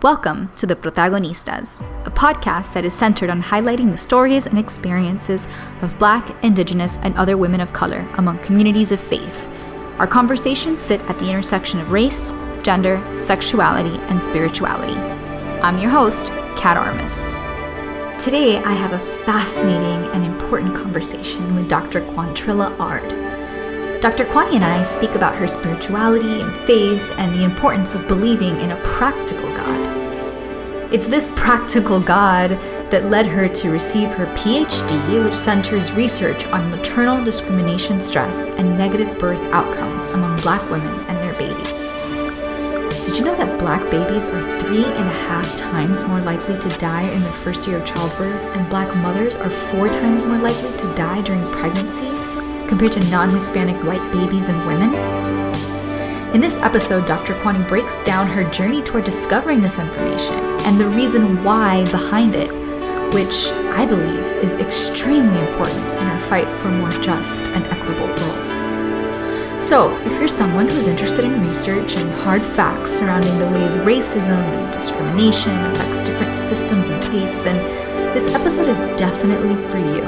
Welcome 0.00 0.52
to 0.54 0.64
The 0.64 0.76
Protagonistas, 0.76 1.80
a 2.06 2.10
podcast 2.12 2.72
that 2.74 2.84
is 2.84 2.94
centered 2.94 3.30
on 3.30 3.42
highlighting 3.42 3.90
the 3.90 3.98
stories 3.98 4.46
and 4.46 4.56
experiences 4.56 5.48
of 5.82 5.98
Black, 5.98 6.32
Indigenous, 6.44 6.98
and 7.02 7.16
other 7.16 7.36
women 7.36 7.60
of 7.60 7.72
color 7.72 8.06
among 8.14 8.38
communities 8.38 8.92
of 8.92 9.00
faith. 9.00 9.48
Our 9.98 10.06
conversations 10.06 10.78
sit 10.78 11.00
at 11.10 11.18
the 11.18 11.28
intersection 11.28 11.80
of 11.80 11.90
race, 11.90 12.32
gender, 12.62 13.02
sexuality, 13.18 13.98
and 14.02 14.22
spirituality. 14.22 14.96
I'm 15.62 15.80
your 15.80 15.90
host, 15.90 16.26
Kat 16.56 16.76
Armas. 16.76 17.34
Today, 18.24 18.58
I 18.58 18.74
have 18.74 18.92
a 18.92 19.04
fascinating 19.24 20.08
and 20.12 20.24
important 20.24 20.76
conversation 20.76 21.56
with 21.56 21.68
Dr. 21.68 22.02
Quantrilla 22.02 22.78
Ard. 22.78 23.27
Dr. 24.00 24.26
Quanny 24.26 24.54
and 24.54 24.64
I 24.64 24.82
speak 24.84 25.16
about 25.16 25.34
her 25.34 25.48
spirituality 25.48 26.40
and 26.40 26.56
faith 26.58 27.10
and 27.18 27.34
the 27.34 27.42
importance 27.42 27.96
of 27.96 28.06
believing 28.06 28.60
in 28.60 28.70
a 28.70 28.80
practical 28.84 29.50
God. 29.56 30.92
It's 30.92 31.08
this 31.08 31.32
practical 31.34 31.98
God 31.98 32.50
that 32.92 33.10
led 33.10 33.26
her 33.26 33.48
to 33.48 33.70
receive 33.72 34.08
her 34.10 34.26
PhD, 34.36 35.24
which 35.24 35.34
centers 35.34 35.90
research 35.90 36.46
on 36.46 36.70
maternal 36.70 37.24
discrimination 37.24 38.00
stress 38.00 38.46
and 38.50 38.78
negative 38.78 39.18
birth 39.18 39.42
outcomes 39.52 40.12
among 40.12 40.40
black 40.42 40.62
women 40.70 40.94
and 41.08 41.18
their 41.18 41.34
babies. 41.34 41.96
Did 43.04 43.18
you 43.18 43.24
know 43.24 43.36
that 43.36 43.58
black 43.58 43.84
babies 43.90 44.28
are 44.28 44.48
three 44.60 44.84
and 44.84 45.08
a 45.08 45.16
half 45.16 45.56
times 45.56 46.04
more 46.04 46.20
likely 46.20 46.56
to 46.56 46.68
die 46.78 47.08
in 47.10 47.24
the 47.24 47.32
first 47.32 47.66
year 47.66 47.78
of 47.78 47.84
childbirth, 47.84 48.36
and 48.54 48.70
black 48.70 48.94
mothers 48.98 49.36
are 49.36 49.50
four 49.50 49.88
times 49.88 50.24
more 50.24 50.38
likely 50.38 50.70
to 50.78 50.94
die 50.94 51.20
during 51.22 51.42
pregnancy 51.46 52.37
compared 52.68 52.92
to 52.92 53.10
non 53.10 53.30
Hispanic 53.30 53.76
white 53.84 54.12
babies 54.12 54.48
and 54.48 54.62
women? 54.66 54.94
In 56.34 56.40
this 56.42 56.58
episode, 56.58 57.06
Dr. 57.06 57.34
Quanny 57.40 57.66
breaks 57.66 58.02
down 58.02 58.26
her 58.28 58.48
journey 58.50 58.82
toward 58.82 59.04
discovering 59.04 59.62
this 59.62 59.78
information 59.78 60.38
and 60.66 60.78
the 60.78 60.88
reason 60.88 61.42
why 61.42 61.84
behind 61.86 62.34
it, 62.34 62.50
which 63.14 63.48
I 63.74 63.86
believe 63.86 64.26
is 64.44 64.54
extremely 64.54 65.40
important 65.40 65.78
in 65.78 66.06
our 66.06 66.20
fight 66.20 66.46
for 66.60 66.68
a 66.68 66.72
more 66.72 66.90
just 67.00 67.48
and 67.48 67.64
equitable 67.64 68.06
world. 68.06 69.64
So, 69.64 69.96
if 70.04 70.12
you're 70.18 70.28
someone 70.28 70.68
who's 70.68 70.86
interested 70.86 71.24
in 71.24 71.48
research 71.48 71.96
and 71.96 72.10
hard 72.10 72.44
facts 72.44 72.90
surrounding 72.90 73.38
the 73.38 73.46
ways 73.46 73.74
racism 73.76 74.38
and 74.38 74.72
discrimination 74.72 75.58
affects 75.66 76.02
different 76.02 76.36
systems 76.36 76.88
in 76.88 77.00
place, 77.00 77.38
then 77.38 77.56
this 78.14 78.26
episode 78.34 78.68
is 78.68 78.90
definitely 78.98 79.56
for 79.70 79.78
you. 79.78 80.04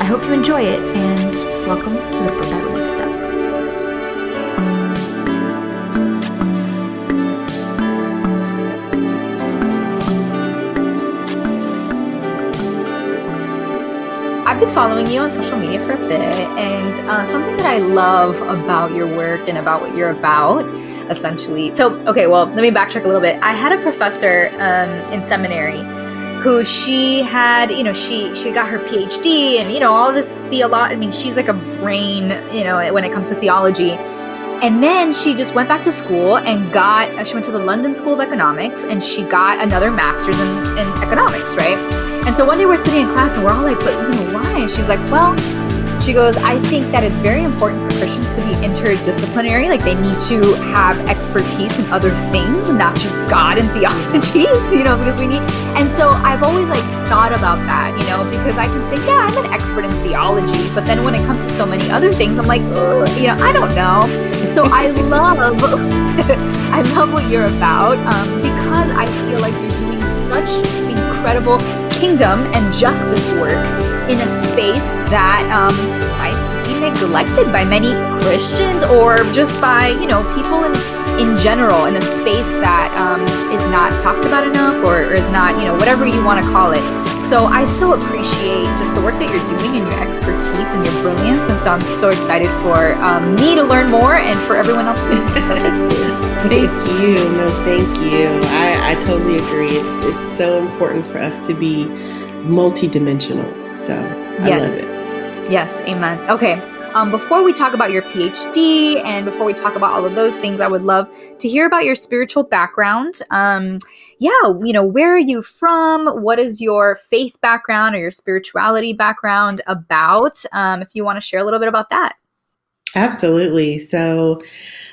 I 0.00 0.04
hope 0.04 0.24
you 0.24 0.32
enjoy 0.32 0.62
it 0.62 0.80
and 0.96 1.34
welcome 1.68 1.96
to 1.96 2.00
the 2.00 2.30
Protagonistas. 2.30 3.46
I've 14.46 14.58
been 14.58 14.74
following 14.74 15.08
you 15.08 15.20
on 15.20 15.30
social 15.30 15.58
media 15.58 15.84
for 15.84 15.92
a 15.92 15.98
bit, 15.98 16.10
and 16.12 16.94
uh, 17.06 17.26
something 17.26 17.58
that 17.58 17.66
I 17.66 17.76
love 17.80 18.36
about 18.58 18.94
your 18.94 19.06
work 19.18 19.46
and 19.46 19.58
about 19.58 19.82
what 19.82 19.94
you're 19.94 20.08
about, 20.08 20.64
essentially. 21.10 21.74
So, 21.74 21.96
okay, 22.06 22.28
well, 22.28 22.46
let 22.46 22.62
me 22.62 22.70
backtrack 22.70 23.04
a 23.04 23.06
little 23.06 23.20
bit. 23.20 23.38
I 23.42 23.52
had 23.52 23.72
a 23.72 23.82
professor 23.82 24.50
um, 24.54 24.88
in 25.12 25.22
seminary 25.22 25.80
who 26.38 26.64
she 26.64 27.22
had, 27.22 27.70
you 27.70 27.82
know, 27.82 27.92
she 27.92 28.34
she 28.34 28.50
got 28.50 28.68
her 28.68 28.78
PhD 28.78 29.58
and 29.58 29.72
you 29.72 29.80
know 29.80 29.92
all 29.92 30.12
this 30.12 30.38
theology. 30.50 30.94
I 30.94 30.96
mean, 30.96 31.12
she's 31.12 31.36
like 31.36 31.48
a 31.48 31.54
brain, 31.54 32.30
you 32.54 32.64
know, 32.64 32.92
when 32.92 33.04
it 33.04 33.12
comes 33.12 33.28
to 33.30 33.34
theology. 33.34 33.92
And 34.60 34.82
then 34.82 35.12
she 35.12 35.34
just 35.34 35.54
went 35.54 35.68
back 35.68 35.84
to 35.84 35.92
school 35.92 36.38
and 36.38 36.72
got. 36.72 37.08
Uh, 37.10 37.24
she 37.24 37.34
went 37.34 37.44
to 37.46 37.52
the 37.52 37.58
London 37.58 37.94
School 37.94 38.14
of 38.14 38.20
Economics 38.20 38.82
and 38.82 39.02
she 39.02 39.22
got 39.22 39.62
another 39.62 39.90
master's 39.90 40.38
in, 40.40 40.48
in 40.78 40.88
economics, 41.02 41.54
right? 41.54 41.78
And 42.26 42.36
so 42.36 42.44
one 42.44 42.58
day 42.58 42.66
we're 42.66 42.76
sitting 42.76 43.02
in 43.02 43.06
class 43.12 43.34
and 43.34 43.44
we're 43.44 43.52
all 43.52 43.62
like, 43.62 43.78
but 43.78 43.92
you 43.92 44.08
know 44.14 44.34
why? 44.34 44.58
And 44.58 44.70
she's 44.70 44.88
like, 44.88 44.98
well, 45.10 45.34
she 46.08 46.14
goes, 46.14 46.38
I 46.38 46.58
think 46.72 46.90
that 46.92 47.04
it's 47.04 47.18
very 47.18 47.42
important 47.42 47.82
for 47.82 47.90
Christians 47.98 48.34
to 48.36 48.40
be 48.40 48.52
interdisciplinary. 48.64 49.68
Like 49.68 49.84
they 49.84 49.94
need 49.94 50.16
to 50.32 50.54
have 50.72 50.96
expertise 51.06 51.78
in 51.78 51.84
other 51.92 52.08
things, 52.32 52.72
not 52.72 52.96
just 52.96 53.14
God 53.28 53.58
and 53.58 53.68
theology, 53.76 54.48
you 54.74 54.84
know, 54.84 54.96
because 54.96 55.20
we 55.20 55.26
need. 55.26 55.42
And 55.76 55.92
so 55.92 56.08
I've 56.08 56.42
always 56.42 56.66
like 56.68 56.82
thought 57.12 57.32
about 57.36 57.60
that, 57.68 57.92
you 58.00 58.08
know, 58.08 58.24
because 58.30 58.56
I 58.56 58.64
can 58.64 58.88
say, 58.88 59.04
yeah, 59.04 59.28
I'm 59.28 59.44
an 59.44 59.52
expert 59.52 59.84
in 59.84 59.90
theology, 60.00 60.72
but 60.74 60.86
then 60.86 61.04
when 61.04 61.14
it 61.14 61.20
comes 61.26 61.44
to 61.44 61.50
so 61.50 61.66
many 61.66 61.90
other 61.90 62.10
things, 62.10 62.38
I'm 62.38 62.46
like, 62.46 62.62
you 63.20 63.28
know, 63.28 63.36
I 63.44 63.52
don't 63.52 63.74
know. 63.74 64.08
So 64.50 64.62
I 64.64 64.88
love, 65.12 65.36
I 66.72 66.80
love 66.96 67.12
what 67.12 67.28
you're 67.28 67.52
about 67.52 67.98
um, 68.08 68.34
because 68.40 68.96
I 68.96 69.04
feel 69.28 69.40
like 69.40 69.52
you're 69.52 69.92
doing 69.92 70.00
such 70.00 70.48
incredible 70.88 71.58
kingdom 71.90 72.40
and 72.54 72.72
justice 72.72 73.28
work 73.32 73.60
in 74.08 74.20
a 74.20 74.28
space 74.28 74.96
that 75.10 75.44
um, 75.52 76.07
neglected 76.74 77.50
by 77.52 77.64
many 77.64 77.90
Christians 78.22 78.84
or 78.84 79.24
just 79.32 79.60
by 79.60 79.88
you 79.88 80.06
know 80.06 80.22
people 80.34 80.64
in 80.64 80.72
in 81.18 81.36
general 81.38 81.86
in 81.86 81.96
a 81.96 82.02
space 82.02 82.52
that 82.62 82.94
um, 82.94 83.20
is 83.50 83.66
not 83.68 83.90
talked 84.02 84.24
about 84.24 84.46
enough 84.46 84.76
or, 84.86 85.02
or 85.02 85.14
is 85.14 85.28
not 85.30 85.58
you 85.58 85.64
know 85.64 85.74
whatever 85.74 86.06
you 86.06 86.24
want 86.24 86.44
to 86.44 86.50
call 86.50 86.72
it. 86.72 86.84
So 87.22 87.44
I 87.46 87.64
so 87.64 87.92
appreciate 87.92 88.64
just 88.78 88.94
the 88.94 89.02
work 89.02 89.14
that 89.18 89.28
you're 89.28 89.44
doing 89.58 89.82
and 89.82 89.92
your 89.92 90.00
expertise 90.00 90.72
and 90.72 90.84
your 90.84 90.94
brilliance, 91.02 91.48
and 91.48 91.60
so 91.60 91.70
I'm 91.70 91.80
so 91.82 92.08
excited 92.08 92.48
for 92.62 92.94
um, 93.04 93.34
me 93.36 93.54
to 93.54 93.62
learn 93.62 93.90
more 93.90 94.16
and 94.16 94.38
for 94.46 94.56
everyone 94.56 94.86
else 94.86 95.02
listening. 95.04 95.44
So 95.44 95.58
thank 95.60 95.92
you. 95.92 96.08
Thank 96.48 97.02
you. 97.02 97.14
No, 97.36 97.48
thank 97.64 98.12
you. 98.12 98.28
I, 98.54 98.92
I 98.92 99.04
totally 99.04 99.36
agree. 99.36 99.76
It's 99.76 100.06
it's 100.06 100.36
so 100.38 100.58
important 100.58 101.06
for 101.06 101.18
us 101.18 101.44
to 101.46 101.54
be 101.54 101.84
multidimensional. 102.46 103.48
So 103.84 103.94
I 104.40 104.48
yes. 104.48 104.60
love 104.62 104.90
it. 104.94 104.97
Yes, 105.48 105.80
amen. 105.82 106.18
Okay. 106.28 106.60
Um, 106.92 107.10
before 107.10 107.42
we 107.42 107.54
talk 107.54 107.72
about 107.72 107.90
your 107.90 108.02
PhD 108.02 109.02
and 109.02 109.24
before 109.24 109.46
we 109.46 109.54
talk 109.54 109.76
about 109.76 109.92
all 109.92 110.04
of 110.04 110.14
those 110.14 110.36
things, 110.36 110.60
I 110.60 110.68
would 110.68 110.82
love 110.82 111.10
to 111.38 111.48
hear 111.48 111.66
about 111.66 111.84
your 111.84 111.94
spiritual 111.94 112.42
background. 112.42 113.22
Um, 113.30 113.78
yeah, 114.18 114.30
you 114.62 114.74
know, 114.74 114.84
where 114.84 115.14
are 115.14 115.18
you 115.18 115.42
from? 115.42 116.06
What 116.22 116.38
is 116.38 116.60
your 116.60 116.96
faith 116.96 117.40
background 117.40 117.94
or 117.94 117.98
your 117.98 118.10
spirituality 118.10 118.92
background 118.92 119.62
about? 119.66 120.44
Um, 120.52 120.82
if 120.82 120.94
you 120.94 121.02
want 121.02 121.16
to 121.16 121.22
share 121.22 121.40
a 121.40 121.44
little 121.44 121.60
bit 121.60 121.68
about 121.68 121.88
that. 121.90 122.16
Absolutely. 122.94 123.78
So, 123.78 124.42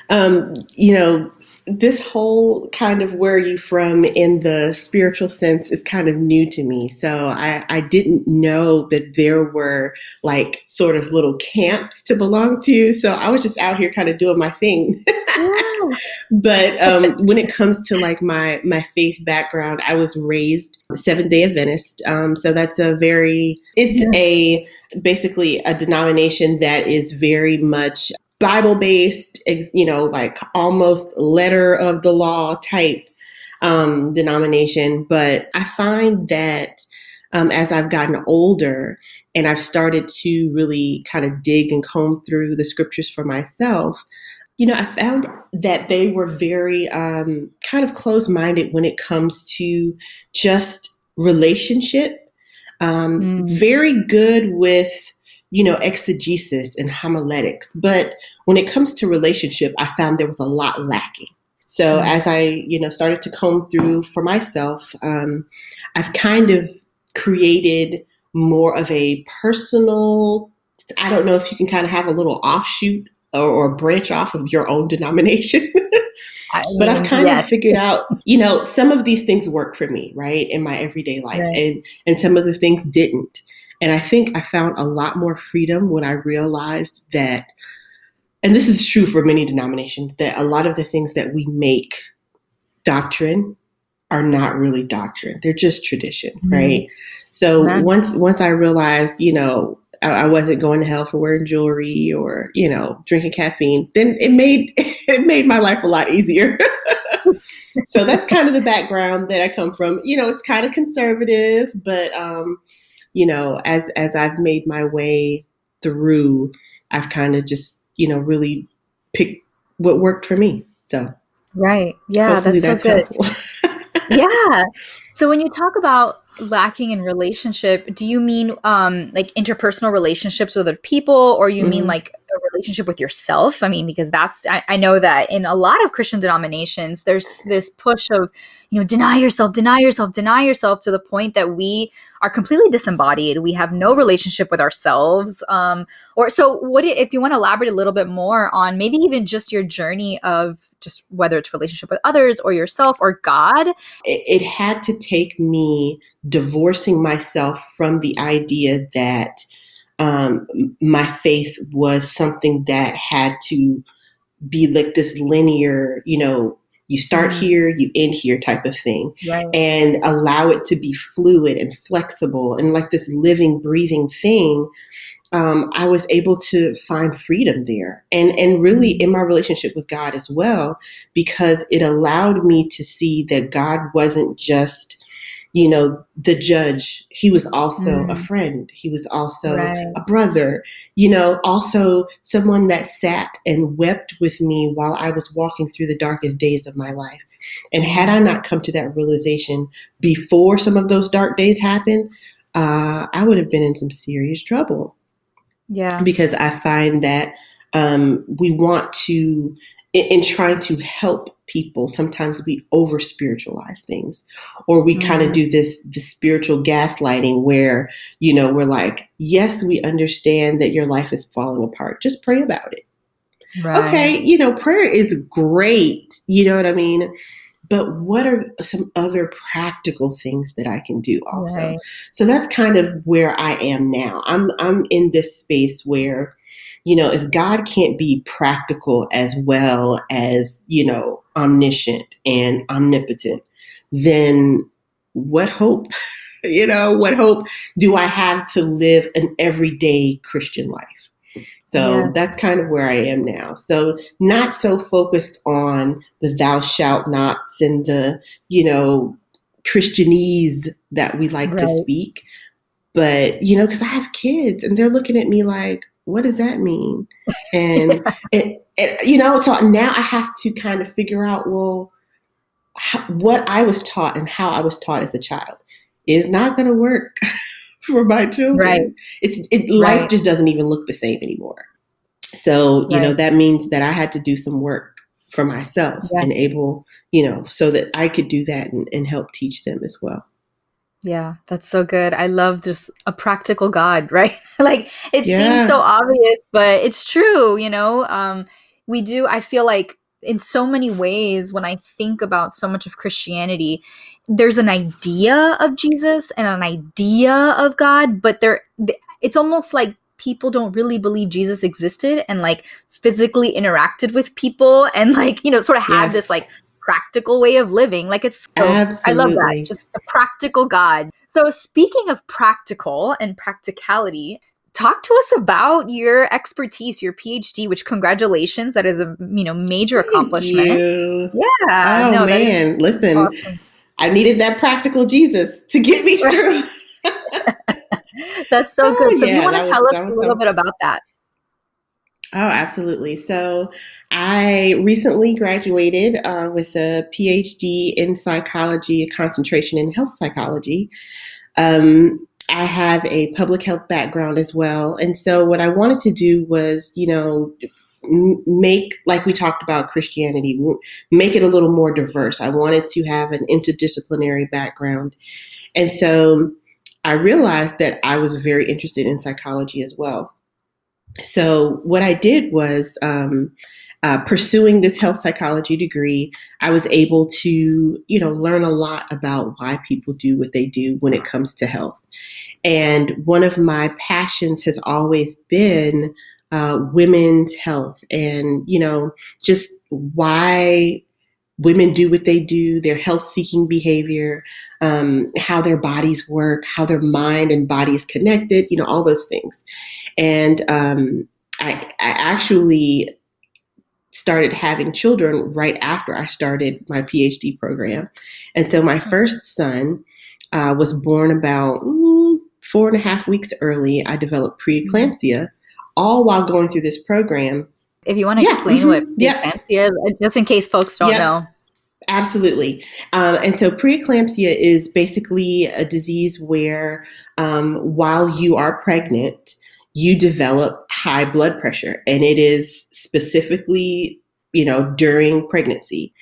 um, 0.08 0.54
you 0.74 0.94
know, 0.94 1.30
this 1.66 2.04
whole 2.06 2.68
kind 2.68 3.02
of 3.02 3.14
where 3.14 3.34
are 3.34 3.38
you 3.38 3.58
from 3.58 4.04
in 4.04 4.40
the 4.40 4.72
spiritual 4.72 5.28
sense 5.28 5.72
is 5.72 5.82
kind 5.82 6.08
of 6.08 6.14
new 6.14 6.48
to 6.48 6.62
me. 6.62 6.88
So 6.88 7.26
I, 7.26 7.64
I 7.68 7.80
didn't 7.80 8.26
know 8.26 8.86
that 8.88 9.16
there 9.16 9.42
were 9.42 9.92
like 10.22 10.62
sort 10.68 10.96
of 10.96 11.10
little 11.10 11.34
camps 11.38 12.02
to 12.02 12.14
belong 12.14 12.62
to. 12.62 12.92
So 12.92 13.12
I 13.14 13.30
was 13.30 13.42
just 13.42 13.58
out 13.58 13.78
here 13.78 13.92
kind 13.92 14.08
of 14.08 14.16
doing 14.16 14.38
my 14.38 14.50
thing. 14.50 15.04
but 16.30 16.80
um, 16.80 17.16
when 17.26 17.36
it 17.36 17.52
comes 17.52 17.84
to 17.88 17.98
like 17.98 18.22
my 18.22 18.60
my 18.62 18.82
faith 18.82 19.18
background, 19.24 19.80
I 19.84 19.96
was 19.96 20.16
raised 20.16 20.78
Seventh 20.94 21.30
Day 21.30 21.42
Adventist. 21.42 22.00
Um, 22.06 22.36
so 22.36 22.52
that's 22.52 22.78
a 22.78 22.94
very 22.94 23.60
it's 23.76 24.04
a 24.14 24.66
basically 25.02 25.58
a 25.60 25.74
denomination 25.74 26.60
that 26.60 26.86
is 26.86 27.12
very 27.12 27.58
much 27.58 28.12
Bible 28.38 28.74
based, 28.74 29.42
you 29.46 29.84
know, 29.84 30.04
like 30.04 30.38
almost 30.54 31.16
letter 31.16 31.74
of 31.74 32.02
the 32.02 32.12
law 32.12 32.56
type 32.56 33.08
um, 33.62 34.12
denomination. 34.12 35.04
But 35.08 35.48
I 35.54 35.64
find 35.64 36.28
that 36.28 36.80
um, 37.32 37.50
as 37.50 37.72
I've 37.72 37.90
gotten 37.90 38.22
older 38.26 38.98
and 39.34 39.46
I've 39.46 39.58
started 39.58 40.08
to 40.08 40.50
really 40.52 41.04
kind 41.10 41.24
of 41.24 41.42
dig 41.42 41.72
and 41.72 41.84
comb 41.84 42.22
through 42.26 42.56
the 42.56 42.64
scriptures 42.64 43.08
for 43.08 43.24
myself, 43.24 44.04
you 44.58 44.66
know, 44.66 44.74
I 44.74 44.84
found 44.84 45.28
that 45.52 45.88
they 45.88 46.10
were 46.10 46.26
very 46.26 46.88
um, 46.88 47.50
kind 47.62 47.84
of 47.84 47.94
closed 47.94 48.30
minded 48.30 48.72
when 48.72 48.84
it 48.84 48.96
comes 48.96 49.44
to 49.56 49.96
just 50.34 50.96
relationship. 51.16 52.18
Um, 52.80 53.20
mm. 53.20 53.58
Very 53.58 54.04
good 54.04 54.50
with 54.52 55.12
you 55.56 55.64
know, 55.64 55.76
exegesis 55.76 56.74
and 56.76 56.90
homiletics. 56.90 57.72
But 57.74 58.16
when 58.44 58.58
it 58.58 58.70
comes 58.70 58.92
to 58.92 59.08
relationship, 59.08 59.74
I 59.78 59.86
found 59.96 60.18
there 60.18 60.26
was 60.26 60.38
a 60.38 60.44
lot 60.44 60.84
lacking. 60.84 61.28
So 61.64 61.96
mm-hmm. 61.96 62.06
as 62.06 62.26
I, 62.26 62.40
you 62.68 62.78
know, 62.78 62.90
started 62.90 63.22
to 63.22 63.30
comb 63.30 63.66
through 63.70 64.02
for 64.02 64.22
myself, 64.22 64.94
um, 65.02 65.46
I've 65.94 66.12
kind 66.12 66.50
of 66.50 66.68
created 67.14 68.04
more 68.34 68.76
of 68.76 68.90
a 68.90 69.24
personal. 69.40 70.50
I 70.98 71.08
don't 71.08 71.24
know 71.24 71.36
if 71.36 71.50
you 71.50 71.56
can 71.56 71.66
kind 71.66 71.86
of 71.86 71.90
have 71.90 72.04
a 72.04 72.10
little 72.10 72.38
offshoot 72.44 73.08
or, 73.32 73.40
or 73.40 73.74
branch 73.74 74.10
off 74.10 74.34
of 74.34 74.52
your 74.52 74.68
own 74.68 74.88
denomination. 74.88 75.72
I 76.52 76.62
mean, 76.66 76.78
but 76.78 76.90
I've 76.90 77.04
kind 77.04 77.26
yes. 77.26 77.44
of 77.44 77.48
figured 77.48 77.76
out, 77.76 78.04
you 78.26 78.36
know, 78.36 78.62
some 78.62 78.92
of 78.92 79.04
these 79.06 79.24
things 79.24 79.48
work 79.48 79.74
for 79.74 79.88
me, 79.88 80.12
right, 80.14 80.46
in 80.50 80.62
my 80.62 80.76
everyday 80.76 81.22
life, 81.22 81.40
right. 81.40 81.56
and 81.56 81.86
and 82.06 82.18
some 82.18 82.36
of 82.36 82.44
the 82.44 82.52
things 82.52 82.84
didn't. 82.84 83.40
And 83.80 83.92
I 83.92 83.98
think 83.98 84.36
I 84.36 84.40
found 84.40 84.78
a 84.78 84.84
lot 84.84 85.16
more 85.16 85.36
freedom 85.36 85.90
when 85.90 86.04
I 86.04 86.12
realized 86.12 87.06
that, 87.12 87.52
and 88.42 88.54
this 88.54 88.68
is 88.68 88.86
true 88.86 89.06
for 89.06 89.24
many 89.24 89.44
denominations, 89.44 90.14
that 90.16 90.38
a 90.38 90.44
lot 90.44 90.66
of 90.66 90.76
the 90.76 90.84
things 90.84 91.14
that 91.14 91.34
we 91.34 91.46
make 91.46 92.02
doctrine 92.84 93.56
are 94.10 94.22
not 94.22 94.56
really 94.56 94.82
doctrine. 94.82 95.40
They're 95.42 95.52
just 95.52 95.84
tradition, 95.84 96.32
mm-hmm. 96.36 96.52
right? 96.52 96.88
So 97.32 97.82
once 97.82 98.14
once 98.14 98.40
I 98.40 98.48
realized, 98.48 99.20
you 99.20 99.32
know, 99.32 99.78
I, 100.02 100.08
I, 100.08 100.26
wasn't 100.26 100.60
going 100.60 100.80
to 100.80 100.86
hell 100.86 101.04
for 101.04 101.18
wearing 101.18 101.44
jewelry 101.44 102.12
or, 102.12 102.50
you 102.54 102.68
know, 102.68 103.00
drinking 103.06 103.32
caffeine, 103.32 103.88
then 103.94 104.16
it 104.20 104.30
made 104.30 104.72
it 104.76 105.26
made 105.26 105.46
my 105.46 105.58
life 105.58 105.82
a 105.82 105.88
lot 105.88 106.08
easier. 106.08 106.58
so 107.88 108.04
that's 108.04 108.24
kind 108.26 108.48
of 108.48 108.54
the 108.54 108.60
background 108.60 109.28
that 109.28 109.42
I 109.42 109.48
come 109.48 109.72
from. 109.72 110.00
You 110.02 110.16
know, 110.16 110.28
it's 110.28 110.42
kind 110.42 110.64
of 110.64 110.72
conservative, 110.72 111.70
but 111.74 112.14
um, 112.14 112.58
you 113.16 113.24
know, 113.24 113.62
as 113.64 113.88
as 113.96 114.14
I've 114.14 114.38
made 114.38 114.66
my 114.66 114.84
way 114.84 115.46
through, 115.82 116.52
I've 116.90 117.08
kind 117.08 117.34
of 117.34 117.46
just, 117.46 117.80
you 117.96 118.06
know, 118.06 118.18
really 118.18 118.68
picked 119.14 119.42
what 119.78 120.00
worked 120.00 120.26
for 120.26 120.36
me. 120.36 120.66
So 120.84 121.14
Right. 121.54 121.94
Yeah, 122.10 122.40
that's, 122.40 122.60
that's, 122.60 122.82
so 122.82 123.04
good. 123.62 123.80
yeah. 124.10 124.64
So 125.14 125.30
when 125.30 125.40
you 125.40 125.48
talk 125.48 125.76
about 125.78 126.24
lacking 126.40 126.90
in 126.90 127.00
relationship, 127.00 127.94
do 127.94 128.04
you 128.04 128.20
mean 128.20 128.54
um 128.64 129.10
like 129.14 129.32
interpersonal 129.32 129.92
relationships 129.92 130.54
with 130.54 130.66
other 130.66 130.76
people 130.76 131.14
or 131.14 131.48
you 131.48 131.62
mm-hmm. 131.62 131.70
mean 131.70 131.86
like 131.86 132.12
a 132.36 132.48
relationship 132.52 132.86
with 132.86 133.00
yourself? 133.00 133.62
I 133.62 133.68
mean, 133.68 133.86
because 133.86 134.10
that's 134.10 134.46
I, 134.46 134.62
I, 134.68 134.76
know 134.76 134.98
that 135.00 135.30
in 135.30 135.44
a 135.44 135.54
lot 135.54 135.82
of 135.84 135.92
Christian 135.92 136.20
denominations, 136.20 137.04
there's 137.04 137.40
this 137.46 137.70
push 137.70 138.10
of, 138.10 138.30
you 138.70 138.80
know, 138.80 138.84
deny 138.84 139.16
yourself, 139.16 139.52
deny 139.52 139.78
yourself, 139.78 140.12
deny 140.12 140.42
yourself 140.42 140.80
to 140.80 140.90
the 140.90 140.98
point 140.98 141.34
that 141.34 141.50
we 141.50 141.90
are 142.22 142.30
completely 142.30 142.68
disembodied. 142.70 143.38
We 143.38 143.52
have 143.52 143.72
no 143.72 143.94
relationship 143.94 144.50
with 144.50 144.60
ourselves. 144.60 145.42
Um, 145.48 145.86
or 146.16 146.30
so 146.30 146.58
what 146.58 146.84
if 146.84 147.12
you 147.12 147.20
want 147.20 147.32
to 147.32 147.36
elaborate 147.36 147.70
a 147.70 147.74
little 147.74 147.92
bit 147.92 148.08
more 148.08 148.54
on 148.54 148.78
maybe 148.78 148.96
even 148.98 149.26
just 149.26 149.52
your 149.52 149.62
journey 149.62 150.20
of 150.22 150.68
just 150.80 151.04
whether 151.08 151.38
it's 151.38 151.52
relationship 151.52 151.90
with 151.90 152.00
others 152.04 152.40
or 152.40 152.52
yourself 152.52 152.98
or 153.00 153.20
God? 153.22 153.68
It, 154.04 154.22
it 154.26 154.42
had 154.42 154.82
to 154.84 154.98
take 154.98 155.38
me 155.38 156.00
divorcing 156.28 157.02
myself 157.02 157.58
from 157.76 158.00
the 158.00 158.18
idea 158.18 158.86
that 158.94 159.44
um, 159.98 160.46
my 160.80 161.06
faith 161.06 161.56
was 161.72 162.10
something 162.10 162.64
that 162.66 162.94
had 162.96 163.36
to 163.46 163.82
be 164.48 164.66
like 164.66 164.94
this 164.94 165.18
linear, 165.18 166.02
you 166.04 166.18
know, 166.18 166.58
you 166.88 166.98
start 166.98 167.32
mm-hmm. 167.32 167.46
here, 167.46 167.68
you 167.68 167.90
end 167.94 168.14
here 168.14 168.38
type 168.38 168.64
of 168.64 168.76
thing, 168.76 169.12
right. 169.28 169.46
and 169.52 169.96
allow 170.04 170.48
it 170.48 170.62
to 170.64 170.76
be 170.76 170.92
fluid 170.92 171.56
and 171.56 171.76
flexible 171.78 172.54
and 172.56 172.72
like 172.72 172.90
this 172.90 173.08
living, 173.08 173.60
breathing 173.60 174.08
thing. 174.08 174.68
Um, 175.32 175.70
I 175.74 175.88
was 175.88 176.06
able 176.08 176.36
to 176.36 176.76
find 176.76 177.16
freedom 177.16 177.64
there, 177.64 178.04
and 178.12 178.38
and 178.38 178.62
really 178.62 178.94
mm-hmm. 178.94 179.02
in 179.02 179.10
my 179.10 179.20
relationship 179.20 179.72
with 179.74 179.88
God 179.88 180.14
as 180.14 180.30
well, 180.30 180.78
because 181.14 181.64
it 181.70 181.82
allowed 181.82 182.44
me 182.44 182.68
to 182.68 182.84
see 182.84 183.24
that 183.24 183.50
God 183.50 183.80
wasn't 183.92 184.38
just 184.38 185.04
you 185.56 185.70
know, 185.70 186.04
the 186.18 186.38
judge, 186.38 187.06
he 187.08 187.30
was 187.30 187.46
also 187.46 188.04
mm. 188.04 188.12
a 188.12 188.14
friend. 188.14 188.70
He 188.74 188.90
was 188.90 189.06
also 189.06 189.56
right. 189.56 189.86
a 189.96 190.02
brother, 190.02 190.62
you 190.96 191.08
know, 191.08 191.40
also 191.44 192.08
someone 192.20 192.66
that 192.66 192.86
sat 192.86 193.38
and 193.46 193.78
wept 193.78 194.16
with 194.20 194.38
me 194.38 194.70
while 194.74 194.92
I 194.92 195.12
was 195.12 195.34
walking 195.34 195.66
through 195.66 195.86
the 195.86 195.96
darkest 195.96 196.36
days 196.36 196.66
of 196.66 196.76
my 196.76 196.90
life. 196.90 197.22
And 197.72 197.84
had 197.84 198.10
I 198.10 198.18
not 198.18 198.44
come 198.44 198.60
to 198.60 198.72
that 198.72 198.94
realization 198.94 199.68
before 199.98 200.58
some 200.58 200.76
of 200.76 200.88
those 200.88 201.08
dark 201.08 201.38
days 201.38 201.58
happened, 201.58 202.10
uh, 202.54 203.06
I 203.14 203.24
would 203.24 203.38
have 203.38 203.48
been 203.48 203.62
in 203.62 203.76
some 203.76 203.90
serious 203.90 204.42
trouble. 204.42 204.94
Yeah. 205.70 206.02
Because 206.02 206.34
I 206.34 206.50
find 206.50 207.02
that 207.02 207.32
um, 207.72 208.26
we 208.28 208.50
want 208.50 208.92
to 209.06 209.56
in, 209.94 210.04
in 210.06 210.22
trying 210.22 210.60
to 210.60 210.76
help 210.76 211.35
people 211.46 211.88
sometimes 211.88 212.44
we 212.44 212.64
over 212.72 212.98
spiritualize 212.98 213.84
things 213.84 214.24
or 214.66 214.82
we 214.82 214.94
mm-hmm. 214.96 215.08
kind 215.08 215.22
of 215.22 215.32
do 215.32 215.48
this 215.48 215.82
this 215.84 216.08
spiritual 216.08 216.62
gaslighting 216.62 217.42
where 217.42 217.88
you 218.18 218.34
know 218.34 218.52
we're 218.52 218.64
like 218.64 219.08
yes 219.18 219.62
we 219.62 219.80
understand 219.82 220.60
that 220.60 220.72
your 220.72 220.86
life 220.86 221.12
is 221.12 221.26
falling 221.26 221.62
apart 221.62 222.02
just 222.02 222.22
pray 222.22 222.42
about 222.42 222.72
it 222.72 222.86
right. 223.62 223.84
okay 223.84 224.18
you 224.18 224.36
know 224.36 224.52
prayer 224.54 224.84
is 224.84 225.14
great 225.30 226.14
you 226.26 226.44
know 226.44 226.56
what 226.56 226.66
i 226.66 226.72
mean 226.72 227.12
but 227.68 228.00
what 228.00 228.26
are 228.26 228.44
some 228.60 228.90
other 228.94 229.30
practical 229.52 230.12
things 230.12 230.54
that 230.56 230.66
I 230.66 230.80
can 230.80 231.00
do 231.00 231.20
also? 231.26 231.56
Right. 231.56 231.78
So 232.12 232.24
that's 232.24 232.46
kind 232.54 232.76
of 232.76 232.88
where 233.04 233.38
I 233.38 233.54
am 233.54 233.90
now. 233.90 234.22
I'm 234.26 234.50
I'm 234.58 234.86
in 234.90 235.10
this 235.12 235.36
space 235.36 235.82
where 235.84 236.35
you 236.86 236.94
know, 236.94 237.10
if 237.10 237.28
God 237.32 237.66
can't 237.66 237.98
be 237.98 238.22
practical 238.26 239.08
as 239.10 239.34
well 239.44 240.00
as, 240.08 240.62
you 240.68 240.86
know, 240.86 241.20
omniscient 241.34 242.14
and 242.24 242.62
omnipotent, 242.70 243.42
then 243.90 244.64
what 245.12 245.48
hope, 245.48 245.88
you 246.44 246.64
know, 246.64 246.96
what 246.96 247.12
hope 247.12 247.48
do 247.76 247.96
I 247.96 248.06
have 248.06 248.50
to 248.52 248.62
live 248.62 249.08
an 249.16 249.34
everyday 249.40 250.20
Christian 250.22 250.68
life? 250.68 251.10
So 251.66 251.98
yeah. 251.98 252.10
that's 252.14 252.36
kind 252.36 252.60
of 252.60 252.68
where 252.68 252.88
I 252.88 252.94
am 252.94 253.24
now. 253.24 253.54
So 253.54 253.96
not 254.20 254.54
so 254.54 254.78
focused 254.78 255.42
on 255.44 256.00
the 256.22 256.32
thou 256.34 256.60
shalt 256.60 257.08
nots 257.08 257.60
and 257.60 257.84
the, 257.84 258.22
you 258.48 258.62
know, 258.62 259.16
Christianese 259.64 260.72
that 260.92 261.18
we 261.18 261.28
like 261.30 261.50
right. 261.50 261.58
to 261.58 261.68
speak. 261.82 262.22
But, 262.94 263.42
you 263.42 263.58
know, 263.58 263.66
because 263.66 263.82
I 263.82 263.86
have 263.86 264.12
kids 264.12 264.62
and 264.62 264.78
they're 264.78 264.88
looking 264.88 265.18
at 265.18 265.26
me 265.26 265.42
like, 265.42 265.84
what 266.06 266.24
does 266.24 266.38
that 266.38 266.58
mean? 266.58 267.06
And 267.52 268.02
it, 268.32 268.66
it, 268.76 269.06
you 269.06 269.18
know, 269.18 269.40
so 269.40 269.60
now 269.60 269.90
I 269.90 270.00
have 270.00 270.28
to 270.42 270.52
kind 270.52 270.80
of 270.80 270.92
figure 270.92 271.24
out, 271.24 271.48
well, 271.48 271.92
how, 272.76 273.00
what 273.06 273.48
I 273.48 273.62
was 273.62 273.82
taught 273.82 274.16
and 274.16 274.28
how 274.28 274.50
I 274.50 274.60
was 274.60 274.78
taught 274.78 275.02
as 275.02 275.14
a 275.14 275.18
child 275.18 275.56
is 276.06 276.28
not 276.28 276.56
going 276.56 276.68
to 276.68 276.74
work 276.74 277.16
for 277.82 278.04
my 278.04 278.26
children. 278.26 278.58
Right. 278.58 278.92
It's 279.22 279.48
it, 279.50 279.70
life 279.70 280.02
right. 280.02 280.10
just 280.10 280.24
doesn't 280.24 280.48
even 280.48 280.66
look 280.66 280.86
the 280.86 280.94
same 280.94 281.18
anymore. 281.22 281.64
So 282.24 282.88
you 282.90 282.96
right. 282.96 283.02
know 283.02 283.12
that 283.14 283.34
means 283.34 283.70
that 283.70 283.82
I 283.82 283.92
had 283.92 284.12
to 284.12 284.20
do 284.20 284.36
some 284.36 284.60
work 284.60 284.98
for 285.30 285.44
myself 285.44 286.04
yeah. 286.12 286.22
and 286.22 286.32
able, 286.32 286.84
you 287.10 287.28
know, 287.28 287.42
so 287.44 287.70
that 287.70 287.88
I 287.94 288.08
could 288.08 288.28
do 288.28 288.44
that 288.44 288.72
and, 288.72 288.88
and 288.92 289.06
help 289.06 289.32
teach 289.32 289.64
them 289.64 289.80
as 289.84 289.98
well. 290.02 290.24
Yeah, 291.06 291.36
that's 291.46 291.68
so 291.68 291.84
good. 291.84 292.14
I 292.14 292.26
love 292.26 292.64
just 292.64 292.90
a 293.06 293.12
practical 293.12 293.68
God, 293.68 294.10
right? 294.12 294.36
like 294.58 294.90
it 295.12 295.24
yeah. 295.24 295.38
seems 295.38 295.68
so 295.68 295.78
obvious, 295.78 296.38
but 296.50 296.82
it's 296.82 297.04
true, 297.04 297.56
you 297.56 297.70
know. 297.70 298.04
Um 298.06 298.46
we 298.88 299.02
do 299.02 299.26
I 299.28 299.40
feel 299.40 299.64
like 299.64 299.96
in 300.22 300.40
so 300.40 300.66
many 300.66 300.90
ways 300.90 301.52
when 301.52 301.64
I 301.64 301.76
think 301.76 302.22
about 302.22 302.54
so 302.54 302.68
much 302.68 302.86
of 302.86 302.96
Christianity, 302.96 303.84
there's 304.26 304.58
an 304.58 304.68
idea 304.68 305.56
of 305.60 305.76
Jesus 305.76 306.32
and 306.32 306.48
an 306.48 306.64
idea 306.64 307.32
of 307.56 307.76
God, 307.76 308.20
but 308.20 308.40
there 308.40 308.62
it's 309.22 309.36
almost 309.36 309.72
like 309.72 309.96
people 310.18 310.50
don't 310.50 310.72
really 310.72 310.98
believe 310.98 311.28
Jesus 311.28 311.62
existed 311.62 312.24
and 312.28 312.40
like 312.40 312.64
physically 312.88 313.52
interacted 313.54 314.12
with 314.12 314.34
people 314.34 314.88
and 314.92 315.12
like, 315.14 315.44
you 315.44 315.52
know, 315.52 315.60
sort 315.60 315.78
of 315.78 315.84
had 315.84 316.06
yes. 316.06 316.12
this 316.14 316.30
like 316.30 316.48
practical 316.86 317.40
way 317.40 317.56
of 317.56 317.72
living. 317.72 318.08
Like 318.08 318.24
it's 318.24 318.48
so, 318.56 318.64
I 318.64 319.12
love 319.12 319.32
that. 319.32 319.64
Just 319.66 319.88
a 319.96 320.00
practical 320.06 320.66
God. 320.66 321.10
So 321.28 321.50
speaking 321.50 322.08
of 322.08 322.26
practical 322.28 323.16
and 323.20 323.36
practicality, 323.36 324.40
talk 324.72 325.02
to 325.02 325.14
us 325.14 325.32
about 325.36 325.90
your 325.90 326.32
expertise, 326.32 327.02
your 327.02 327.12
PhD, 327.12 327.68
which 327.68 327.84
congratulations, 327.84 328.74
that 328.74 328.86
is 328.86 329.00
a 329.00 329.16
you 329.18 329.44
know 329.44 329.54
major 329.54 330.00
Thank 330.00 330.12
accomplishment. 330.12 330.68
You. 330.68 331.30
Yeah. 331.34 332.06
Oh 332.06 332.10
no, 332.12 332.26
man, 332.26 332.78
listen, 332.78 333.16
awesome. 333.18 333.60
I 333.98 334.10
needed 334.10 334.38
that 334.40 334.58
practical 334.58 335.06
Jesus 335.06 335.60
to 335.70 335.80
get 335.80 336.04
me 336.04 336.16
through. 336.22 336.62
That's 338.50 338.74
so 338.74 338.86
oh, 338.86 338.94
good. 338.96 339.18
So 339.20 339.26
yeah, 339.26 339.36
you 339.36 339.42
want 339.42 339.56
to 339.56 339.70
tell 339.70 339.82
was, 339.82 339.92
us 339.92 340.00
a 340.00 340.20
little 340.20 340.34
so- 340.34 340.38
bit 340.38 340.48
about 340.48 340.74
that? 340.80 341.00
Oh, 342.34 342.38
absolutely. 342.38 343.16
So, 343.16 343.70
I 344.10 344.74
recently 344.82 345.34
graduated 345.34 346.16
uh, 346.24 346.50
with 346.52 346.74
a 346.76 347.06
PhD 347.12 347.94
in 347.94 348.16
psychology, 348.16 349.02
a 349.02 349.08
concentration 349.08 349.78
in 349.78 349.92
health 349.92 350.16
psychology. 350.16 350.90
Um, 351.56 352.26
I 352.50 352.64
have 352.64 353.04
a 353.06 353.32
public 353.34 353.62
health 353.62 353.88
background 353.88 354.38
as 354.38 354.54
well. 354.54 354.96
And 354.96 355.16
so, 355.16 355.44
what 355.44 355.60
I 355.60 355.68
wanted 355.68 356.00
to 356.00 356.12
do 356.12 356.44
was, 356.48 356.92
you 356.96 357.06
know, 357.06 357.52
make, 358.46 358.96
like 359.06 359.24
we 359.24 359.32
talked 359.32 359.62
about 359.62 359.88
Christianity, 359.88 360.60
make 361.10 361.36
it 361.36 361.42
a 361.42 361.48
little 361.48 361.72
more 361.72 361.92
diverse. 361.92 362.40
I 362.40 362.48
wanted 362.48 362.88
to 362.88 363.04
have 363.04 363.32
an 363.32 363.46
interdisciplinary 363.48 364.50
background. 364.50 365.14
And 365.76 365.92
so, 365.92 366.52
I 367.04 367.12
realized 367.12 367.78
that 367.78 368.00
I 368.02 368.16
was 368.16 368.42
very 368.42 368.68
interested 368.68 369.06
in 369.06 369.20
psychology 369.20 369.80
as 369.80 369.94
well 369.96 370.35
so 371.22 371.80
what 371.84 372.02
I 372.02 372.14
did 372.14 372.52
was 372.52 372.98
um, 373.02 373.52
uh, 374.02 374.20
pursuing 374.24 374.80
this 374.80 374.98
health 374.98 375.16
psychology 375.16 375.76
degree. 375.76 376.32
I 376.60 376.70
was 376.70 376.86
able 376.86 377.26
to, 377.28 377.98
you 378.06 378.20
know, 378.20 378.30
learn 378.30 378.62
a 378.62 378.70
lot 378.70 379.06
about 379.10 379.54
why 379.58 379.78
people 379.88 380.14
do 380.14 380.38
what 380.38 380.52
they 380.52 380.66
do 380.66 380.96
when 381.00 381.14
it 381.14 381.24
comes 381.24 381.54
to 381.54 381.66
health. 381.66 382.00
And 382.64 383.12
one 383.24 383.42
of 383.42 383.58
my 383.58 383.94
passions 383.98 384.64
has 384.64 384.78
always 384.84 385.36
been 385.48 386.14
uh, 386.52 386.78
women's 386.92 387.54
health, 387.54 388.00
and 388.10 388.62
you 388.66 388.78
know, 388.78 389.10
just 389.42 389.68
why 389.88 391.02
women 391.58 391.92
do 391.92 392.10
what 392.10 392.24
they 392.24 392.40
do, 392.40 392.80
their 392.80 392.98
health 392.98 393.26
seeking 393.26 393.66
behavior, 393.66 394.44
um, 394.80 395.32
how 395.38 395.62
their 395.62 395.76
bodies 395.76 396.28
work, 396.28 396.64
how 396.66 396.84
their 396.84 397.00
mind 397.00 397.50
and 397.50 397.66
body 397.66 397.94
is 397.94 398.04
connected, 398.04 398.66
you 398.70 398.76
know, 398.76 398.84
all 398.84 399.02
those 399.02 399.26
things. 399.28 399.64
And 400.18 400.62
um, 400.68 401.28
I, 401.60 401.72
I 401.98 402.10
actually 402.10 403.16
started 404.10 404.52
having 404.52 404.92
children 404.92 405.52
right 405.52 405.78
after 405.80 406.16
I 406.16 406.24
started 406.26 406.84
my 406.88 407.02
PhD 407.02 407.58
program. 407.58 408.08
And 408.54 408.66
so 408.66 408.82
my 408.82 408.98
first 408.98 409.54
son 409.54 410.04
uh, 410.52 410.74
was 410.76 410.92
born 410.92 411.30
about 411.30 411.80
mm, 411.82 412.38
four 412.62 412.88
and 412.88 412.96
a 412.96 413.00
half 413.00 413.28
weeks 413.28 413.52
early. 413.60 414.04
I 414.06 414.16
developed 414.16 414.60
preeclampsia, 414.60 415.48
all 415.96 416.24
while 416.24 416.44
going 416.44 416.68
through 416.68 416.82
this 416.82 417.02
program 417.02 417.68
if 418.06 418.16
you 418.16 418.26
want 418.26 418.40
to 418.40 418.46
yeah, 418.46 418.54
explain 418.54 418.78
mm-hmm, 418.78 418.88
what 418.88 419.18
preeclampsia 419.18 419.62
yeah. 419.68 419.88
is, 420.06 420.18
just 420.20 420.36
in 420.36 420.44
case 420.44 420.68
folks 420.68 420.98
don't 420.98 421.10
yeah. 421.10 421.18
know. 421.18 421.46
Absolutely. 422.08 422.84
Um, 423.12 423.36
and 423.42 423.56
so 423.56 423.70
preeclampsia 423.70 424.54
is 424.54 424.88
basically 424.88 425.66
a 425.66 425.84
disease 425.84 426.40
where 426.40 427.04
um, 427.36 427.76
while 427.96 428.28
you 428.28 428.56
are 428.56 428.80
pregnant, 428.82 429.56
you 429.94 430.16
develop 430.18 430.86
high 430.90 431.24
blood 431.24 431.60
pressure, 431.60 432.02
and 432.06 432.22
it 432.22 432.38
is 432.38 432.86
specifically, 432.92 434.20
you 434.52 434.64
know, 434.64 434.92
during 434.96 435.48
pregnancy. 435.48 436.12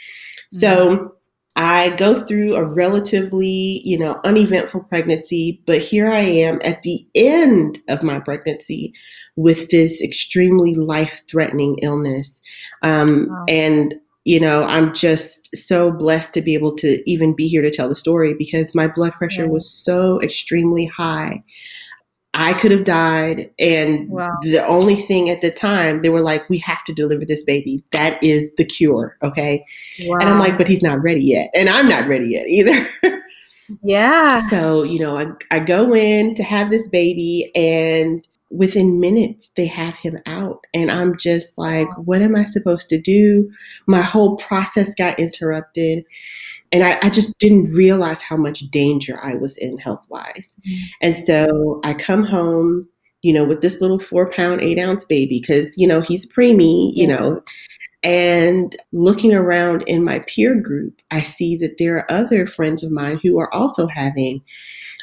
Mm-hmm. 0.55 0.59
So 0.59 1.15
I 1.57 1.91
go 1.91 2.21
through 2.21 2.57
a 2.57 2.65
relatively, 2.65 3.81
you 3.85 3.97
know, 3.97 4.21
uneventful 4.25 4.85
pregnancy, 4.85 5.63
but 5.67 5.79
here 5.79 6.11
I 6.11 6.21
am 6.21 6.61
at 6.65 6.83
the 6.83 7.07
end 7.15 7.79
of 7.89 8.03
my 8.03 8.19
pregnancy 8.19 8.93
with 9.37 9.71
this 9.71 10.03
extremely 10.03 10.75
life 10.75 11.23
threatening 11.31 11.79
illness. 11.81 12.41
Um, 12.83 13.29
wow. 13.29 13.45
And, 13.49 13.95
you 14.25 14.41
know, 14.41 14.65
I'm 14.65 14.95
just 14.95 15.55
so 15.57 15.93
blessed 15.93 16.35
to 16.35 16.43
be 16.43 16.55
able 16.55 16.75
to 16.77 17.09
even 17.09 17.35
be 17.35 17.47
here 17.47 17.63
to 17.63 17.71
tell 17.71 17.89
the 17.89 17.97
story 17.97 18.35
because 18.35 18.75
my 18.75 18.89
blood 18.89 19.13
pressure 19.13 19.45
yeah. 19.45 19.51
was 19.51 19.71
so 19.71 20.21
extremely 20.23 20.87
high. 20.87 21.45
I 22.35 22.53
could 22.53 22.73
have 22.73 22.85
died. 22.85 23.51
And 23.59 24.09
wow. 24.11 24.37
the 24.43 24.67
only 24.67 24.97
thing 24.97 25.31
at 25.31 25.41
the 25.41 25.51
time, 25.51 26.03
they 26.03 26.09
were 26.09 26.21
like, 26.21 26.49
we 26.51 26.59
have 26.59 26.83
to 26.85 26.93
deliver 26.93 27.25
this 27.25 27.45
baby. 27.45 27.85
That 27.93 28.23
is 28.23 28.53
the 28.57 28.65
cure. 28.65 29.17
Okay. 29.23 29.65
Wow. 30.03 30.19
And 30.19 30.29
I'm 30.29 30.39
like, 30.39 30.59
but 30.59 30.67
he's 30.67 30.83
not 30.83 31.01
ready 31.03 31.23
yet. 31.23 31.51
And 31.55 31.69
I'm 31.69 31.89
not 31.89 32.09
ready 32.09 32.31
yet 32.31 32.47
either. 32.49 32.89
yeah. 33.83 34.47
So, 34.51 34.83
you 34.83 34.99
know, 34.99 35.17
I, 35.17 35.27
I 35.51 35.61
go 35.61 35.95
in 35.95 36.35
to 36.35 36.43
have 36.43 36.71
this 36.71 36.89
baby 36.89 37.51
and 37.55 38.27
within 38.51 39.01
minutes 39.01 39.51
they 39.57 39.67
have 39.67 39.97
him 39.97 40.19
out 40.27 40.65
and 40.73 40.91
i'm 40.91 41.17
just 41.19 41.57
like 41.59 41.89
what 41.99 42.23
am 42.23 42.37
i 42.37 42.45
supposed 42.45 42.89
to 42.89 43.01
do 43.01 43.51
my 43.87 44.01
whole 44.01 44.37
process 44.37 44.95
got 44.95 45.19
interrupted 45.19 46.05
and 46.75 46.83
I, 46.83 46.99
I, 47.03 47.11
just 47.11 47.39
didn't 47.39 47.73
realize 47.77 48.21
how 48.21 48.37
much 48.37 48.69
danger 48.71 49.17
I 49.23 49.35
was 49.35 49.57
in 49.57 49.79
health 49.79 50.05
wise. 50.09 50.57
Mm-hmm. 50.67 50.85
And 51.03 51.17
so 51.17 51.81
I 51.85 51.95
come 51.95 52.25
home, 52.25 52.89
you 53.23 53.33
know, 53.33 53.45
with 53.45 53.61
this 53.61 53.81
little 53.81 54.01
four 54.01 54.29
pound, 54.29 54.61
eight 54.61 54.81
ounce 54.81 55.05
baby, 55.05 55.39
because, 55.41 55.79
you 55.79 55.87
know, 55.87 56.01
he's 56.01 56.27
preemie, 56.27 56.91
you 56.93 57.07
yeah. 57.07 57.17
know, 57.17 57.43
and 58.03 58.77
looking 58.93 59.33
around 59.33 59.83
in 59.87 60.05
my 60.05 60.19
peer 60.27 60.61
group, 60.61 61.01
I 61.13 61.23
see 61.23 61.57
that 61.59 61.79
there 61.79 61.97
are 61.97 62.11
other 62.11 62.45
friends 62.45 62.83
of 62.83 62.91
mine 62.91 63.21
who 63.23 63.39
are 63.39 63.53
also 63.55 63.87
having 63.87 64.43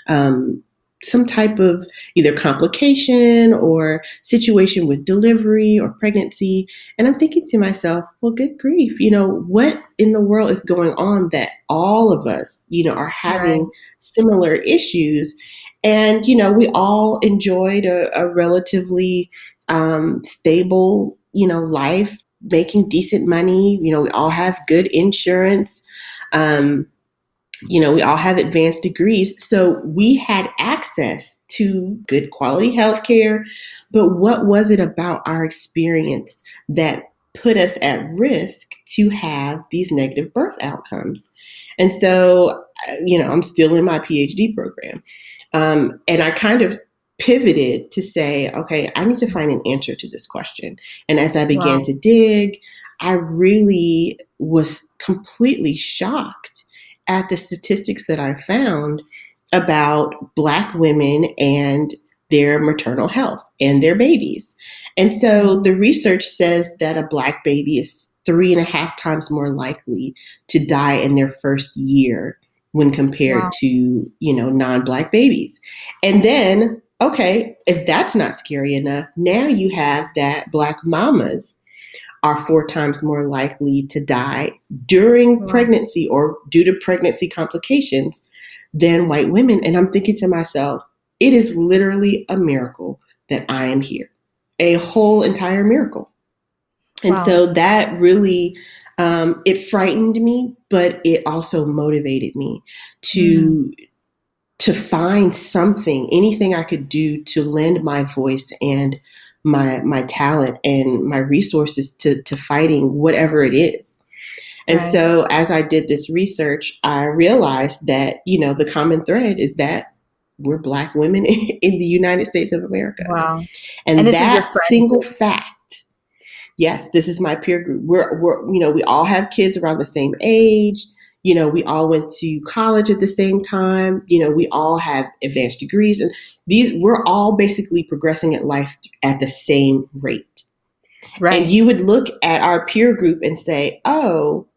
um, 0.08 0.62
some 1.04 1.26
type 1.26 1.60
of 1.60 1.88
either 2.16 2.36
complication 2.36 3.54
or 3.54 4.04
situation 4.22 4.88
with 4.88 5.06
delivery 5.06 5.80
or 5.80 5.90
pregnancy. 5.94 6.68
And 6.98 7.08
I'm 7.08 7.18
thinking 7.18 7.46
to 7.48 7.58
myself, 7.58 8.06
well, 8.22 8.32
good 8.32 8.58
grief, 8.60 9.00
you 9.00 9.10
know, 9.10 9.42
what 9.48 9.82
in 9.98 10.14
the 10.14 10.22
world 10.22 10.52
is 10.52 10.64
going 10.64 10.94
on 10.94 11.30
that 11.32 11.52
all 11.70 12.12
of 12.12 12.28
us, 12.28 12.64
you 12.70 12.84
know, 12.84 12.94
are 12.94 13.10
having 13.10 13.64
right. 13.64 13.72
similar 14.00 14.54
issues? 14.54 15.36
And, 15.84 16.26
you 16.26 16.36
know, 16.36 16.52
we 16.52 16.68
all 16.70 17.18
enjoyed 17.20 17.86
a, 17.86 18.10
a 18.18 18.32
relatively 18.32 19.32
um, 19.68 20.24
stable, 20.24 21.18
you 21.34 21.48
know, 21.48 21.60
life, 21.60 22.16
making 22.44 22.90
decent 22.90 23.28
money. 23.28 23.80
You 23.82 23.92
know, 23.92 24.02
we 24.02 24.10
all 24.10 24.30
have 24.30 24.60
good 24.68 24.88
insurance. 24.88 25.82
Um, 26.34 26.88
you 27.68 27.80
know, 27.80 27.94
we 27.94 28.02
all 28.02 28.18
have 28.18 28.38
advanced 28.38 28.82
degrees. 28.82 29.44
So 29.44 29.82
we 29.84 30.16
had 30.16 30.50
access 30.60 31.38
to 31.50 32.00
good 32.08 32.32
quality 32.32 32.74
health 32.74 33.04
care. 33.04 33.46
But 33.92 34.16
what 34.18 34.46
was 34.46 34.72
it 34.72 34.80
about 34.80 35.22
our 35.26 35.44
experience 35.44 36.42
that 36.70 37.06
put 37.34 37.58
us 37.58 37.78
at 37.82 38.06
risk 38.12 38.74
to 38.96 39.10
have 39.10 39.64
these 39.72 39.92
negative 39.92 40.34
birth 40.34 40.56
outcomes? 40.62 41.30
And 41.78 41.94
so, 41.94 42.64
you 43.06 43.20
know, 43.20 43.30
I'm 43.30 43.44
still 43.44 43.76
in 43.76 43.86
my 43.86 44.00
PhD 44.00 44.54
program. 44.56 45.04
Um, 45.54 46.00
and 46.08 46.24
I 46.24 46.32
kind 46.32 46.62
of 46.62 46.80
pivoted 47.20 47.92
to 47.92 48.02
say, 48.02 48.50
okay, 48.52 48.92
I 48.96 49.06
need 49.06 49.18
to 49.18 49.30
find 49.30 49.52
an 49.52 49.62
answer 49.66 49.96
to 49.96 50.10
this 50.10 50.26
question. 50.26 50.78
And 51.08 51.20
as 51.20 51.36
I 51.36 51.46
began 51.46 51.80
wow. 51.80 51.84
to 51.86 51.94
dig, 51.94 52.60
I 53.00 53.14
really 53.14 54.18
was 54.40 54.88
completely 54.98 55.76
shocked 55.76 56.66
at 57.08 57.30
the 57.30 57.38
statistics 57.38 58.08
that 58.08 58.20
I 58.20 58.36
found 58.36 59.02
about 59.52 60.14
Black 60.36 60.74
women 60.76 61.26
and 61.38 61.94
their 62.30 62.60
maternal 62.60 63.10
health 63.10 63.44
and 63.60 63.84
their 63.84 63.96
babies. 63.96 64.56
And 64.96 65.14
so 65.14 65.60
the 65.60 65.76
research 65.76 66.26
says 66.26 66.72
that 66.80 66.98
a 66.98 67.08
Black 67.08 67.44
baby 67.44 67.78
is 67.78 68.12
three 68.26 68.54
and 68.54 68.62
a 68.62 68.66
half 68.66 68.96
times 68.98 69.30
more 69.30 69.50
likely 69.50 70.16
to 70.48 70.66
die 70.66 70.94
in 70.94 71.16
their 71.16 71.30
first 71.30 71.76
year 71.76 72.38
when 72.72 72.92
compared 72.92 73.44
wow. 73.44 73.50
to, 73.60 74.12
you 74.20 74.34
know, 74.34 74.50
non-black 74.50 75.12
babies. 75.12 75.60
And 76.04 76.24
then, 76.24 76.82
okay, 77.02 77.58
if 77.68 77.86
that's 77.86 78.16
not 78.16 78.36
scary 78.36 78.76
enough, 78.76 79.10
now 79.18 79.48
you 79.48 79.76
have 79.76 80.08
that 80.16 80.52
black 80.52 80.78
mamas 80.86 81.54
are 82.24 82.38
four 82.38 82.66
times 82.66 83.02
more 83.02 83.28
likely 83.28 83.84
to 83.88 84.04
die 84.04 84.52
during 84.86 85.48
pregnancy 85.48 86.08
or 86.08 86.38
due 86.50 86.64
to 86.64 86.74
pregnancy 86.82 87.28
complications 87.28 88.24
than 88.74 89.08
white 89.08 89.32
women. 89.32 89.64
And 89.64 89.76
I'm 89.76 89.92
thinking 89.92 90.16
to 90.18 90.28
myself, 90.28 90.84
it 91.20 91.34
is 91.34 91.56
literally 91.58 92.26
a 92.30 92.38
miracle 92.38 93.02
that 93.30 93.46
I 93.50 93.68
am 93.68 93.82
here, 93.82 94.12
a 94.60 94.76
whole 94.76 95.24
entire 95.24 95.64
miracle. 95.64 96.12
And 97.04 97.16
wow. 97.16 97.24
so 97.24 97.54
that 97.54 98.00
really, 98.00 98.56
um, 99.00 99.42
it 99.46 99.56
frightened 99.56 100.22
me, 100.22 100.56
but 100.70 101.02
it 101.04 101.24
also 101.26 101.66
motivated 101.66 102.36
me 102.36 102.64
to. 103.02 103.74
Mm. 103.78 103.88
To 104.66 104.74
find 104.74 105.36
something, 105.36 106.08
anything 106.12 106.54
I 106.54 106.62
could 106.62 106.88
do 106.88 107.24
to 107.24 107.44
lend 107.44 107.84
my 107.84 108.04
voice 108.04 108.56
and 108.62 109.00
my 109.44 109.80
my 109.82 110.04
talent 110.04 110.60
and 110.64 111.06
my 111.06 111.18
resources 111.18 111.92
to 111.94 112.22
to 112.24 112.38
fighting 112.38 112.94
whatever 112.94 113.44
it 113.44 113.54
is. 113.54 113.96
And 114.68 114.80
right. 114.80 114.92
so 114.92 115.26
as 115.30 115.50
I 115.50 115.62
did 115.62 115.88
this 115.88 116.10
research, 116.10 116.80
I 116.84 117.06
realized 117.06 117.88
that, 117.88 118.18
you 118.26 118.40
know, 118.40 118.54
the 118.54 118.70
common 118.70 119.04
thread 119.04 119.40
is 119.40 119.56
that 119.56 119.94
we're 120.38 120.60
black 120.60 120.94
women 120.96 121.26
in 121.26 121.78
the 121.78 121.86
United 121.86 122.28
States 122.28 122.52
of 122.52 122.64
America. 122.64 123.04
Wow. 123.10 123.44
And, 123.86 124.00
and 124.00 124.08
that 124.10 124.52
single 124.68 125.02
fact, 125.02 125.86
yes, 126.58 126.90
this 126.92 127.08
is 127.08 127.20
my 127.20 127.36
peer 127.36 127.62
group. 127.62 127.82
We're 127.84 128.20
we're 128.20 128.46
you 128.52 128.60
know, 128.60 128.72
we 128.72 128.84
all 128.84 129.06
have 129.06 129.30
kids 129.30 129.58
around 129.58 129.80
the 129.80 129.86
same 129.86 130.14
age 130.22 130.86
you 131.24 131.36
know, 131.36 131.48
we 131.48 131.64
all 131.66 131.88
went 131.88 132.10
to 132.10 132.42
college 132.42 132.90
at 132.90 133.00
the 133.00 133.08
same 133.08 133.42
time. 133.42 134.04
You 134.08 134.20
know, 134.20 134.32
we 134.32 134.48
all 134.48 134.78
have 134.78 135.06
advanced 135.24 135.60
degrees, 135.60 136.00
and 136.00 136.12
these 136.48 136.74
we're 136.82 137.04
all 137.06 137.36
basically 137.36 137.84
progressing 137.84 138.36
at 138.36 138.46
life 138.46 138.76
at 139.04 139.20
the 139.20 139.28
same 139.28 139.88
rate. 140.02 140.44
Right. 141.20 141.44
And 141.44 141.52
you 141.52 141.66
would 141.66 141.82
look 141.82 142.08
at 142.24 142.42
our 142.42 142.66
peer 142.66 142.96
group 142.96 143.22
and 143.22 143.40
say, 143.40 143.82
"Oh, 143.86 144.48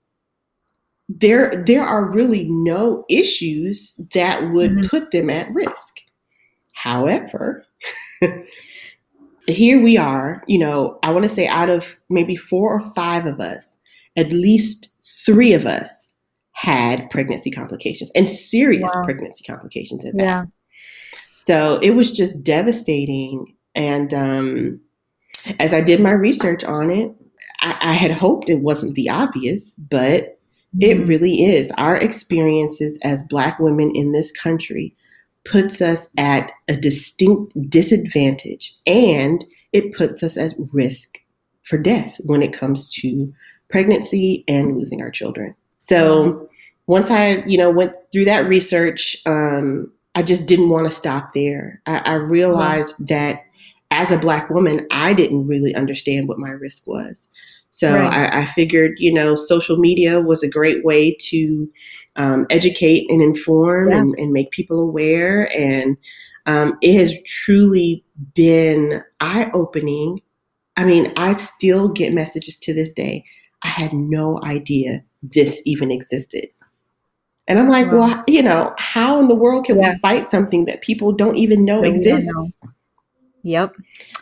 there 1.09 1.62
there 1.66 1.85
are 1.85 2.11
really 2.11 2.47
no 2.49 3.04
issues 3.11 3.99
that 4.14 4.50
would 4.52 4.73
mm-hmm. 4.73 4.88
put 4.88 5.11
them 5.11 5.28
at 5.28 5.52
risk." 5.52 6.00
However, 6.73 7.64
here 9.47 9.83
we 9.83 9.97
are, 9.97 10.42
you 10.49 10.59
know, 10.59 10.99
I 11.02 11.12
want 11.12 11.25
to 11.25 11.28
say 11.28 11.47
out 11.47 11.71
of 11.71 11.99
maybe 12.11 12.37
4 12.37 12.75
or 12.75 12.80
5 12.80 13.26
of 13.26 13.40
us, 13.40 13.73
at 14.16 14.33
least 14.33 14.92
3 15.25 15.52
of 15.52 15.66
us 15.66 16.03
had 16.64 17.11
pregnancy 17.11 17.50
complications 17.50 18.11
and 18.14 18.28
serious 18.28 18.90
wow. 18.94 19.04
pregnancy 19.04 19.44
complications 19.44 20.04
at 20.04 20.14
that. 20.16 20.23
Yeah. 20.23 20.44
So 21.35 21.78
it 21.83 21.90
was 21.90 22.11
just 22.11 22.42
devastating. 22.42 23.54
And 23.75 24.14
um, 24.14 24.80
as 25.61 25.75
I 25.75 25.83
did 25.83 26.00
my 26.00 26.12
research 26.12 26.64
on 26.64 26.90
it, 26.90 27.12
I, 27.61 27.76
I 27.80 27.92
had 27.92 28.12
hoped 28.12 28.49
it 28.49 28.61
wasn't 28.61 28.94
the 28.94 29.11
obvious, 29.11 29.75
but 29.76 30.38
mm-hmm. 30.76 30.83
it 30.83 31.06
really 31.06 31.44
is. 31.44 31.71
Our 31.76 31.97
experiences 31.97 32.99
as 33.02 33.26
Black 33.28 33.59
women 33.59 33.90
in 33.94 34.12
this 34.12 34.33
country 34.33 34.97
puts 35.44 35.83
us 35.83 36.09
at 36.16 36.50
a 36.68 36.76
distinct 36.76 37.52
disadvantage 37.68 38.75
and 38.87 39.44
it 39.75 39.92
puts 39.92 40.23
us 40.23 40.38
at 40.38 40.54
risk 40.73 41.18
for 41.62 41.76
death 41.76 42.18
when 42.21 42.42
it 42.42 42.54
comes 42.54 42.88
to 42.94 43.30
pregnancy 43.68 44.44
and 44.49 44.75
losing 44.75 45.02
our 45.02 45.11
children. 45.11 45.54
So 45.80 46.49
once 46.87 47.11
I, 47.11 47.43
you 47.47 47.57
know, 47.57 47.71
went 47.71 47.95
through 48.12 48.26
that 48.26 48.49
research, 48.49 49.17
um, 49.26 49.91
I 50.14 50.23
just 50.23 50.47
didn't 50.47 50.71
want 50.71 50.87
to 50.87 50.93
stop 50.93 51.35
there. 51.35 51.81
I, 51.87 51.99
I 51.99 52.14
realized 52.14 53.09
that 53.09 53.41
as 53.91 54.11
a 54.11 54.19
black 54.19 54.50
woman, 54.50 54.87
I 54.91 55.14
didn't 55.14 55.47
really 55.47 55.75
understand 55.75 56.29
what 56.29 56.38
my 56.38 56.50
risk 56.50 56.87
was. 56.87 57.29
So 57.71 57.93
right. 57.93 58.33
I, 58.33 58.43
I, 58.43 58.45
figured, 58.45 58.95
you 58.99 59.12
know, 59.12 59.35
social 59.35 59.76
media 59.76 60.21
was 60.21 60.45
a 60.45 60.49
great 60.49 60.85
way 60.85 61.17
to 61.23 61.69
um, 62.14 62.47
educate 62.49 63.07
and 63.11 63.21
inform 63.21 63.91
yeah. 63.91 63.99
and, 63.99 64.14
and, 64.17 64.33
make 64.33 64.53
people 64.53 64.81
aware. 64.81 65.50
And 65.59 65.97
um, 66.47 66.79
it 66.83 66.97
has 66.97 67.21
truly 67.26 68.05
been 68.35 69.03
eye 69.21 69.50
opening. 69.53 70.21
I 70.76 70.85
mean, 70.85 71.12
I 71.17 71.35
still 71.35 71.88
get 71.88 72.12
messages 72.12 72.57
to 72.59 72.73
this 72.73 72.93
day. 72.93 73.25
I 73.64 73.69
had 73.69 73.93
no 73.93 74.41
idea 74.45 75.03
this 75.23 75.61
even 75.64 75.91
existed. 75.91 76.47
And 77.46 77.58
I'm 77.58 77.68
like, 77.68 77.92
wow. 77.92 77.98
well, 77.98 78.24
you 78.26 78.42
know, 78.42 78.74
how 78.78 79.18
in 79.20 79.28
the 79.28 79.34
world 79.34 79.66
can 79.66 79.78
yeah. 79.78 79.92
we 79.92 79.98
fight 79.98 80.30
something 80.30 80.64
that 80.64 80.80
people 80.80 81.12
don't 81.12 81.36
even 81.36 81.64
know 81.64 81.82
exists? 81.82 82.30
Know. 82.32 82.48
Yep. 83.42 83.74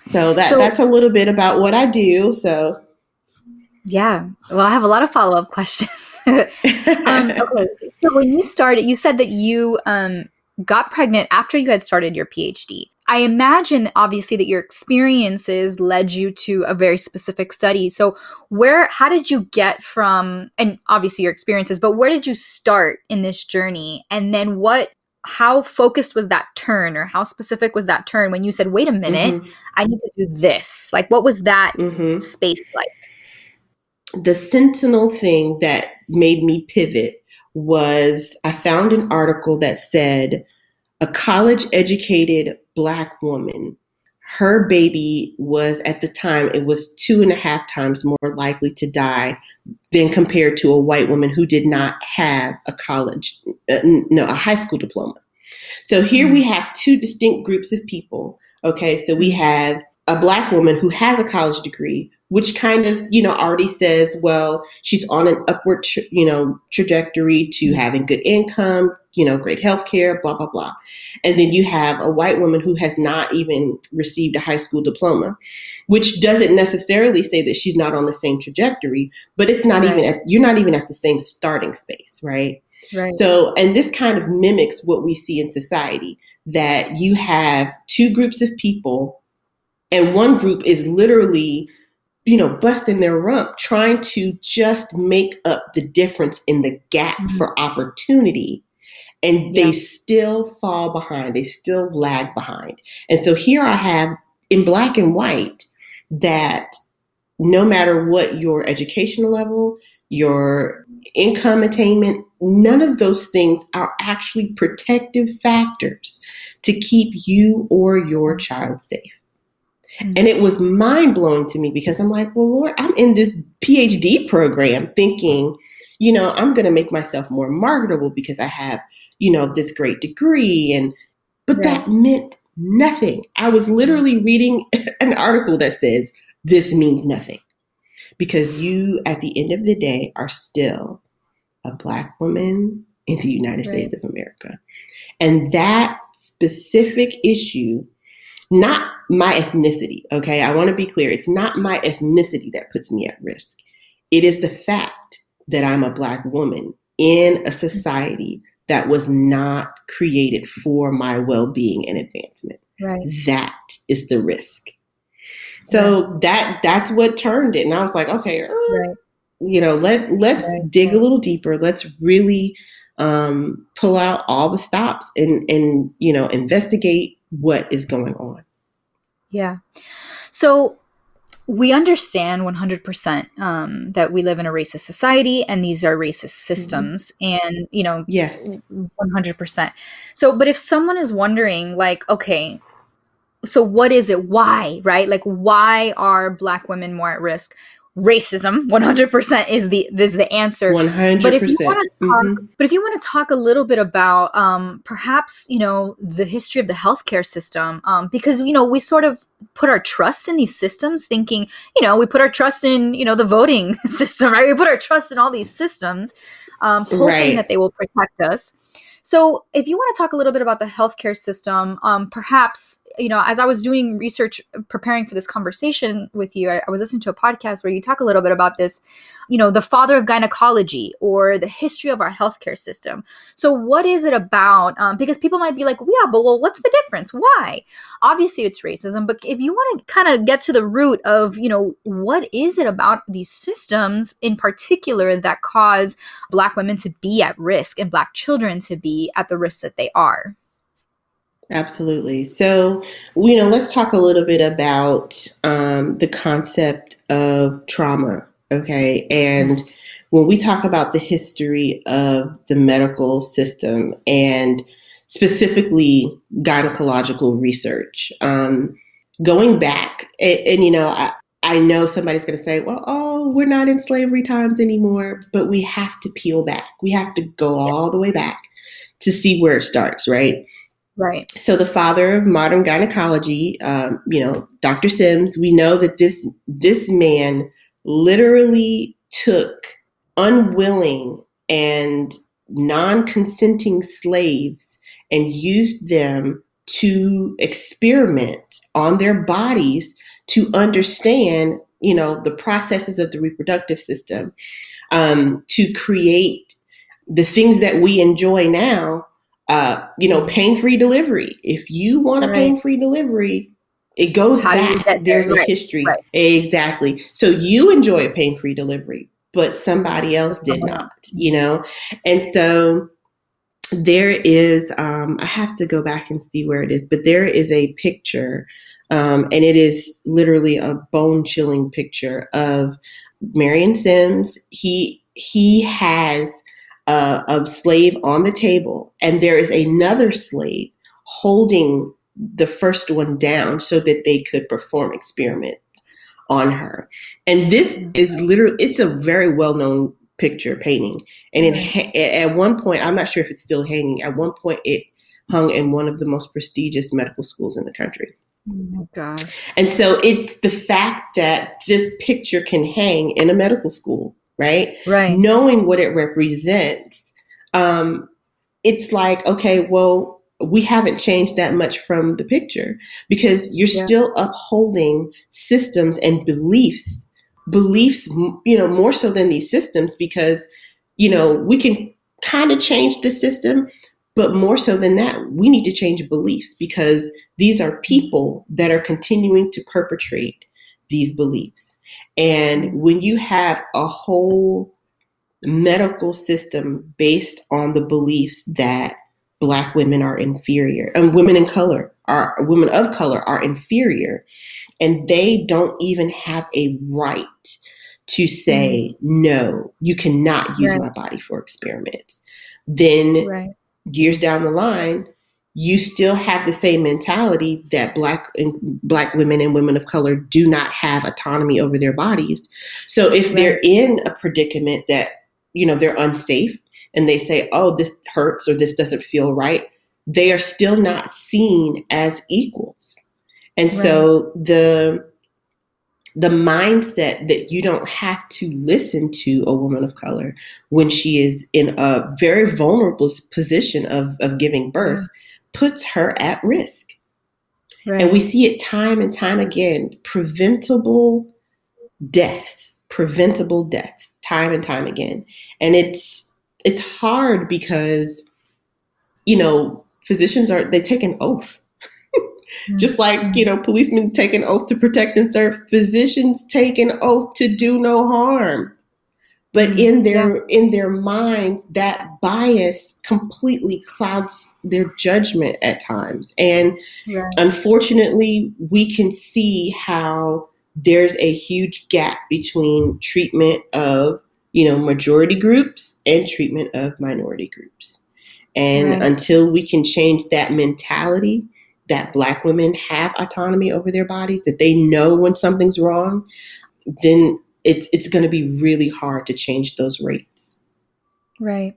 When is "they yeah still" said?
99.54-100.46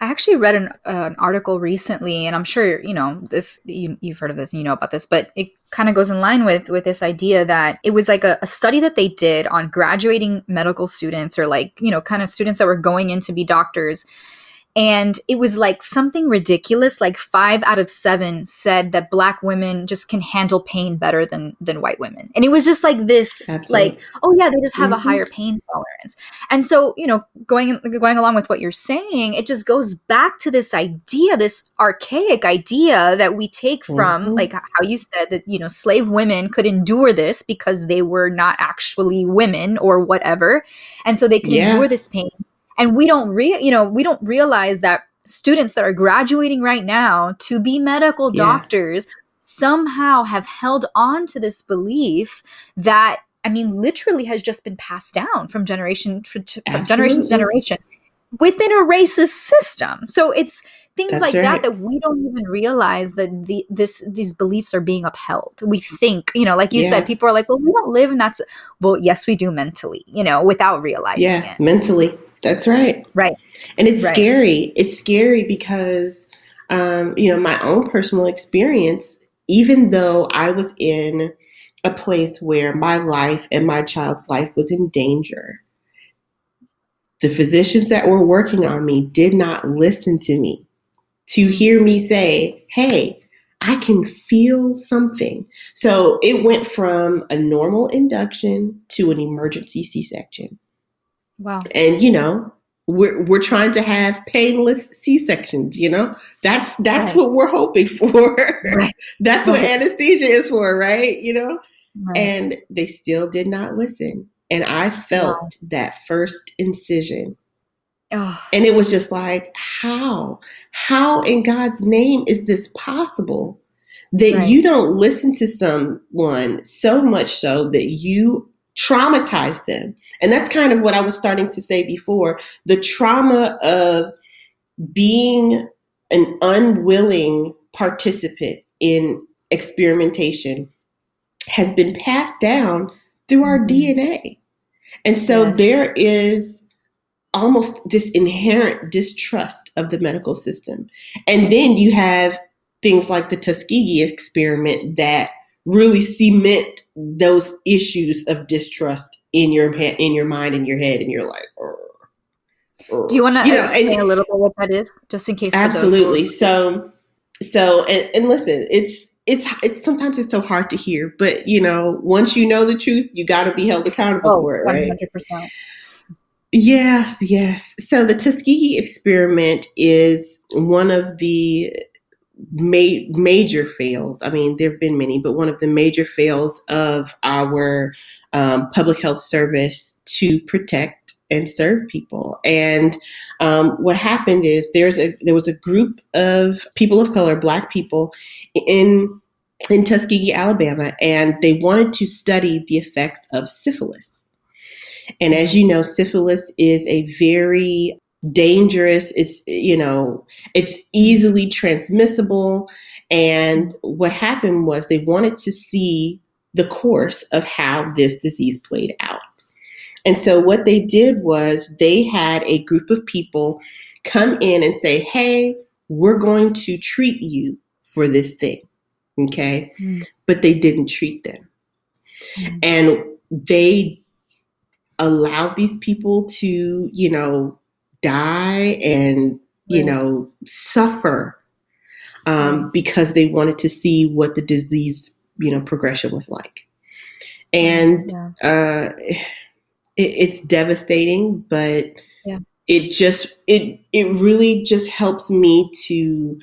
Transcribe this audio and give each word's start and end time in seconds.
I 0.00 0.10
actually 0.10 0.36
read 0.36 0.54
an, 0.54 0.68
uh, 0.84 1.08
an 1.10 1.16
article 1.18 1.58
recently, 1.58 2.26
and 2.26 2.36
I'm 2.36 2.44
sure 2.44 2.82
you 2.82 2.92
know 2.92 3.20
this. 3.30 3.58
You, 3.64 3.96
have 4.08 4.18
heard 4.18 4.30
of 4.30 4.36
this, 4.36 4.52
and 4.52 4.60
you 4.60 4.64
know 4.64 4.74
about 4.74 4.90
this, 4.90 5.06
but 5.06 5.30
it 5.36 5.48
kind 5.70 5.88
of 5.88 5.94
goes 5.94 6.10
in 6.10 6.20
line 6.20 6.44
with 6.44 6.68
with 6.68 6.84
this 6.84 7.02
idea 7.02 7.44
that 7.46 7.78
it 7.82 7.92
was 7.92 8.08
like 8.08 8.24
a, 8.24 8.38
a 8.42 8.46
study 8.46 8.80
that 8.80 8.94
they 8.94 9.08
did 9.08 9.46
on 9.46 9.68
graduating 9.68 10.42
medical 10.48 10.86
students, 10.86 11.38
or 11.38 11.46
like 11.46 11.80
you 11.80 11.90
know, 11.90 12.00
kind 12.00 12.22
of 12.22 12.28
students 12.28 12.58
that 12.58 12.66
were 12.66 12.76
going 12.76 13.10
in 13.10 13.20
to 13.20 13.32
be 13.32 13.44
doctors, 13.44 14.04
and 14.76 15.18
it 15.26 15.38
was 15.38 15.56
like 15.56 15.82
something 15.82 16.28
ridiculous 16.28 17.00
like 17.00 17.16
five 17.16 17.62
out 17.64 17.78
of 17.78 17.88
seven 17.88 18.44
said 18.44 18.92
that 18.92 19.10
black 19.10 19.42
women 19.42 19.86
just 19.86 20.08
can 20.08 20.20
handle 20.20 20.60
pain 20.60 20.96
better 20.96 21.24
than 21.24 21.56
than 21.60 21.80
white 21.80 21.98
women 21.98 22.30
and 22.36 22.44
it 22.44 22.50
was 22.50 22.64
just 22.64 22.84
like 22.84 23.06
this 23.06 23.48
Absolutely. 23.48 23.72
like 23.72 24.00
oh 24.22 24.34
yeah 24.36 24.50
they 24.50 24.60
just 24.62 24.76
have 24.76 24.90
mm-hmm. 24.90 24.92
a 24.92 24.98
higher 24.98 25.26
pain 25.26 25.60
tolerance 25.72 26.16
and 26.50 26.64
so 26.64 26.92
you 26.96 27.06
know 27.06 27.24
going 27.46 27.80
going 27.98 28.18
along 28.18 28.34
with 28.34 28.48
what 28.48 28.60
you're 28.60 28.70
saying 28.70 29.34
it 29.34 29.46
just 29.46 29.64
goes 29.64 29.94
back 29.94 30.38
to 30.38 30.50
this 30.50 30.74
idea 30.74 31.36
this 31.36 31.64
archaic 31.80 32.44
idea 32.44 33.16
that 33.16 33.34
we 33.34 33.48
take 33.48 33.84
from 33.84 34.26
mm-hmm. 34.26 34.34
like 34.34 34.52
how 34.52 34.82
you 34.82 34.98
said 34.98 35.26
that 35.30 35.42
you 35.46 35.58
know 35.58 35.68
slave 35.68 36.08
women 36.08 36.50
could 36.50 36.66
endure 36.66 37.12
this 37.12 37.42
because 37.42 37.86
they 37.86 38.02
were 38.02 38.28
not 38.28 38.56
actually 38.58 39.24
women 39.24 39.78
or 39.78 40.00
whatever 40.00 40.64
and 41.06 41.18
so 41.18 41.26
they 41.26 41.40
could 41.40 41.52
yeah. 41.52 41.70
endure 41.70 41.88
this 41.88 42.08
pain 42.08 42.28
and 42.78 42.96
we 42.96 43.06
don't 43.06 43.28
re 43.30 43.58
you 43.60 43.70
know 43.70 43.88
we 43.88 44.02
don't 44.02 44.22
realize 44.22 44.80
that 44.80 45.02
students 45.26 45.74
that 45.74 45.84
are 45.84 45.92
graduating 45.92 46.62
right 46.62 46.84
now 46.84 47.34
to 47.38 47.58
be 47.58 47.78
medical 47.78 48.32
yeah. 48.34 48.44
doctors 48.44 49.06
somehow 49.38 50.22
have 50.24 50.46
held 50.46 50.86
on 50.94 51.26
to 51.26 51.40
this 51.40 51.62
belief 51.62 52.42
that 52.76 53.20
I 53.44 53.48
mean, 53.48 53.70
literally 53.70 54.24
has 54.24 54.42
just 54.42 54.64
been 54.64 54.76
passed 54.76 55.14
down 55.14 55.46
from 55.48 55.64
generation 55.64 56.24
from 56.24 56.44
generation 56.44 57.22
to 57.22 57.28
generation 57.28 57.78
within 58.40 58.72
a 58.72 58.84
racist 58.84 59.28
system. 59.28 60.08
So 60.08 60.32
it's 60.32 60.64
things 60.96 61.12
That's 61.12 61.20
like 61.20 61.34
right. 61.34 61.42
that 61.42 61.62
that 61.62 61.78
we 61.78 62.00
don't 62.00 62.26
even 62.26 62.42
realize 62.48 63.12
that 63.12 63.46
the, 63.46 63.64
this 63.70 64.04
these 64.10 64.32
beliefs 64.32 64.74
are 64.74 64.80
being 64.80 65.04
upheld. 65.04 65.60
We 65.62 65.78
think, 65.78 66.32
you 66.34 66.44
know, 66.44 66.56
like 66.56 66.72
you 66.72 66.82
yeah. 66.82 66.90
said, 66.90 67.06
people 67.06 67.28
are 67.28 67.32
like, 67.32 67.48
"Well, 67.48 67.58
we 67.58 67.70
don't 67.70 67.90
live 67.90 68.10
in 68.10 68.18
that." 68.18 68.36
Well, 68.80 68.98
yes, 68.98 69.28
we 69.28 69.36
do 69.36 69.52
mentally, 69.52 70.04
you 70.08 70.24
know, 70.24 70.42
without 70.42 70.82
realizing 70.82 71.22
yeah, 71.22 71.54
it. 71.54 71.60
mentally. 71.60 72.18
That's 72.46 72.66
right. 72.66 73.06
Right. 73.14 73.36
And 73.78 73.88
it's 73.88 74.04
right. 74.04 74.12
scary. 74.12 74.72
It's 74.76 74.98
scary 74.98 75.44
because, 75.44 76.26
um, 76.70 77.14
you 77.16 77.30
know, 77.30 77.38
my 77.38 77.60
own 77.60 77.88
personal 77.88 78.26
experience. 78.26 79.18
Even 79.48 79.90
though 79.90 80.24
I 80.32 80.50
was 80.50 80.74
in 80.78 81.32
a 81.86 81.94
place 81.94 82.42
where 82.42 82.74
my 82.74 82.96
life 82.96 83.46
and 83.52 83.66
my 83.66 83.82
child's 83.82 84.28
life 84.28 84.50
was 84.56 84.72
in 84.72 84.88
danger. 84.88 85.62
The 87.22 87.28
physicians 87.28 87.88
that 87.88 88.08
were 88.08 88.26
working 88.26 88.66
on 88.66 88.84
me 88.84 89.06
did 89.06 89.32
not 89.32 89.68
listen 89.68 90.18
to 90.20 90.38
me 90.38 90.66
to 91.28 91.46
hear 91.48 91.80
me 91.80 92.06
say, 92.06 92.64
Hey, 92.70 93.22
I 93.60 93.76
can 93.76 94.04
feel 94.04 94.74
something. 94.74 95.46
So 95.74 96.18
it 96.22 96.44
went 96.44 96.66
from 96.66 97.24
a 97.30 97.36
normal 97.36 97.86
induction 97.88 98.82
to 98.88 99.10
an 99.10 99.20
emergency 99.20 99.82
C 99.82 100.02
section. 100.02 100.58
Wow. 101.38 101.60
And, 101.74 102.02
you 102.02 102.10
know, 102.12 102.52
we're 102.88 103.24
we're 103.24 103.42
trying 103.42 103.72
to 103.72 103.82
have 103.82 104.24
painless 104.26 104.86
C 104.92 105.18
sections. 105.18 105.76
You 105.76 105.90
know, 105.90 106.14
that's 106.42 106.76
that's 106.76 107.08
right. 107.08 107.16
what 107.16 107.32
we're 107.32 107.50
hoping 107.50 107.86
for. 107.86 108.36
Right. 108.74 108.94
that's 109.20 109.48
right. 109.48 109.60
what 109.60 109.60
anesthesia 109.60 110.26
is 110.26 110.48
for, 110.48 110.76
right? 110.76 111.18
You 111.20 111.34
know. 111.34 111.58
And 112.14 112.58
they 112.68 112.86
still 112.86 113.28
did 113.28 113.46
not 113.46 113.76
listen. 113.76 114.28
And 114.50 114.64
I 114.64 114.90
felt 114.90 115.40
wow. 115.40 115.48
that 115.62 115.94
first 116.06 116.52
incision. 116.58 117.36
Oh. 118.12 118.40
And 118.52 118.64
it 118.64 118.74
was 118.74 118.90
just 118.90 119.10
like, 119.10 119.52
how? 119.56 120.40
How 120.72 121.22
in 121.22 121.42
God's 121.42 121.80
name 121.80 122.24
is 122.26 122.44
this 122.44 122.68
possible? 122.76 123.60
That 124.12 124.46
you 124.46 124.62
don't 124.62 124.96
listen 124.96 125.34
to 125.36 125.48
someone 125.48 126.64
so 126.64 127.02
much 127.02 127.34
so 127.34 127.68
that 127.70 127.90
you 127.90 128.48
traumatize 128.78 129.64
them. 129.66 129.94
And 130.20 130.30
that's 130.30 130.48
kind 130.48 130.72
of 130.72 130.80
what 130.80 130.94
I 130.94 131.00
was 131.00 131.16
starting 131.16 131.50
to 131.50 131.62
say 131.62 131.84
before 131.84 132.38
the 132.64 132.78
trauma 132.78 133.58
of 133.62 134.12
being 134.92 135.68
an 136.10 136.38
unwilling 136.42 137.54
participant 137.72 138.60
in 138.80 139.26
experimentation 139.50 140.68
has 141.48 141.72
been 141.72 141.94
passed 142.00 142.34
down 142.40 142.90
through 143.28 143.44
our 143.44 143.58
mm-hmm. 143.58 143.98
DNA. 143.98 144.38
And 145.04 145.18
so 145.18 145.46
yes. 145.46 145.56
there 145.56 145.92
is 145.92 146.62
almost 147.34 147.80
this 147.88 148.10
inherent 148.10 148.90
distrust 148.90 149.70
of 149.76 149.90
the 149.90 149.98
medical 149.98 150.34
system. 150.34 150.88
And 151.26 151.52
then 151.52 151.72
you 151.72 151.92
have 151.92 152.38
things 152.82 153.10
like 153.10 153.28
the 153.28 153.36
Tuskegee 153.36 154.02
experiment 154.02 154.96
that 154.96 155.30
really 155.66 156.00
cement 156.00 156.80
those 156.96 157.52
issues 157.66 158.24
of 158.28 158.46
distrust 158.46 159.18
in 159.32 159.52
your 159.52 159.72
in 159.74 160.14
your 160.14 160.24
mind, 160.24 160.54
in 160.54 160.64
your 160.64 160.78
head, 160.78 161.00
and 161.00 161.10
you're 161.10 161.28
like, 161.28 161.44
do 162.88 163.14
you 163.14 163.22
want 163.22 163.36
to 163.36 163.46
you 163.46 163.54
know, 163.54 163.64
explain 163.66 164.00
a 164.00 164.04
little 164.04 164.24
bit 164.24 164.38
what 164.38 164.52
that 164.56 164.70
is, 164.70 164.90
just 165.08 165.28
in 165.28 165.36
case? 165.36 165.52
Absolutely. 165.52 166.26
So, 166.26 166.90
so, 167.42 167.84
and, 167.86 168.10
and 168.14 168.28
listen, 168.28 168.66
it's 168.70 169.08
it's 169.26 169.46
it's 169.62 169.84
sometimes 169.84 170.18
it's 170.18 170.30
so 170.30 170.40
hard 170.40 170.70
to 170.70 170.76
hear, 170.76 171.14
but 171.18 171.48
you 171.48 171.60
know, 171.60 171.98
once 172.02 172.36
you 172.36 172.46
know 172.46 172.64
the 172.64 172.78
truth, 172.78 173.10
you 173.12 173.26
got 173.26 173.44
to 173.44 173.54
be 173.54 173.66
held 173.66 173.86
accountable 173.86 174.30
oh, 174.30 174.40
for 174.40 174.56
it, 174.56 174.64
right? 174.64 174.90
100%. 174.90 175.48
Yes, 176.52 177.16
yes. 177.20 177.74
So 177.80 178.04
the 178.04 178.14
Tuskegee 178.14 178.78
experiment 178.78 179.66
is 179.76 180.40
one 180.52 180.90
of 180.90 181.18
the 181.18 181.74
ma- 182.52 183.04
major 183.10 183.66
fails. 183.66 184.22
I 184.22 184.30
mean, 184.30 184.56
there 184.56 184.70
have 184.70 184.80
been 184.80 184.98
many, 184.98 185.18
but 185.18 185.32
one 185.32 185.48
of 185.48 185.58
the 185.60 185.66
major 185.66 186.04
fails 186.04 186.62
of 186.68 187.16
our 187.22 187.92
um, 188.32 188.70
public 188.70 189.00
health 189.00 189.20
service 189.20 189.98
to 190.06 190.40
protect 190.40 191.14
and 191.30 191.48
serve 191.48 191.88
people. 191.88 192.38
And 192.44 192.96
um, 193.40 193.70
what 193.82 193.96
happened 193.96 194.44
is 194.44 194.70
there's 194.72 194.98
a 194.98 195.16
there 195.22 195.34
was 195.34 195.48
a 195.48 195.56
group 195.56 196.00
of 196.14 196.66
people 196.74 197.00
of 197.00 197.12
color, 197.12 197.36
Black 197.36 197.72
people, 197.72 198.14
in 198.54 199.20
in 199.70 199.84
Tuskegee, 199.84 200.32
Alabama, 200.32 200.92
and 201.00 201.34
they 201.42 201.54
wanted 201.54 201.92
to 201.94 202.06
study 202.06 202.64
the 202.68 202.76
effects 202.76 203.26
of 203.32 203.48
syphilis. 203.48 204.24
And 205.20 205.34
as 205.34 205.54
you 205.54 205.66
know, 205.66 205.82
syphilis 205.82 206.52
is 206.58 206.86
a 206.86 207.06
very 207.18 207.98
dangerous 208.32 209.12
it's 209.16 209.42
you 209.46 209.76
know 209.76 210.24
it's 210.54 210.78
easily 210.92 211.48
transmissible 211.48 212.68
and 213.10 213.74
what 213.82 214.12
happened 214.12 214.66
was 214.66 214.88
they 214.88 214.98
wanted 214.98 215.36
to 215.38 215.52
see 215.52 216.20
the 216.54 216.66
course 216.68 217.22
of 217.32 217.44
how 217.44 217.92
this 217.94 218.18
disease 218.18 218.58
played 218.58 218.94
out 219.00 219.20
and 220.06 220.16
so 220.16 220.38
what 220.38 220.64
they 220.64 220.78
did 220.80 221.22
was 221.22 221.74
they 221.80 222.04
had 222.04 222.44
a 222.44 222.62
group 222.62 222.90
of 222.90 223.04
people 223.06 223.60
come 224.04 224.38
in 224.40 224.62
and 224.62 224.78
say, 224.78 225.00
hey, 225.00 225.56
we're 225.88 226.16
going 226.16 226.54
to 226.54 226.78
treat 226.78 227.20
you 227.20 227.58
for 227.82 228.06
this 228.06 228.34
thing. 228.34 228.60
Okay. 229.18 229.72
Mm. 229.80 230.06
But 230.26 230.42
they 230.42 230.54
didn't 230.54 230.88
treat 230.88 231.24
them. 231.24 231.48
Mm. 232.38 232.58
And 232.62 233.04
they 233.30 234.00
allowed 235.00 235.56
these 235.56 235.76
people 235.78 236.26
to, 236.26 236.88
you 236.92 237.10
know, 237.10 237.58
die 238.06 238.78
and, 238.82 239.40
you 239.66 239.84
know, 239.84 240.30
suffer 240.44 241.38
um, 242.26 242.70
because 242.70 243.12
they 243.12 243.26
wanted 243.26 243.58
to 243.58 243.68
see 243.68 244.06
what 244.06 244.34
the 244.34 244.42
disease, 244.42 245.14
you 245.38 245.50
know, 245.50 245.60
progression 245.60 246.12
was 246.12 246.28
like. 246.28 246.66
And, 247.52 248.10
yeah. 248.42 248.48
uh, 248.48 248.92
it, 249.96 250.04
it's 250.28 250.40
devastating, 250.40 251.40
but 251.48 251.86
yeah. 252.24 252.38
it 252.68 252.90
just 252.90 253.36
it 253.46 253.80
it 253.92 254.04
really 254.12 254.62
just 254.62 254.88
helps 254.90 255.30
me 255.30 255.70
to 255.86 256.38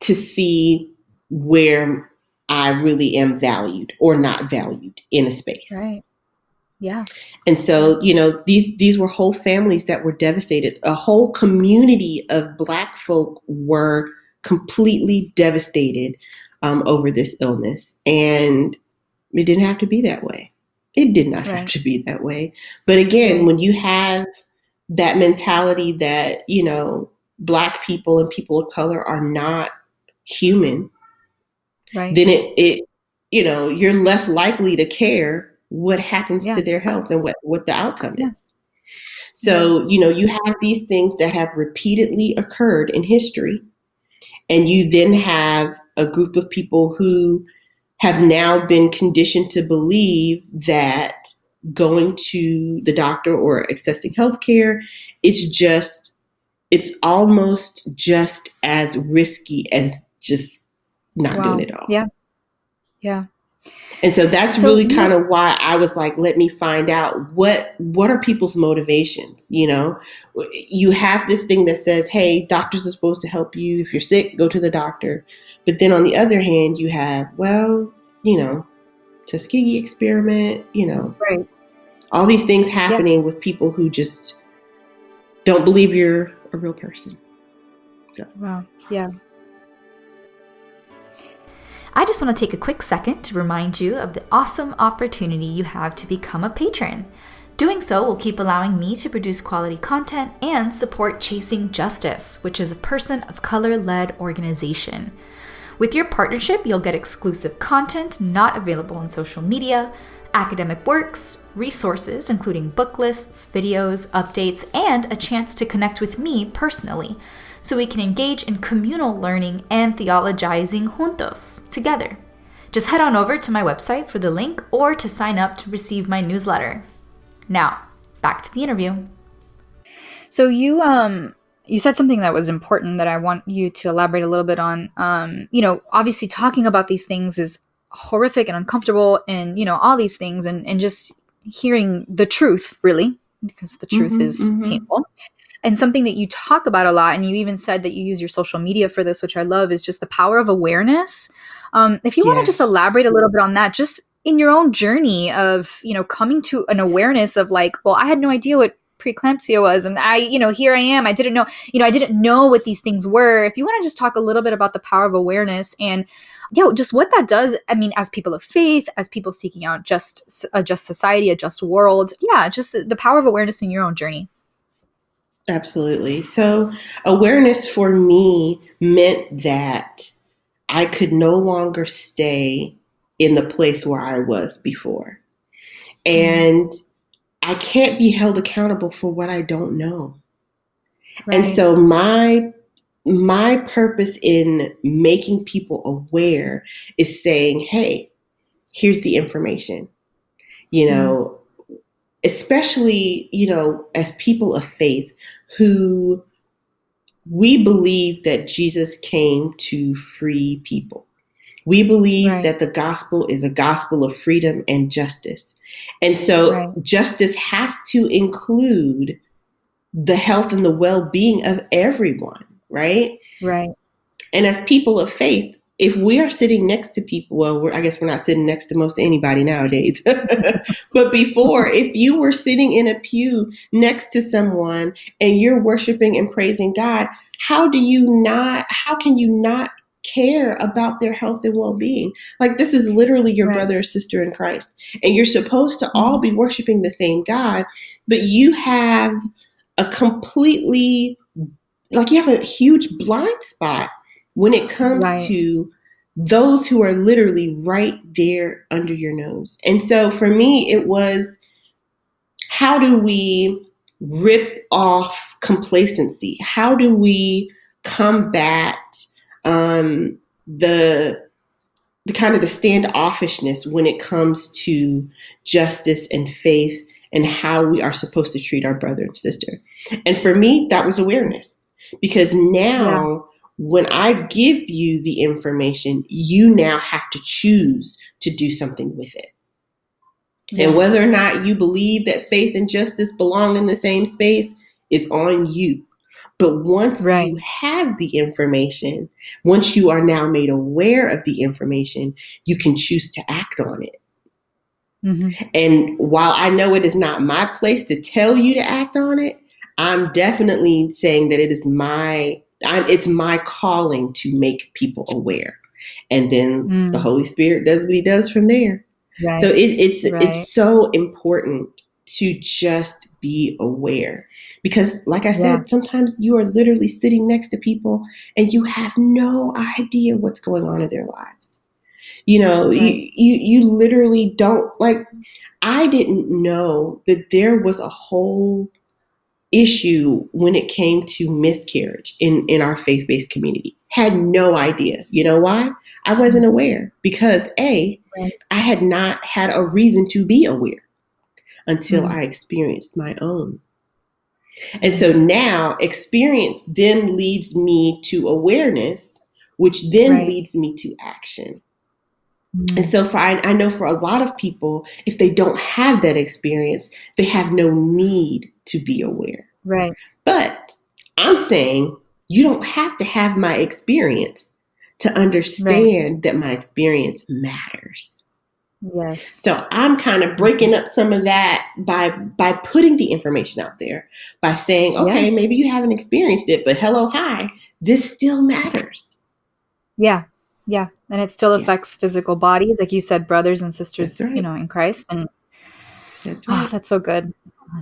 to 0.00 0.14
see 0.14 0.90
where 1.30 2.10
I 2.48 2.70
really 2.70 3.16
am 3.16 3.38
valued 3.38 3.92
or 4.00 4.16
not 4.16 4.48
valued 4.48 5.00
in 5.10 5.26
a 5.26 5.32
space. 5.32 5.72
Right. 5.72 6.02
Yeah. 6.82 7.04
And 7.46 7.60
so, 7.60 8.00
you 8.02 8.12
know, 8.12 8.42
these 8.44 8.76
these 8.76 8.98
were 8.98 9.06
whole 9.06 9.32
families 9.32 9.84
that 9.84 10.04
were 10.04 10.10
devastated. 10.10 10.80
A 10.82 10.94
whole 10.94 11.30
community 11.30 12.26
of 12.28 12.56
black 12.56 12.96
folk 12.96 13.40
were 13.46 14.08
completely 14.42 15.32
devastated 15.36 16.16
um, 16.62 16.82
over 16.84 17.12
this 17.12 17.36
illness. 17.40 17.96
And 18.04 18.76
it 19.32 19.44
didn't 19.44 19.62
have 19.62 19.78
to 19.78 19.86
be 19.86 20.02
that 20.02 20.24
way. 20.24 20.50
It 20.94 21.12
did 21.12 21.28
not 21.28 21.46
right. 21.46 21.58
have 21.58 21.68
to 21.68 21.78
be 21.78 22.02
that 22.02 22.24
way. 22.24 22.52
But 22.84 22.98
again, 22.98 23.46
when 23.46 23.60
you 23.60 23.72
have 23.74 24.26
that 24.88 25.18
mentality 25.18 25.92
that, 25.98 26.40
you 26.48 26.64
know, 26.64 27.08
black 27.38 27.86
people 27.86 28.18
and 28.18 28.28
people 28.28 28.58
of 28.58 28.72
color 28.72 29.06
are 29.06 29.20
not 29.20 29.70
human, 30.24 30.90
right. 31.94 32.12
then 32.12 32.28
it, 32.28 32.52
it, 32.58 32.84
you 33.30 33.44
know, 33.44 33.68
you're 33.68 33.94
less 33.94 34.28
likely 34.28 34.74
to 34.74 34.84
care 34.84 35.51
what 35.72 36.00
happens 36.00 36.46
yeah. 36.46 36.54
to 36.54 36.62
their 36.62 36.80
health 36.80 37.10
and 37.10 37.22
what, 37.22 37.36
what 37.42 37.66
the 37.66 37.72
outcome 37.72 38.14
yeah. 38.18 38.30
is. 38.30 38.50
So, 39.34 39.88
you 39.88 39.98
know, 39.98 40.10
you 40.10 40.28
have 40.28 40.56
these 40.60 40.86
things 40.86 41.16
that 41.16 41.32
have 41.32 41.48
repeatedly 41.56 42.34
occurred 42.36 42.90
in 42.90 43.02
history, 43.02 43.60
and 44.50 44.68
you 44.68 44.90
then 44.90 45.14
have 45.14 45.78
a 45.96 46.06
group 46.06 46.36
of 46.36 46.50
people 46.50 46.94
who 46.96 47.44
have 47.98 48.20
now 48.20 48.66
been 48.66 48.90
conditioned 48.90 49.50
to 49.52 49.62
believe 49.62 50.44
that 50.52 51.14
going 51.72 52.16
to 52.16 52.80
the 52.82 52.92
doctor 52.92 53.34
or 53.38 53.64
accessing 53.68 54.12
healthcare 54.16 54.80
it's 55.22 55.48
just 55.48 56.12
it's 56.72 56.92
almost 57.02 57.86
just 57.94 58.48
as 58.62 58.96
risky 58.96 59.70
as 59.72 60.02
just 60.20 60.66
not 61.14 61.38
wow. 61.38 61.44
doing 61.44 61.68
it 61.68 61.74
all. 61.74 61.86
Yeah. 61.88 62.06
Yeah. 63.00 63.26
And 64.02 64.12
so 64.12 64.26
that's 64.26 64.60
so, 64.60 64.66
really 64.66 64.86
kind 64.86 65.12
of 65.12 65.28
why 65.28 65.56
I 65.60 65.76
was 65.76 65.94
like, 65.94 66.18
let 66.18 66.36
me 66.36 66.48
find 66.48 66.90
out 66.90 67.32
what 67.34 67.74
what 67.78 68.10
are 68.10 68.18
people's 68.18 68.56
motivations. 68.56 69.46
You 69.48 69.68
know, 69.68 69.98
you 70.68 70.90
have 70.90 71.28
this 71.28 71.44
thing 71.44 71.64
that 71.66 71.78
says, 71.78 72.08
hey, 72.08 72.44
doctors 72.46 72.86
are 72.86 72.90
supposed 72.90 73.20
to 73.20 73.28
help 73.28 73.54
you. 73.54 73.78
If 73.80 73.92
you're 73.92 74.00
sick, 74.00 74.36
go 74.36 74.48
to 74.48 74.58
the 74.58 74.70
doctor. 74.70 75.24
But 75.64 75.78
then 75.78 75.92
on 75.92 76.02
the 76.02 76.16
other 76.16 76.40
hand, 76.40 76.78
you 76.78 76.90
have, 76.90 77.28
well, 77.36 77.92
you 78.24 78.36
know, 78.36 78.66
Tuskegee 79.26 79.78
experiment, 79.78 80.66
you 80.72 80.86
know, 80.86 81.14
right. 81.30 81.46
all 82.10 82.26
these 82.26 82.44
things 82.44 82.68
happening 82.68 83.18
yep. 83.18 83.24
with 83.24 83.40
people 83.40 83.70
who 83.70 83.88
just 83.88 84.42
don't 85.44 85.64
believe 85.64 85.94
you're 85.94 86.34
a 86.52 86.56
real 86.56 86.72
person. 86.72 87.16
So. 88.14 88.26
Wow. 88.36 88.64
Yeah. 88.90 89.10
I 91.94 92.06
just 92.06 92.22
want 92.22 92.34
to 92.34 92.46
take 92.46 92.54
a 92.54 92.58
quick 92.58 92.80
second 92.80 93.22
to 93.24 93.34
remind 93.34 93.78
you 93.78 93.96
of 93.96 94.14
the 94.14 94.22
awesome 94.32 94.74
opportunity 94.78 95.44
you 95.44 95.64
have 95.64 95.94
to 95.96 96.06
become 96.06 96.42
a 96.42 96.48
patron. 96.48 97.04
Doing 97.58 97.82
so 97.82 98.02
will 98.02 98.16
keep 98.16 98.40
allowing 98.40 98.78
me 98.78 98.96
to 98.96 99.10
produce 99.10 99.42
quality 99.42 99.76
content 99.76 100.32
and 100.40 100.72
support 100.72 101.20
Chasing 101.20 101.70
Justice, 101.70 102.42
which 102.42 102.58
is 102.58 102.72
a 102.72 102.76
person 102.76 103.24
of 103.24 103.42
color 103.42 103.76
led 103.76 104.16
organization. 104.18 105.12
With 105.78 105.94
your 105.94 106.06
partnership, 106.06 106.62
you'll 106.64 106.80
get 106.80 106.94
exclusive 106.94 107.58
content 107.58 108.22
not 108.22 108.56
available 108.56 108.96
on 108.96 109.08
social 109.08 109.42
media, 109.42 109.92
academic 110.32 110.86
works, 110.86 111.46
resources, 111.54 112.30
including 112.30 112.70
book 112.70 112.98
lists, 112.98 113.46
videos, 113.52 114.08
updates, 114.12 114.66
and 114.74 115.12
a 115.12 115.16
chance 115.16 115.54
to 115.56 115.66
connect 115.66 116.00
with 116.00 116.18
me 116.18 116.46
personally 116.46 117.16
so 117.62 117.76
we 117.76 117.86
can 117.86 118.00
engage 118.00 118.42
in 118.42 118.58
communal 118.58 119.18
learning 119.18 119.64
and 119.70 119.96
theologizing 119.96 120.96
juntos 120.96 121.68
together. 121.70 122.18
Just 122.72 122.88
head 122.88 123.00
on 123.00 123.16
over 123.16 123.38
to 123.38 123.50
my 123.50 123.62
website 123.62 124.08
for 124.08 124.18
the 124.18 124.30
link 124.30 124.62
or 124.70 124.94
to 124.94 125.08
sign 125.08 125.38
up 125.38 125.56
to 125.58 125.70
receive 125.70 126.08
my 126.08 126.20
newsletter. 126.20 126.84
Now, 127.48 127.82
back 128.20 128.42
to 128.42 128.52
the 128.52 128.62
interview. 128.62 129.06
So 130.28 130.48
you 130.48 130.80
um 130.80 131.34
you 131.66 131.78
said 131.78 131.96
something 131.96 132.20
that 132.20 132.34
was 132.34 132.48
important 132.48 132.98
that 132.98 133.06
I 133.06 133.18
want 133.18 133.46
you 133.46 133.70
to 133.70 133.88
elaborate 133.88 134.24
a 134.24 134.26
little 134.26 134.44
bit 134.44 134.58
on. 134.58 134.90
Um, 134.96 135.48
you 135.52 135.62
know, 135.62 135.80
obviously 135.92 136.26
talking 136.26 136.66
about 136.66 136.88
these 136.88 137.06
things 137.06 137.38
is 137.38 137.58
horrific 137.90 138.48
and 138.48 138.56
uncomfortable 138.56 139.20
and 139.28 139.58
you 139.58 139.64
know 139.64 139.76
all 139.76 139.96
these 139.96 140.16
things 140.16 140.46
and 140.46 140.66
and 140.66 140.80
just 140.80 141.12
hearing 141.42 142.06
the 142.08 142.24
truth 142.24 142.78
really 142.82 143.18
because 143.44 143.76
the 143.76 143.86
truth 143.86 144.12
mm-hmm, 144.12 144.22
is 144.22 144.40
mm-hmm. 144.40 144.64
painful 144.64 145.04
and 145.62 145.78
something 145.78 146.04
that 146.04 146.16
you 146.16 146.26
talk 146.28 146.66
about 146.66 146.86
a 146.86 146.92
lot 146.92 147.14
and 147.14 147.28
you 147.28 147.34
even 147.34 147.56
said 147.56 147.82
that 147.82 147.92
you 147.92 148.04
use 148.04 148.20
your 148.20 148.28
social 148.28 148.58
media 148.58 148.88
for 148.88 149.04
this 149.04 149.22
which 149.22 149.36
i 149.36 149.42
love 149.42 149.72
is 149.72 149.82
just 149.82 150.00
the 150.00 150.06
power 150.06 150.38
of 150.38 150.48
awareness 150.48 151.30
um, 151.74 152.00
if 152.04 152.16
you 152.16 152.24
yes. 152.24 152.34
want 152.34 152.44
to 152.44 152.46
just 152.46 152.60
elaborate 152.60 153.06
a 153.06 153.10
little 153.10 153.30
bit 153.30 153.40
on 153.40 153.54
that 153.54 153.74
just 153.74 154.00
in 154.24 154.38
your 154.38 154.50
own 154.50 154.72
journey 154.72 155.32
of 155.32 155.80
you 155.82 155.94
know 155.94 156.04
coming 156.04 156.42
to 156.42 156.64
an 156.68 156.80
awareness 156.80 157.36
of 157.36 157.50
like 157.50 157.76
well 157.84 157.94
i 157.94 158.04
had 158.04 158.18
no 158.18 158.30
idea 158.30 158.56
what 158.56 158.78
preeclampsia 158.98 159.60
was 159.60 159.84
and 159.84 159.98
i 159.98 160.16
you 160.16 160.38
know 160.38 160.50
here 160.50 160.74
i 160.74 160.78
am 160.78 161.08
i 161.08 161.12
didn't 161.12 161.34
know 161.34 161.44
you 161.72 161.80
know 161.80 161.86
i 161.86 161.90
didn't 161.90 162.20
know 162.20 162.46
what 162.46 162.62
these 162.62 162.80
things 162.80 163.04
were 163.04 163.44
if 163.44 163.56
you 163.56 163.64
want 163.64 163.82
to 163.82 163.86
just 163.86 163.98
talk 163.98 164.14
a 164.14 164.20
little 164.20 164.42
bit 164.42 164.52
about 164.52 164.72
the 164.72 164.78
power 164.78 165.04
of 165.04 165.14
awareness 165.14 165.74
and 165.80 166.06
know, 166.60 166.72
just 166.72 166.92
what 166.92 167.10
that 167.12 167.28
does. 167.28 167.56
I 167.68 167.74
mean, 167.74 167.92
as 167.96 168.10
people 168.10 168.34
of 168.34 168.42
faith, 168.42 168.88
as 168.96 169.08
people 169.08 169.32
seeking 169.32 169.64
out 169.64 169.84
just 169.84 170.46
a 170.52 170.62
just 170.62 170.84
society, 170.84 171.30
a 171.30 171.36
just 171.36 171.62
world. 171.62 172.12
Yeah, 172.20 172.48
just 172.48 172.72
the, 172.72 172.84
the 172.84 172.96
power 172.96 173.18
of 173.18 173.26
awareness 173.26 173.62
in 173.62 173.70
your 173.70 173.84
own 173.84 173.94
journey. 173.94 174.28
Absolutely. 175.48 176.22
So, 176.22 176.72
awareness 177.04 177.68
for 177.68 177.90
me 177.90 178.60
meant 178.80 179.42
that 179.42 180.10
I 180.68 180.86
could 180.86 181.12
no 181.12 181.34
longer 181.36 181.84
stay 181.84 182.76
in 183.18 183.34
the 183.34 183.46
place 183.46 183.84
where 183.84 184.00
I 184.00 184.20
was 184.20 184.56
before. 184.58 185.18
And 186.06 186.66
mm. 186.66 186.84
I 187.42 187.54
can't 187.54 187.98
be 187.98 188.10
held 188.10 188.38
accountable 188.38 188.90
for 188.90 189.12
what 189.12 189.30
I 189.30 189.42
don't 189.42 189.76
know. 189.76 190.16
Right. 191.26 191.38
And 191.38 191.46
so, 191.46 191.74
my 191.74 192.52
my 193.04 193.56
purpose 193.56 194.16
in 194.22 194.72
making 194.84 195.44
people 195.44 195.82
aware 195.84 196.64
is 196.98 197.20
saying, 197.22 197.60
hey, 197.60 198.10
here's 198.72 199.00
the 199.00 199.16
information. 199.16 199.88
You 200.70 200.88
know, 200.88 201.38
mm. 201.38 201.41
Especially, 202.24 203.28
you 203.32 203.46
know, 203.46 203.86
as 203.94 204.16
people 204.16 204.54
of 204.54 204.64
faith 204.64 205.12
who 205.56 206.22
we 207.30 207.62
believe 207.62 208.24
that 208.24 208.48
Jesus 208.48 208.96
came 208.98 209.54
to 209.58 209.94
free 209.94 210.60
people. 210.64 211.06
We 211.64 211.84
believe 211.84 212.32
right. 212.32 212.42
that 212.42 212.58
the 212.58 212.66
gospel 212.66 213.26
is 213.28 213.44
a 213.44 213.48
gospel 213.48 214.02
of 214.02 214.16
freedom 214.16 214.64
and 214.66 214.90
justice. 214.90 215.54
And 216.00 216.18
so 216.18 216.52
right. 216.52 216.82
justice 216.82 217.36
has 217.36 217.80
to 217.90 218.06
include 218.06 219.20
the 219.94 220.16
health 220.16 220.52
and 220.52 220.64
the 220.64 220.76
well 220.76 221.08
being 221.08 221.46
of 221.46 221.60
everyone 221.70 222.44
right? 222.72 223.18
Right. 223.40 223.70
And 224.32 224.46
as 224.46 224.64
people 224.64 224.98
of 224.98 225.12
faith, 225.12 225.54
if 225.78 225.96
we 225.96 226.20
are 226.20 226.30
sitting 226.30 226.66
next 226.66 226.90
to 226.90 227.02
people, 227.02 227.36
well, 227.36 227.70
I 227.74 227.80
guess 227.80 228.00
we're 228.00 228.06
not 228.06 228.20
sitting 228.20 228.46
next 228.46 228.66
to 228.66 228.78
most 228.78 228.98
anybody 228.98 229.42
nowadays. 229.42 230.00
but 230.92 231.10
before, 231.10 231.66
if 231.66 231.94
you 231.94 232.18
were 232.18 232.32
sitting 232.32 232.72
in 232.72 232.86
a 232.86 232.98
pew 233.00 233.50
next 233.72 234.10
to 234.12 234.22
someone 234.22 234.94
and 235.20 235.40
you're 235.40 235.62
worshiping 235.62 236.16
and 236.16 236.30
praising 236.30 236.72
God, 236.72 237.08
how 237.40 237.68
do 237.68 237.78
you 237.78 238.22
not, 238.22 238.66
how 238.68 238.96
can 238.96 239.18
you 239.18 239.28
not 239.28 239.70
care 240.04 240.56
about 240.58 240.98
their 240.98 241.12
health 241.12 241.44
and 241.44 241.56
well-being 241.56 242.12
like 242.40 242.56
this 242.56 242.74
is 242.74 242.92
literally 242.92 243.32
your 243.32 243.46
right. 243.46 243.54
brother 243.54 243.78
or 243.78 243.82
sister 243.84 244.20
in 244.20 244.32
christ 244.32 244.74
and 245.00 245.14
you're 245.14 245.24
supposed 245.24 245.78
to 245.78 245.88
all 245.94 246.14
mm-hmm. 246.14 246.22
be 246.22 246.32
worshiping 246.32 246.82
the 246.82 246.90
same 246.90 247.22
god 247.22 247.64
but 248.08 248.22
you 248.22 248.52
have 248.52 249.14
a 249.78 249.84
completely 249.92 251.16
like 251.92 252.10
you 252.10 252.20
have 252.20 252.28
a 252.28 252.42
huge 252.42 252.88
blind 252.98 253.42
spot 253.42 253.90
when 254.34 254.54
it 254.54 254.70
comes 254.70 255.04
right. 255.04 255.26
to 255.28 255.70
those 256.16 256.66
who 256.66 256.82
are 256.82 256.92
literally 256.92 257.54
right 257.60 257.98
there 258.14 258.66
under 258.70 258.92
your 258.92 259.14
nose. 259.14 259.56
And 259.64 259.82
so 259.82 260.10
for 260.10 260.28
me, 260.28 260.70
it 260.70 260.86
was 260.86 261.38
how 262.48 262.78
do 262.78 262.98
we 262.98 263.66
rip 264.00 264.66
off 264.70 265.36
complacency? 265.40 266.38
How 266.42 266.74
do 266.74 266.94
we 266.94 267.50
combat 267.84 268.76
um, 269.44 270.18
the 270.46 271.20
the 272.04 272.12
kind 272.12 272.34
of 272.34 272.40
the 272.40 272.48
standoffishness 272.48 273.70
when 273.70 273.86
it 273.86 274.00
comes 274.00 274.48
to 274.48 275.08
justice 275.44 276.08
and 276.10 276.28
faith 276.28 276.84
and 277.12 277.24
how 277.24 277.64
we 277.64 277.80
are 277.80 277.92
supposed 277.92 278.32
to 278.32 278.40
treat 278.40 278.64
our 278.64 278.74
brother 278.74 279.02
and 279.02 279.16
sister. 279.16 279.60
And 280.04 280.18
for 280.18 280.34
me, 280.34 280.66
that 280.70 280.84
was 280.84 280.98
awareness. 280.98 281.58
Because 282.00 282.34
now. 282.34 283.26
When 283.58 283.86
I 283.86 284.22
give 284.26 284.68
you 284.68 285.02
the 285.02 285.22
information, 285.22 286.04
you 286.08 286.54
now 286.54 286.78
have 286.80 287.08
to 287.10 287.20
choose 287.22 287.96
to 288.20 288.34
do 288.34 288.50
something 288.50 288.96
with 288.96 289.14
it. 289.14 289.30
Yeah. 290.50 290.68
And 290.68 290.76
whether 290.76 291.02
or 291.02 291.06
not 291.06 291.44
you 291.44 291.54
believe 291.54 292.04
that 292.06 292.28
faith 292.28 292.54
and 292.54 292.68
justice 292.68 293.12
belong 293.16 293.56
in 293.56 293.66
the 293.66 293.76
same 293.76 294.04
space 294.04 294.52
is 294.90 295.08
on 295.10 295.46
you. 295.50 295.84
But 296.38 296.64
once 296.64 297.02
right. 297.02 297.28
you 297.28 297.36
have 297.36 297.98
the 297.98 298.16
information, 298.16 299.08
once 299.44 299.76
you 299.76 299.90
are 299.90 300.04
now 300.04 300.28
made 300.28 300.50
aware 300.50 301.08
of 301.08 301.24
the 301.24 301.40
information, 301.40 302.14
you 302.44 302.58
can 302.58 302.76
choose 302.76 303.10
to 303.12 303.22
act 303.28 303.60
on 303.60 303.82
it. 303.82 304.00
Mm-hmm. 305.04 305.48
And 305.54 305.98
while 305.98 306.32
I 306.32 306.50
know 306.50 306.74
it 306.74 306.84
is 306.84 306.94
not 306.94 307.22
my 307.22 307.50
place 307.54 307.84
to 307.84 308.00
tell 308.00 308.36
you 308.36 308.54
to 308.54 308.60
act 308.60 308.96
on 308.96 309.18
it, 309.18 309.38
I'm 309.78 310.12
definitely 310.12 310.90
saying 310.90 311.28
that 311.30 311.40
it 311.40 311.50
is 311.50 311.64
my 311.64 312.42
I'm, 312.64 312.88
it's 312.88 313.06
my 313.06 313.38
calling 313.38 314.12
to 314.14 314.36
make 314.38 314.72
people 314.74 315.06
aware, 315.10 315.58
and 316.10 316.30
then 316.30 316.68
mm. 316.68 316.92
the 316.92 316.98
Holy 316.98 317.26
Spirit 317.26 317.64
does 317.64 317.84
what 317.84 317.94
He 317.94 318.02
does 318.02 318.30
from 318.30 318.48
there. 318.48 318.84
Right. 319.24 319.40
So 319.40 319.48
it, 319.48 319.80
it's 319.80 320.10
right. 320.10 320.22
it's 320.22 320.52
so 320.52 320.90
important 320.90 321.68
to 322.04 322.38
just 322.38 323.08
be 323.20 323.56
aware 323.60 324.28
because, 324.62 325.00
like 325.06 325.24
I 325.24 325.32
said, 325.32 325.60
yeah. 325.60 325.64
sometimes 325.64 326.16
you 326.18 326.36
are 326.36 326.44
literally 326.44 326.88
sitting 326.88 327.26
next 327.26 327.48
to 327.48 327.56
people 327.56 328.04
and 328.36 328.52
you 328.52 328.64
have 328.64 328.92
no 328.96 329.54
idea 329.78 330.16
what's 330.16 330.40
going 330.40 330.64
on 330.64 330.82
in 330.82 330.90
their 330.90 331.06
lives. 331.06 331.60
You 332.26 332.40
know, 332.40 332.68
right. 332.68 332.80
you, 332.80 333.10
you 333.14 333.60
you 333.60 333.64
literally 333.64 334.34
don't 334.36 334.70
like. 334.80 334.98
I 335.62 335.86
didn't 335.86 336.28
know 336.28 337.00
that 337.06 337.30
there 337.30 337.58
was 337.58 337.78
a 337.78 337.88
whole 337.88 338.70
issue 339.52 340.26
when 340.32 340.54
it 340.54 340.68
came 340.68 341.04
to 341.06 341.30
miscarriage 341.30 342.16
in, 342.20 342.44
in 342.48 342.62
our 342.62 342.76
faith 342.76 343.06
based 343.06 343.30
community. 343.30 343.76
Had 343.88 344.16
no 344.16 344.56
idea. 344.56 345.04
You 345.10 345.24
know 345.24 345.38
why? 345.38 345.70
I 346.06 346.14
wasn't 346.14 346.46
aware 346.46 346.92
because 347.02 347.48
A, 347.58 348.00
right. 348.16 348.32
I 348.50 348.58
had 348.58 348.82
not 348.82 349.24
had 349.24 349.54
a 349.54 349.64
reason 349.64 350.06
to 350.08 350.24
be 350.24 350.44
aware 350.44 350.82
until 351.66 352.02
mm-hmm. 352.02 352.18
I 352.18 352.22
experienced 352.22 352.96
my 352.96 353.16
own. 353.20 353.60
And 354.82 354.94
so 354.94 355.12
now 355.12 355.76
experience 355.80 356.64
then 356.66 357.16
leads 357.16 357.54
me 357.54 358.00
to 358.04 358.28
awareness, 358.28 359.20
which 359.56 359.90
then 359.90 360.12
right. 360.12 360.28
leads 360.28 360.54
me 360.54 360.74
to 360.76 360.94
action. 361.00 361.62
And 362.54 362.90
so 362.90 363.04
for 363.04 363.16
I, 363.16 363.40
I 363.44 363.54
know 363.54 363.70
for 363.70 363.86
a 363.86 363.98
lot 363.98 364.20
of 364.20 364.36
people, 364.36 364.86
if 365.06 365.18
they 365.18 365.30
don't 365.30 365.58
have 365.58 366.02
that 366.02 366.16
experience, 366.16 366.90
they 367.16 367.24
have 367.24 367.50
no 367.50 367.70
need 367.70 368.52
to 368.66 368.78
be 368.78 369.00
aware. 369.00 369.48
Right. 369.64 369.94
But 370.24 370.76
I'm 371.18 371.36
saying 371.36 371.96
you 372.28 372.42
don't 372.42 372.64
have 372.64 372.96
to 372.98 373.04
have 373.04 373.36
my 373.36 373.56
experience 373.56 374.48
to 374.98 375.12
understand 375.18 376.14
right. 376.14 376.22
that 376.22 376.36
my 376.36 376.52
experience 376.52 377.24
matters. 377.28 378.22
Yes. 378.82 379.26
So 379.26 379.64
I'm 379.70 379.96
kind 379.96 380.24
of 380.24 380.36
breaking 380.36 380.74
up 380.74 380.88
some 380.88 381.12
of 381.12 381.24
that 381.24 381.68
by 381.78 382.10
by 382.10 382.52
putting 382.52 382.96
the 382.96 383.12
information 383.12 383.62
out 383.62 383.78
there 383.78 384.08
by 384.40 384.54
saying, 384.54 384.96
okay, 384.96 385.26
yeah. 385.26 385.30
maybe 385.30 385.54
you 385.54 385.70
haven't 385.70 385.92
experienced 385.92 386.48
it, 386.48 386.64
but 386.64 386.76
hello, 386.76 387.06
hi, 387.08 387.48
this 387.80 388.12
still 388.12 388.42
matters. 388.42 389.14
Yeah. 389.96 390.24
Yeah, 390.66 390.88
and 391.10 391.20
it 391.20 391.32
still 391.32 391.52
affects 391.54 391.96
yeah. 391.96 392.00
physical 392.00 392.36
bodies, 392.36 392.76
like 392.78 392.92
you 392.92 393.00
said, 393.00 393.26
brothers 393.26 393.62
and 393.62 393.74
sisters, 393.74 394.20
right. 394.20 394.34
you 394.34 394.42
know, 394.42 394.54
in 394.54 394.68
Christ. 394.68 395.06
And 395.10 395.28
that's, 396.24 396.46
ah, 396.48 396.52
right. 396.52 396.66
oh, 396.66 396.68
that's 396.70 396.88
so 396.88 396.98
good. 396.98 397.34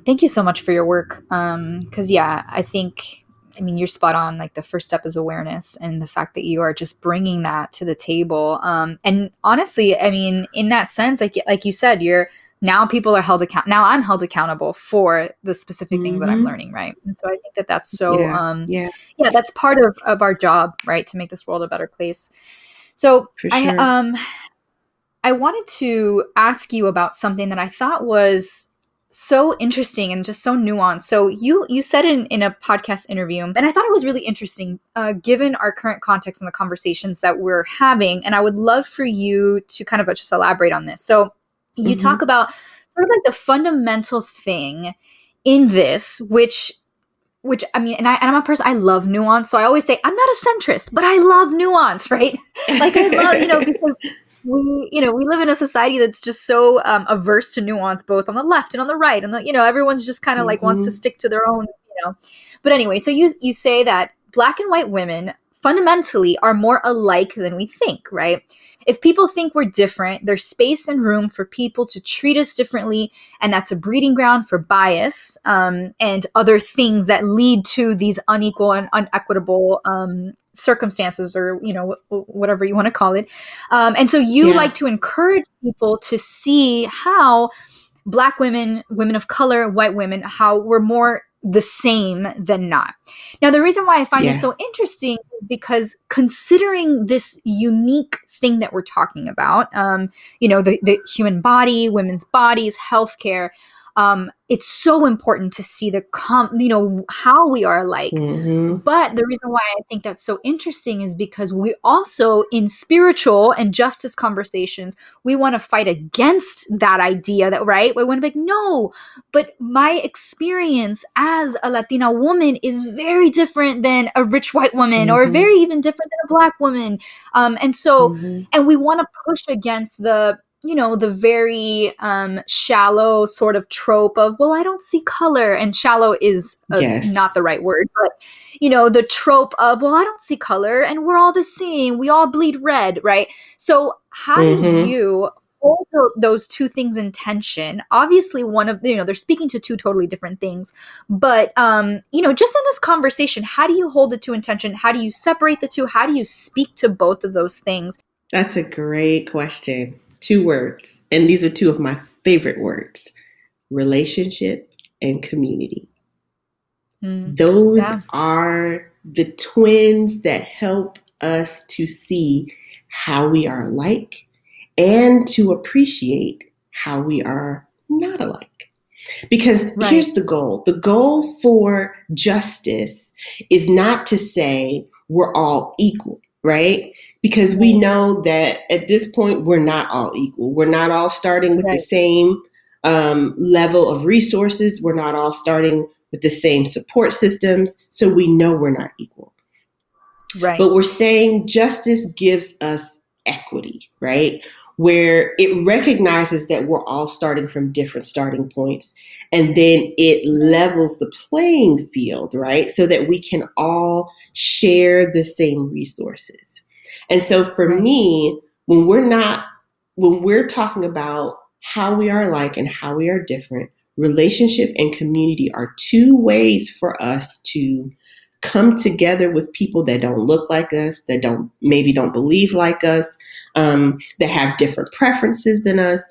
Thank 0.07 0.23
you 0.23 0.29
so 0.29 0.43
much 0.43 0.63
for 0.63 0.73
your 0.73 0.87
work. 0.87 1.25
Um, 1.31 1.81
because 1.81 2.11
yeah, 2.11 2.45
I 2.49 2.63
think 2.63 3.25
I 3.59 3.63
mean, 3.63 3.77
you're 3.77 3.87
spot 3.87 4.15
on. 4.15 4.39
Like 4.39 4.55
the 4.55 4.63
first 4.63 4.87
step 4.87 5.05
is 5.05 5.17
awareness 5.17 5.77
and 5.77 6.01
the 6.01 6.07
fact 6.07 6.35
that 6.35 6.45
you 6.45 6.61
are 6.61 6.73
just 6.73 7.01
bringing 7.01 7.43
that 7.43 7.73
to 7.75 7.85
the 7.85 7.95
table. 7.95 8.59
Um, 8.63 8.99
and 9.05 9.31
honestly, 9.45 9.99
I 9.99 10.11
mean, 10.11 10.47
in 10.55 10.69
that 10.71 10.91
sense, 10.91 11.21
like 11.21 11.35
like 11.47 11.65
you 11.65 11.73
said, 11.73 12.03
you're 12.03 12.31
now 12.63 12.87
people 12.87 13.17
are 13.17 13.23
held 13.23 13.43
account. 13.43 13.67
Now 13.67 13.85
I'm 13.85 14.03
held 14.03 14.23
accountable 14.23 14.73
for 14.73 15.31
the 15.43 15.55
specific 15.55 15.97
mm-hmm. 15.97 16.05
things 16.05 16.21
that 16.21 16.29
I'm 16.29 16.39
mm-hmm. 16.39 16.47
learning, 16.47 16.73
right? 16.73 16.95
And 17.05 17.19
so 17.19 17.27
I 17.29 17.37
think 17.37 17.55
that 17.57 17.69
that's 17.69 17.91
so, 17.91 18.21
yeah. 18.21 18.39
um, 18.39 18.67
yeah, 18.69 18.91
yeah, 19.17 19.31
that's 19.31 19.51
part 19.53 19.79
of 19.79 19.97
of 20.07 20.23
our 20.23 20.35
job, 20.35 20.79
right, 20.87 21.07
to 21.07 21.17
make 21.17 21.31
this 21.31 21.47
world 21.47 21.63
a 21.63 21.69
better 21.69 21.87
place. 21.87 22.33
So 23.01 23.31
sure. 23.37 23.49
I 23.51 23.69
um, 23.77 24.15
I 25.25 25.33
wanted 25.33 25.67
to 25.79 26.27
ask 26.37 26.71
you 26.71 26.87
about 26.87 27.17
something 27.17 27.49
that 27.49 27.59
I 27.59 27.67
thought 27.67 28.05
was 28.05 28.73
so 29.11 29.57
interesting 29.59 30.13
and 30.13 30.23
just 30.23 30.43
so 30.43 30.55
nuanced. 30.55 31.05
So 31.05 31.29
you 31.29 31.65
you 31.71 31.81
said 31.81 32.05
in 32.05 32.27
in 32.27 32.43
a 32.43 32.51
podcast 32.63 33.09
interview, 33.09 33.43
and 33.43 33.57
I 33.57 33.73
thought 33.73 33.87
it 33.87 33.91
was 33.91 34.05
really 34.05 34.21
interesting, 34.21 34.79
uh, 34.97 35.15
given 35.15 35.55
our 35.55 35.73
current 35.73 36.03
context 36.03 36.43
and 36.43 36.47
the 36.47 36.53
conversations 36.53 37.21
that 37.21 37.39
we're 37.39 37.65
having. 37.65 38.23
And 38.27 38.35
I 38.35 38.43
would 38.43 38.57
love 38.57 38.87
for 38.87 39.07
you 39.07 39.63
to 39.69 39.83
kind 39.83 40.03
of 40.03 40.15
just 40.15 40.31
elaborate 40.31 40.75
on 40.75 40.85
this. 40.85 41.01
So 41.01 41.33
you 41.77 41.97
mm-hmm. 41.97 42.07
talk 42.07 42.21
about 42.21 42.53
sort 42.91 43.05
of 43.05 43.09
like 43.09 43.25
the 43.25 43.33
fundamental 43.33 44.21
thing 44.21 44.93
in 45.47 45.69
this, 45.69 46.21
which 46.29 46.71
which 47.43 47.65
I 47.75 47.79
mean, 47.79 47.95
and, 47.95 48.07
I, 48.07 48.15
and 48.15 48.31
I'm 48.31 48.35
a 48.35 48.43
person 48.43 48.67
I 48.67 48.75
love 48.75 49.07
nuance, 49.07 49.51
so 49.51 49.59
I 49.59 49.65
always 49.65 49.85
say 49.85 49.99
I'm 50.05 50.15
not 50.15 50.29
a 50.29 50.47
centrist, 50.47 50.93
but 50.93 51.05
I 51.05 51.17
love 51.17 51.53
nuance, 51.53 52.11
right? 52.11 52.39
Like 52.79 52.97
I 52.97 53.09
love, 53.09 53.41
you 53.41 53.47
know, 53.47 53.61
because 53.65 53.95
we 54.45 54.89
you 54.93 55.01
know 55.01 55.13
we 55.13 55.25
live 55.25 55.41
in 55.41 55.49
a 55.49 55.57
society 55.57 55.99
that's 55.99 56.21
just 56.21 56.47
so 56.47 56.83
um, 56.85 57.05
averse 57.09 57.55
to 57.55 57.61
nuance 57.61 58.03
both 58.03 58.29
on 58.29 58.35
the 58.35 58.43
left 58.43 58.75
and 58.75 58.81
on 58.81 58.87
the 58.87 58.97
right 58.97 59.23
and 59.23 59.35
the, 59.35 59.45
you 59.45 59.53
know 59.53 59.65
everyone's 59.65 60.07
just 60.07 60.23
kind 60.23 60.39
of 60.39 60.43
mm-hmm. 60.43 60.49
like 60.49 60.63
wants 60.63 60.83
to 60.83 60.89
mm-hmm. 60.89 60.95
stick 60.95 61.19
to 61.19 61.29
their 61.29 61.47
own 61.47 61.65
you 61.65 62.03
know 62.05 62.17
but 62.63 62.73
anyway 62.73 62.99
so 62.99 63.11
you 63.11 63.33
you 63.41 63.53
say 63.53 63.85
that 63.85 64.13
black 64.33 64.59
and 64.59 64.71
white 64.71 64.89
women 64.89 65.35
fundamentally 65.61 66.39
are 66.39 66.55
more 66.55 66.81
alike 66.85 67.35
than 67.35 67.57
we 67.57 67.67
think 67.67 68.11
right 68.11 68.43
if 68.87 69.01
people 69.01 69.29
think 69.29 69.55
we're 69.55 69.65
different 69.65 70.25
there's 70.25 70.45
space 70.45 70.89
and 70.89 71.03
room 71.03 71.29
for 71.29 71.45
people 71.45 71.85
to 71.87 72.01
treat 72.01 72.37
us 72.37 72.55
differently 72.55 73.13
and 73.41 73.53
that's 73.53 73.71
a 73.71 73.77
breeding 73.77 74.15
ground 74.15 74.49
for 74.49 74.59
bias 74.59 75.37
um, 75.45 75.95
and 76.01 76.27
other 76.35 76.59
things 76.59 77.07
that 77.07 77.25
lead 77.25 77.65
to 77.65 77.95
these 77.95 78.19
unequal 78.29 78.73
and 78.73 78.89
unequitable 78.93 79.81
um, 79.85 80.33
circumstances 80.53 81.37
or 81.37 81.61
you 81.63 81.73
know 81.73 81.95
whatever 82.09 82.65
you 82.65 82.75
want 82.75 82.87
to 82.87 82.93
call 82.93 83.15
it 83.15 83.29
um, 83.71 83.95
and 83.97 84.11
so 84.11 84.19
you 84.19 84.49
yeah. 84.49 84.55
like 84.55 84.75
to 84.75 84.87
encourage 84.87 85.45
people 85.63 85.97
to 85.99 86.19
see 86.19 86.85
how 86.85 87.51
black 88.07 88.39
women 88.39 88.83
women 88.91 89.15
of 89.15 89.29
color 89.29 89.69
white 89.69 89.95
women 89.95 90.23
how 90.23 90.59
we're 90.59 90.81
more 90.81 91.23
the 91.43 91.61
same 91.61 92.29
than 92.39 92.69
not 92.69 92.95
now 93.41 93.51
the 93.51 93.63
reason 93.63 93.87
why 93.87 93.99
i 93.99 94.05
find 94.05 94.25
yeah. 94.25 94.33
this 94.33 94.41
so 94.41 94.55
interesting 94.59 95.17
is 95.41 95.49
because 95.49 95.97
considering 96.09 97.07
this 97.07 97.41
unique 97.45 98.19
thing 98.29 98.59
that 98.59 98.73
we're 98.73 98.83
talking 98.83 99.27
about 99.29 99.75
um, 99.75 100.11
you 100.39 100.49
know 100.49 100.61
the, 100.61 100.79
the 100.83 100.99
human 101.15 101.41
body 101.41 101.89
women's 101.89 102.25
bodies 102.25 102.77
healthcare 102.77 103.51
um, 103.97 104.31
it's 104.51 104.67
so 104.67 105.07
important 105.07 105.53
to 105.53 105.63
see 105.63 105.91
the 105.91 106.03
com 106.13 106.51
you 106.59 106.69
know 106.69 107.05
how 107.09 107.49
we 107.49 107.65
are 107.65 107.85
alike 107.85 108.13
mm-hmm. 108.13 108.77
but 108.77 109.15
the 109.15 109.25
reason 109.25 109.49
why 109.51 109.61
i 109.79 109.83
think 109.89 110.03
that's 110.03 110.23
so 110.23 110.39
interesting 110.45 111.01
is 111.01 111.15
because 111.15 111.55
we 111.55 111.75
also 111.85 112.43
in 112.53 112.69
spiritual 112.69 113.53
and 113.53 113.73
justice 113.73 114.15
conversations 114.15 114.97
we 115.25 115.37
want 115.37 115.55
to 115.55 115.59
fight 115.59 115.89
against 115.89 116.67
that 116.79 117.01
idea 117.01 117.51
that 117.51 117.65
right 117.65 117.95
we 117.97 118.05
want 118.05 118.19
to 118.19 118.21
be 118.21 118.27
like 118.27 118.37
no 118.37 118.93
but 119.33 119.55
my 119.61 119.93
experience 120.05 121.05
as 121.17 121.57
a 121.63 121.71
latina 121.71 122.11
woman 122.11 122.57
is 122.57 122.81
very 122.95 123.31
different 123.31 123.83
than 123.83 124.11
a 124.17 124.25
rich 124.25 124.53
white 124.53 124.75
woman 124.75 125.09
mm-hmm. 125.09 125.29
or 125.29 125.31
very 125.31 125.55
even 125.55 125.81
different 125.81 126.11
than 126.11 126.19
a 126.25 126.29
black 126.29 126.59
woman 126.61 126.99
um, 127.35 127.57
and 127.61 127.75
so 127.75 128.11
mm-hmm. 128.11 128.43
and 128.53 128.67
we 128.67 128.77
want 128.77 129.01
to 129.01 129.07
push 129.27 129.45
against 129.49 130.03
the 130.03 130.37
you 130.63 130.75
know 130.75 130.95
the 130.95 131.11
very 131.11 131.95
um 132.01 132.41
shallow 132.47 133.27
sort 133.27 133.57
of 133.57 133.69
trope 133.71 134.17
of 134.19 134.37
well 134.39 134.53
i 134.53 134.63
don't 134.63 134.83
see 134.83 135.01
color 135.03 135.53
and 135.53 135.75
shallow 135.75 136.17
is 136.21 136.59
a, 136.73 136.81
yes. 136.81 137.13
not 137.13 137.33
the 137.35 137.43
right 137.43 137.63
word 137.63 137.89
but 138.03 138.13
you 138.61 138.69
know 138.69 138.89
the 138.89 139.03
trope 139.03 139.55
of 139.59 139.81
well 139.81 139.95
i 139.95 140.05
don't 140.05 140.21
see 140.21 140.37
color 140.37 140.83
and 140.83 141.05
we're 141.05 141.17
all 141.17 141.33
the 141.33 141.43
same 141.43 141.99
we 141.99 142.09
all 142.09 142.27
bleed 142.27 142.57
red 142.61 143.01
right? 143.03 143.29
So 143.57 143.97
how 144.11 144.39
mm-hmm. 144.39 144.63
do 144.63 144.87
you 144.87 145.31
hold 145.61 145.87
those 146.17 146.49
two 146.49 146.69
things 146.69 146.97
in 146.97 147.13
tension? 147.13 147.83
Obviously 147.91 148.43
one 148.43 148.69
of 148.69 148.81
you 148.83 148.97
know 148.97 149.05
they're 149.05 149.15
speaking 149.15 149.49
to 149.49 149.61
two 149.61 149.77
totally 149.77 150.07
different 150.07 150.41
things 150.41 150.73
but 151.09 151.53
um 151.57 152.01
you 152.13 152.23
know 152.23 152.33
just 152.33 152.55
in 152.55 152.63
this 152.65 152.79
conversation 152.79 153.43
how 153.43 153.67
do 153.67 153.75
you 153.75 153.91
hold 153.91 154.11
the 154.11 154.19
two 154.19 154.33
in 154.33 154.41
tension? 154.41 154.75
How 154.75 154.93
do 154.93 154.99
you 155.01 155.11
separate 155.11 155.61
the 155.61 155.69
two? 155.69 155.87
How 155.87 156.07
do 156.07 156.15
you 156.15 156.25
speak 156.25 156.75
to 156.77 156.89
both 156.89 157.25
of 157.25 157.33
those 157.33 157.59
things? 157.59 157.99
That's 158.33 158.57
a 158.57 158.63
great 158.63 159.31
question 159.31 159.99
two 160.21 160.45
words, 160.45 161.03
and 161.11 161.29
these 161.29 161.45
are 161.45 161.51
two 161.51 161.71
of 161.71 161.81
my 161.81 162.01
favorite 162.25 162.61
words 162.61 163.13
relationship 163.71 164.73
and 165.01 165.23
community. 165.23 165.89
Mm, 167.03 167.37
Those 167.37 167.79
yeah. 167.79 168.01
are 168.11 168.91
the 169.05 169.33
twins 169.33 170.21
that 170.21 170.43
help 170.43 170.99
us 171.21 171.65
to 171.65 171.87
see 171.87 172.53
how 172.89 173.29
we 173.29 173.47
are 173.47 173.65
alike 173.65 174.27
and 174.77 175.27
to 175.29 175.53
appreciate 175.53 176.45
how 176.73 177.01
we 177.01 177.23
are 177.23 177.67
not 177.89 178.21
alike. 178.21 178.71
Because 179.31 179.65
right. 179.77 179.91
here's 179.91 180.13
the 180.13 180.23
goal 180.23 180.63
the 180.67 180.75
goal 180.75 181.23
for 181.41 181.97
justice 182.13 183.13
is 183.49 183.69
not 183.69 184.07
to 184.07 184.19
say 184.19 184.87
we're 185.09 185.33
all 185.35 185.75
equal, 185.79 186.21
right? 186.45 186.93
Because 187.23 187.55
we 187.55 187.79
know 187.79 188.21
that 188.23 188.61
at 188.73 188.89
this 188.89 189.11
point 189.11 189.45
we're 189.45 189.59
not 189.59 189.91
all 189.91 190.13
equal. 190.17 190.53
We're 190.53 190.67
not 190.67 190.91
all 190.91 191.11
starting 191.11 191.57
with 191.57 191.67
right. 191.67 191.75
the 191.75 191.81
same 191.81 192.41
um, 192.85 193.35
level 193.37 193.91
of 193.91 194.05
resources. 194.05 194.83
We're 194.83 194.95
not 194.95 195.15
all 195.15 195.33
starting 195.33 195.87
with 196.13 196.23
the 196.23 196.31
same 196.31 196.67
support 196.67 197.13
systems. 197.13 197.77
So 197.89 198.09
we 198.09 198.27
know 198.27 198.55
we're 198.55 198.77
not 198.77 198.93
equal. 198.99 199.33
Right. 200.39 200.59
But 200.59 200.73
we're 200.73 200.83
saying 200.83 201.47
justice 201.47 202.07
gives 202.13 202.55
us 202.61 202.99
equity, 203.27 203.91
right? 204.01 204.45
Where 204.77 205.35
it 205.39 205.67
recognizes 205.67 206.49
that 206.49 206.67
we're 206.67 206.85
all 206.85 207.07
starting 207.07 207.49
from 207.49 207.73
different 207.73 208.07
starting 208.07 208.49
points 208.49 208.95
and 209.33 209.57
then 209.57 209.93
it 209.99 210.27
levels 210.27 210.99
the 210.99 211.13
playing 211.29 211.89
field, 211.93 212.35
right? 212.35 212.71
So 212.71 212.87
that 212.87 213.09
we 213.09 213.21
can 213.21 213.45
all 213.57 214.11
share 214.33 215.13
the 215.13 215.25
same 215.25 215.71
resources. 215.71 216.50
And 217.11 217.23
so 217.23 217.45
for 217.45 217.69
me, 217.69 218.41
when 218.67 218.87
we're 218.87 219.07
not, 219.07 219.47
when 219.97 220.23
we're 220.23 220.47
talking 220.47 220.85
about 220.85 221.37
how 221.63 221.95
we 221.95 222.09
are 222.09 222.23
alike 222.23 222.57
and 222.57 222.69
how 222.69 222.95
we 222.95 223.09
are 223.09 223.23
different, 223.23 223.71
relationship 223.97 224.73
and 224.77 224.95
community 224.95 225.53
are 225.53 225.75
two 225.77 226.17
ways 226.17 226.71
for 226.71 227.01
us 227.03 227.41
to 227.43 227.91
come 228.41 228.75
together 228.77 229.31
with 229.31 229.53
people 229.53 229.85
that 229.85 230.01
don't 230.01 230.27
look 230.27 230.49
like 230.49 230.73
us, 230.73 231.03
that 231.03 231.21
don't 231.21 231.51
maybe 231.61 231.93
don't 231.93 232.13
believe 232.13 232.55
like 232.55 232.83
us, 232.83 233.07
um, 233.55 233.99
that 234.19 234.31
have 234.31 234.57
different 234.57 234.91
preferences 234.93 235.63
than 235.63 235.79
us, 235.79 236.03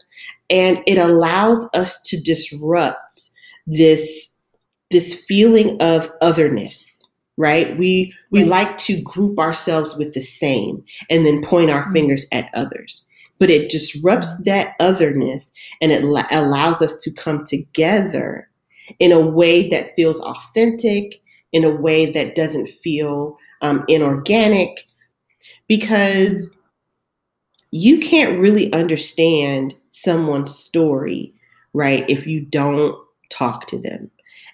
and 0.49 0.79
it 0.85 0.97
allows 0.97 1.67
us 1.73 2.01
to 2.03 2.21
disrupt 2.21 3.31
this 3.65 4.31
this 4.91 5.13
feeling 5.13 5.79
of 5.81 6.11
otherness 6.21 6.88
right? 7.39 7.77
We 7.79 8.13
we 8.29 8.41
right. 8.41 8.49
like 8.49 8.77
to 8.79 9.01
group 9.01 9.39
ourselves 9.39 9.97
with 9.97 10.13
the 10.13 10.21
same 10.21 10.83
and 11.09 11.25
then 11.25 11.41
point 11.41 11.71
our 11.71 11.83
mm-hmm. 11.83 11.93
fingers 11.93 12.25
at 12.31 12.51
others. 12.53 13.05
But 13.39 13.49
it 13.49 13.71
disrupts 13.71 14.33
mm-hmm. 14.35 14.43
that 14.43 14.75
otherness 14.79 15.49
and 15.81 15.91
it 15.91 16.03
la- 16.03 16.27
allows 16.29 16.81
us 16.81 16.97
to 16.97 17.11
come 17.11 17.45
together 17.45 18.47
in 18.99 19.11
a 19.11 19.19
way 19.19 19.69
that 19.69 19.95
feels 19.95 20.19
authentic, 20.19 21.21
in 21.53 21.63
a 21.63 21.73
way 21.73 22.11
that 22.11 22.35
doesn't 22.35 22.67
feel 22.67 23.37
um, 23.61 23.85
inorganic, 23.87 24.87
because 25.67 26.49
you 27.71 27.99
can't 27.99 28.39
really 28.39 28.73
understand 28.73 29.75
someone's 29.91 30.53
story, 30.53 31.33
right, 31.73 32.03
if 32.09 32.27
you 32.27 32.41
don't 32.41 32.95
talk 33.29 33.67
to 33.67 33.79
them. 33.79 34.11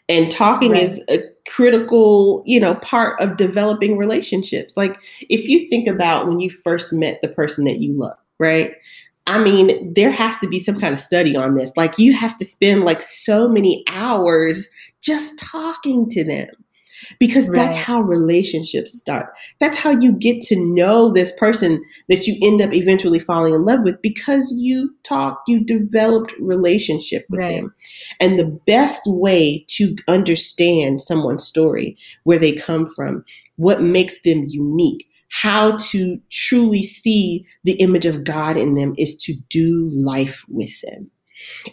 And 0.07 0.29
talking 0.29 0.73
right. 0.73 0.83
is 0.83 1.03
a 1.09 1.23
critical, 1.48 2.43
you 2.46 2.60
know, 2.60 2.76
part 2.76 3.20
of 3.20 3.38
developing 3.38 3.98
relationships. 3.98 4.76
Like 4.76 5.00
if 5.30 5.48
you 5.48 5.70
think 5.70 5.88
about 5.88 6.28
when 6.28 6.39
you 6.39 6.50
first 6.50 6.91
met 6.93 7.20
the 7.22 7.30
person 7.30 7.66
that 7.66 7.80
you 7.82 7.93
love, 7.93 8.18
right? 8.39 8.74
I 9.28 9.39
mean, 9.39 9.93
there 9.93 10.12
has 10.12 10.38
to 10.39 10.48
be 10.48 10.60
some 10.60 10.80
kind 10.80 10.93
of 10.93 11.02
study 11.02 11.36
on 11.36 11.56
this. 11.56 11.72
Like 11.76 11.98
you 11.98 12.14
have 12.14 12.38
to 12.38 12.46
spend 12.46 12.84
like 12.84 13.02
so 13.02 13.48
many 13.48 13.84
hours 13.88 14.70
just 15.02 15.38
talking 15.39 16.10
to 16.10 16.24
them. 16.24 16.48
Because 17.20 17.47
right. 17.47 17.56
that's 17.56 17.78
how 17.78 18.01
relationships 18.01 18.97
start. 18.97 19.28
That's 19.60 19.78
how 19.78 19.91
you 19.91 20.12
get 20.12 20.41
to 20.43 20.56
know 20.56 21.12
this 21.12 21.32
person 21.34 21.84
that 22.10 22.28
you 22.28 22.38
end 22.41 22.62
up 22.62 22.74
eventually 22.74 23.20
falling 23.20 23.53
in 23.53 23.66
love 23.66 23.82
with 23.84 24.01
because 24.01 24.53
you 24.58 24.93
talked, 25.03 25.47
you 25.47 25.64
developed 25.64 26.34
relationship 26.39 27.26
with 27.30 27.39
right. 27.39 27.56
them. 27.56 27.74
And 28.20 28.38
the 28.38 28.60
best 28.68 29.01
way 29.06 29.66
to 29.70 29.95
understand 30.08 31.01
someone's 31.01 31.43
story, 31.45 31.97
where 32.24 32.39
they 32.39 32.53
come 32.53 32.88
from, 32.88 33.24
what 33.58 33.82
makes 33.82 34.22
them 34.22 34.45
unique, 34.47 35.08
how 35.30 35.78
to 35.78 36.20
truly 36.30 36.84
see 36.84 37.45
the 37.64 37.74
image 37.74 38.06
of 38.06 38.24
God 38.24 38.58
in 38.58 38.76
them 38.76 38.93
is 38.97 39.18
to 39.24 39.36
do 39.49 39.89
life 39.91 40.45
with 40.47 40.72
them. 40.82 41.10